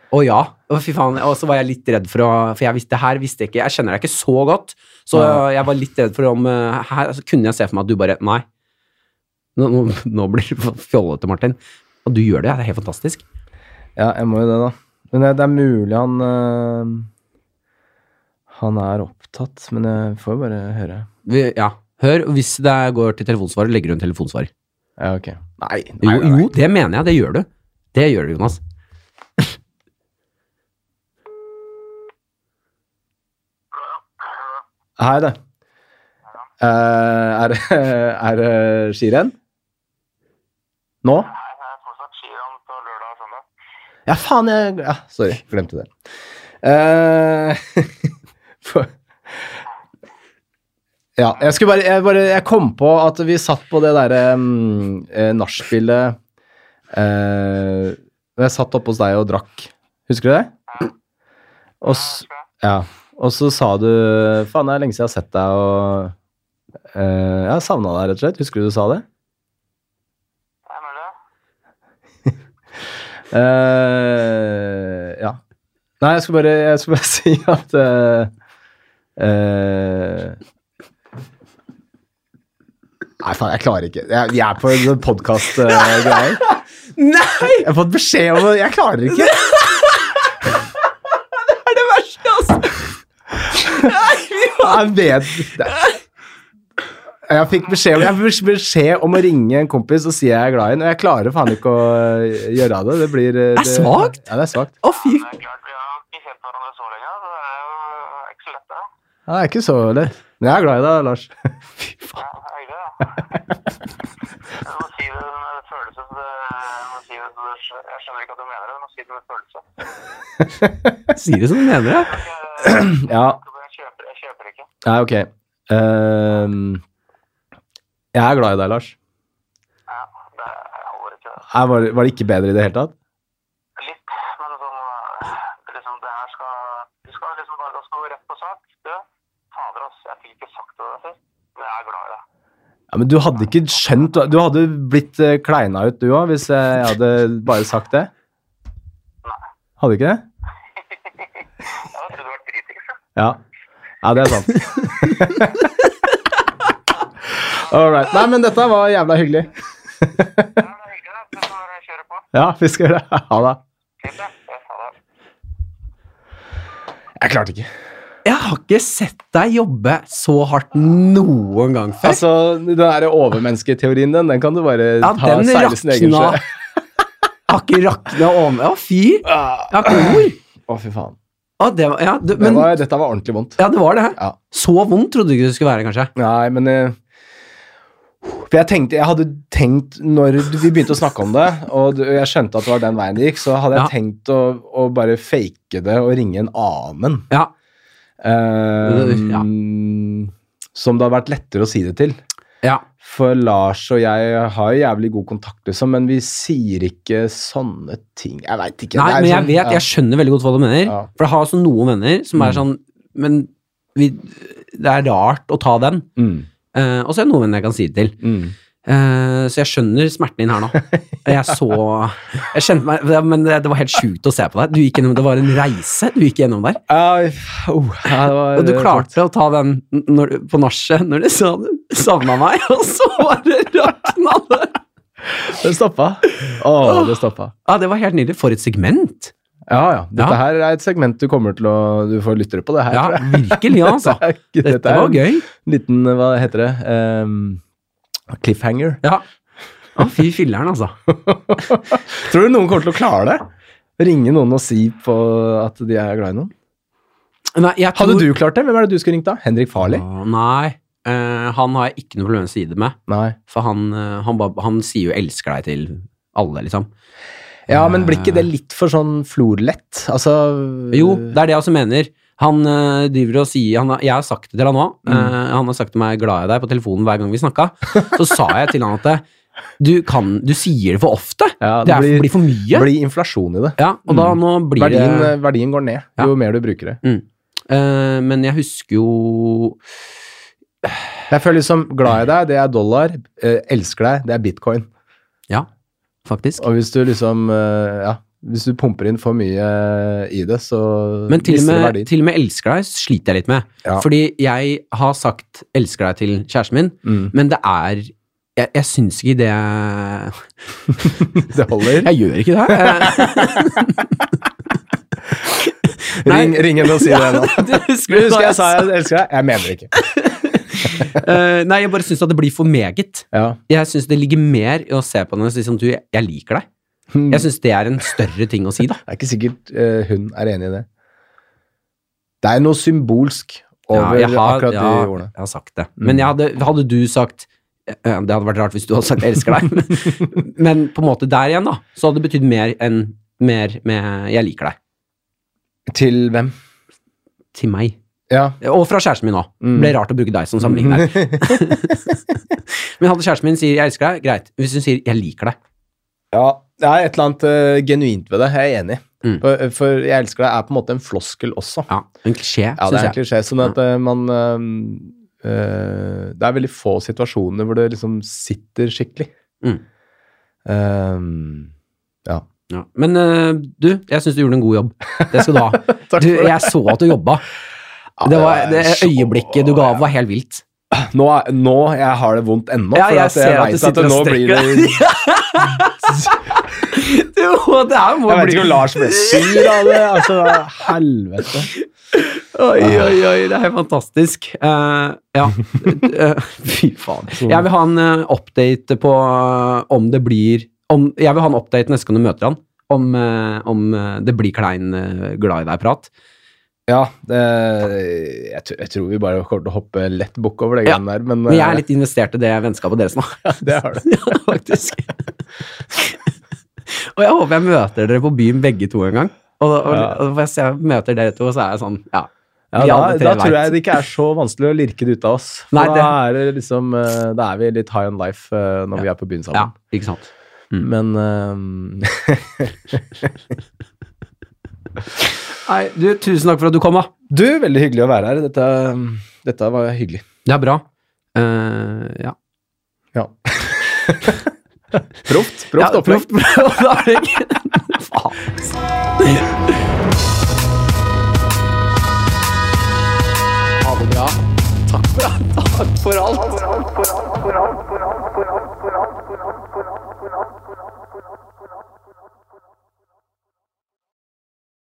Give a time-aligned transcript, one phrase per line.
[0.09, 0.39] Å ja.
[0.69, 1.19] Å, fy faen.
[1.25, 3.61] Og så var jeg litt redd for å For jeg visste, her visste jeg ikke
[3.61, 4.73] Jeg kjenner deg ikke så godt,
[5.07, 5.21] så
[5.53, 7.91] jeg var litt redd for om eh, Her altså, kunne jeg se for meg at
[7.91, 8.39] du bare Nei.
[9.59, 11.55] Nå, nå, nå blir det fjollete, Martin.
[12.07, 12.53] Og du gjør det.
[12.53, 13.25] Det er helt fantastisk.
[13.97, 14.69] Ja, jeg må jo det, da.
[15.11, 16.93] Men det, det er mulig han øh,
[18.61, 21.01] Han er opptatt, men jeg får jo bare høre.
[21.29, 21.73] Vi, ja.
[21.99, 24.53] Hør, hvis det går til telefonsvarer, legger du en telefonsvarer.
[24.99, 25.33] Ja, ok.
[25.65, 26.41] Nei, nei, nei, nei.
[26.43, 27.09] jo, det mener jeg.
[27.09, 27.41] Det gjør du.
[27.99, 28.59] Det gjør du, Jonas.
[34.99, 35.31] Hei, det.
[36.59, 36.67] Uh,
[37.39, 37.59] er det
[38.27, 38.55] er det
[38.99, 39.29] skirenn?
[41.07, 41.15] Nå?
[41.23, 43.45] Nei, det er fortsatt skirenn på lørdag og søndag.
[44.09, 45.87] Ja, faen, jeg ja, Sorry, glemte det.
[46.59, 47.55] Uh,
[48.67, 48.91] for,
[51.15, 54.21] ja, jeg skulle bare jeg, bare jeg kom på at vi satt på det derre
[54.35, 55.05] um,
[55.39, 56.19] nachspielet
[56.99, 59.69] uh, Jeg satt oppe hos deg og drakk.
[60.11, 60.91] Husker du det?
[61.87, 61.95] Og,
[62.59, 62.81] ja,
[63.19, 63.89] og så sa du
[64.47, 66.11] Faen, det er lenge siden jeg har sett deg, og
[66.95, 68.39] uh, Jeg har savna deg, rett og slett.
[68.43, 69.01] Husker du du sa det?
[70.69, 71.09] Hvem er det?
[73.29, 75.35] Eh, ja.
[76.01, 78.23] Nei, jeg skulle bare, jeg skulle bare si at uh,
[83.19, 84.07] Nei, faen, jeg klarer ikke.
[84.09, 86.39] Jeg, er på en podkast-greier.
[87.19, 87.51] Nei!
[87.59, 88.55] jeg har fått beskjed om det.
[88.63, 89.27] Jeg klarer ikke.
[93.83, 95.23] Jeg vet
[95.59, 95.69] det.
[97.29, 100.39] Jeg fikk beskjed, om- jeg fikk beskjed om å ringe en kompis og si jeg
[100.39, 101.83] er glad i ham, og jeg klarer faen ikke å
[102.57, 102.95] gjøre det.
[103.03, 104.23] Det blir Det er svakt.
[104.25, 104.73] Ja, det er svakt.
[104.81, 105.45] Å, fy lett.
[109.27, 110.15] Ja, det er ikke så lett.
[110.41, 111.23] Men jeg er glad i deg, Lars.
[111.77, 112.37] Fy faen.
[112.99, 116.01] Jeg må si det med følelse.
[117.99, 119.59] Skjønner ikke at du mener det, må si det med følelse.
[121.21, 122.01] Si det som du mener det.
[123.13, 123.27] Ja.
[123.63, 124.65] jeg, kjøper, jeg kjøper ikke.
[124.87, 125.13] Nei, ok.
[125.75, 126.79] Um,
[128.15, 128.87] jeg er glad i deg, Lars.
[129.89, 129.99] Ja,
[130.39, 131.33] det holder ikke.
[131.59, 132.93] Er, var, var det ikke bedre i det hele tatt?
[133.83, 136.55] Litt, men sånn er liksom, det her skal
[137.05, 138.61] Du skal liksom bare rett på sak.
[138.87, 138.93] Du,
[139.57, 141.15] fader, ass, jeg fikk ikke sagt det før,
[141.59, 142.23] men jeg er glad i deg.
[142.89, 146.47] Ja, Men du hadde ikke skjønt Du hadde blitt eh, kleina ut, du òg, hvis
[146.49, 147.11] jeg hadde
[147.45, 148.07] bare sagt det?
[149.27, 149.37] Nei.
[149.83, 150.19] Hadde ikke det?
[151.59, 152.89] Jeg hadde trodd du var dritings.
[153.19, 153.29] Ja.
[153.99, 154.47] Ja, det er sant.
[157.75, 158.13] All right.
[158.15, 159.43] Nei, men dette var jævla hyggelig.
[162.33, 163.19] Ja, vi skal gjøre det.
[163.29, 163.53] Ha det.
[167.19, 167.67] Jeg klarte ikke.
[168.29, 172.11] Jeg har ikke sett deg jobbe så hardt noen gang før.
[172.13, 172.31] Altså,
[172.61, 176.29] den der overmennesketeorien den, den kan du bare ja, ta seile sin egen sjø.
[177.49, 179.01] Har ikke rakna over Å, fy!
[179.25, 179.65] Ah.
[179.71, 180.35] Jeg har ikke ord.
[180.69, 181.15] Å, fy faen.
[181.59, 183.55] Å, det var, ja, det, Det var, dette var ordentlig vondt.
[183.59, 184.07] ja, det var det.
[184.15, 184.29] Ja.
[184.51, 186.05] Så vondt trodde du ikke det skulle være, kanskje.
[186.21, 186.91] Nei, men eh,
[188.49, 192.27] For jeg tenkte Jeg hadde tenkt Når vi begynte å snakke om det, og jeg
[192.31, 193.91] skjønte at det var den veien det gikk, så hadde jeg Ja.
[193.91, 194.39] tenkt å,
[194.83, 197.19] å bare fake det og ringe en annen.
[197.35, 197.45] Ja.
[198.23, 199.43] Um, Ja.
[200.79, 202.15] Som det hadde vært lettere å si det til.
[202.63, 202.79] ja.
[203.09, 207.97] For Lars og jeg har jo jævlig god kontakt, liksom, men vi sier ikke sånne
[208.19, 208.37] ting.
[208.45, 208.99] Jeg veit ikke.
[209.01, 209.69] Nei, det men jeg sånn- vet, ja.
[209.79, 210.83] jeg skjønner veldig godt hva du mener.
[210.85, 210.99] Ja.
[211.17, 212.57] For jeg har også noen venner som er Mm.
[212.59, 212.77] sånn
[213.19, 213.47] Men
[213.97, 214.09] vi,
[214.77, 216.01] det er rart å ta den.
[216.17, 216.45] Mm,
[216.77, 218.09] Uh, og så er det noen venner jeg kan si det til.
[218.21, 218.49] mm.
[218.89, 220.69] Eh, så jeg skjønner smerten din her nå.
[221.29, 221.67] Jeg så
[222.55, 224.71] Jeg kjente meg Men det, det var helt sjukt å se på deg.
[224.73, 226.79] Du gikk gjennom, det var en reise du gikk gjennom der.
[226.89, 227.29] Uh,
[227.75, 229.75] oh, ja, det var, Og du klarte å ta den
[230.09, 234.61] når, på nachet når du sa du savna meg, og så bare rakna det.
[235.61, 236.09] Det stoppa.
[236.65, 236.73] Å,
[237.05, 237.51] det stoppa.
[237.69, 238.37] Ja, det var helt nydelig.
[238.39, 239.33] For et segment.
[239.69, 240.03] Ja, ja.
[240.09, 240.37] Dette Ja.
[240.47, 241.75] her er et segment du kommer til å
[242.09, 244.15] Du får lyttere på det her, Ja, virkelig, altså.
[244.55, 245.35] Dette Dette var gøy.
[245.37, 246.69] en liten Hva heter det?
[246.89, 247.43] Ehm,
[248.45, 248.97] cliffhanger.
[249.05, 249.21] Ja.
[249.99, 250.87] Å, fy filleren, altså.
[252.31, 253.39] Tror du noen kommer til å klare det?
[254.07, 255.15] Ringe noen og si på
[255.59, 256.51] at de er glad i noen?
[257.59, 258.63] Nei, jeg Hadde du klart det?
[258.67, 259.35] Hvem er det du skulle ringt da?
[259.43, 259.99] Henrik Farley?
[259.99, 260.77] Åh, nei.
[261.09, 262.95] uh, han har jeg ikke noe problem med å si det med.
[263.11, 263.25] Nei.
[263.49, 265.83] For han, uh, han, ba, han sier jo 'elsker deg' til
[266.39, 266.87] alle, liksom.
[267.69, 270.05] Ja, men blir ikke det litt for sånn florlett?
[270.09, 270.31] Altså
[270.95, 272.07] Jo, det er det jeg også mener.
[272.39, 274.85] Han øh, driver og sier han, Jeg har sagt det til han nå.
[275.03, 275.11] Mm.
[275.15, 277.69] øh, han har sagt til meg 'glad i deg' på telefonen hver gang vi snakka.
[278.15, 279.25] Så sa jeg til han at
[279.83, 281.49] du, kan, du sier det for ofte.
[281.59, 282.69] Ja, det, det blir- blir for mye.
[282.69, 283.73] Det blir inflasjon i det.
[283.79, 286.97] ja, og da nå blir Verdien, det verdien går ned jo mer du bruker det.
[287.03, 287.19] mm.
[287.69, 289.77] Uh, Men jeg husker jo
[291.29, 293.11] Jeg føler liksom glad i deg, det er dollar.
[293.43, 294.87] Uh, elsker deg, det er bitcoin.
[295.51, 295.65] Ja,
[296.27, 296.63] faktisk.
[296.65, 299.65] Og hvis du liksom uh, Ja, hvis du pumper inn for mye
[300.31, 300.79] i det, så
[301.29, 303.61] Men til og, med, til og med 'elsker deg' sliter jeg litt med.
[303.85, 303.99] Ja.
[303.99, 307.29] Fordi jeg har sagt 'elsker deg' til kjæresten min, Mm.
[307.33, 307.95] men det er
[308.57, 309.47] Jeg, jeg syns ikke det
[311.57, 312.01] Det holder.
[312.11, 312.65] Jeg gjør ikke det.
[312.67, 312.99] her
[316.29, 317.41] Ring, ring henne og si det nå.
[317.67, 319.25] Du husker husker jeg sa jeg elsker deg?
[319.31, 319.89] Jeg mener det ikke.
[321.29, 323.15] uh, nei, jeg bare syns at det blir for meget.
[323.33, 323.45] Ja.
[323.71, 326.23] Jeg syns det ligger mer i å se på henne og si sånn Du, jeg
[326.25, 326.65] liker deg.
[327.13, 328.97] Jeg syns det er en større ting å si, da.
[329.05, 330.83] Det er ikke sikkert uh, hun er enig i det.
[332.43, 333.57] Det er noe symbolsk
[333.89, 335.31] Ja, over jeg har, akkurat ja, de ordene.
[335.33, 335.87] jeg har sagt det.
[335.97, 337.47] Men jeg hadde, hadde du sagt
[337.89, 339.69] uh, Det hadde vært rart hvis du hadde sagt elsker deg',
[340.65, 343.01] men på en måte der igjen, da, så hadde det betydd mer enn
[343.39, 346.51] mer med 'jeg liker deg' Til hvem?
[347.59, 347.95] til meg.
[348.29, 348.51] Ja.
[348.69, 349.47] Og fra kjæresten min òg.
[349.59, 349.79] Mm.
[349.81, 351.09] Ble rart å bruke deg som sammenligning der.
[353.01, 354.51] Men hadde kjæresten min sier 'jeg elsker deg', greit.
[354.55, 355.59] Hvis hun sier 'jeg liker deg',
[356.35, 356.47] ja.
[356.79, 358.51] Det er et eller annet uh, genuint ved det.
[358.55, 358.99] Jeg er enig.
[359.19, 359.39] Mm.
[359.43, 361.83] For, for 'jeg elsker deg' er på en måte en floskel også.
[361.89, 363.15] ja, en klisjé, Ja, det er en jeg.
[363.17, 363.41] klisjé.
[363.43, 363.97] Sånn at ja.
[363.99, 364.55] man uh,
[365.43, 369.27] eh, Det er veldig få situasjoner hvor det liksom sitter skikkelig.
[369.65, 369.79] Mm.
[370.69, 371.19] Eh,
[372.31, 372.39] ja.
[372.69, 372.85] Ja.
[373.01, 374.89] Men uh, du, jeg syns du gjorde en god jobb.
[375.33, 375.71] Det skal du ha.
[376.23, 377.35] Du, jeg så at du jobba.
[378.29, 380.63] Det, var, det øyeblikket du ga, var helt vilt.
[381.13, 384.23] Nå, nå jeg har det vondt ennå, Ja, for jeg jeg ser at at nå
[384.25, 384.87] blir det
[387.39, 390.01] Jo, det her må Jeg vet ikke om Lars ble sur av det.
[390.09, 390.39] Altså,
[390.89, 391.61] helvete.
[392.59, 394.49] Oi, oi, oi, det er helt fantastisk.
[394.59, 395.45] Uh, ja,
[396.25, 397.29] Eh, fy faen.
[397.39, 399.11] Jeg vil ha en eh, update på
[399.95, 402.57] om det blir om, Jeg vil ha en update neste gang du møter han,
[402.89, 403.13] om,
[403.69, 403.81] om
[404.25, 404.89] det blir klein
[405.37, 406.09] glad i deg-prat.
[406.89, 407.39] Ja, det,
[408.49, 410.95] jeg, tror- jeg tror vi bare kommer til å hoppe lett bukk over det Ja,
[410.97, 413.25] der, men, Men jeg er eh, litt investert i det vennskapet deres nå.
[413.67, 414.01] det har du.
[414.15, 414.97] ja, faktisk.
[417.15, 419.29] og jeg håper jeg møter dere på byen begge to en gang.
[419.61, 420.09] Og, og, Ja.
[420.23, 422.25] og hvis jeg møter dere to, så er jeg sånn Ja.
[422.69, 425.39] Ja, da, da tror jeg det ikke er så vanskelig å lirke det ut av
[425.39, 425.47] oss.
[425.73, 428.91] Nei, det- da, er det liksom, eh, da er vi litt high on life når
[428.93, 429.57] når vi er på byen sammen.
[429.57, 430.29] ja, ikke sant.
[430.69, 431.55] Men eh,
[435.69, 437.03] Nei, du, tusen takk for at du kom, da.
[437.29, 438.39] Du, veldig hyggelig å være her.
[438.47, 438.63] Dette,
[439.45, 440.23] dette var hyggelig.
[440.49, 440.79] Ja, bra.
[441.37, 442.33] Uh, ja.
[443.13, 443.27] Ja.
[445.29, 445.69] proft.
[445.69, 446.25] Proft ja, opplegg.
[446.25, 447.29] Proft opplegg.
[453.85, 454.25] Ha det bra.
[454.89, 455.53] Takk for, alt.
[455.53, 456.41] takk for alt.
[456.41, 458.28] Takk for alt, for alt, for alt, for alt.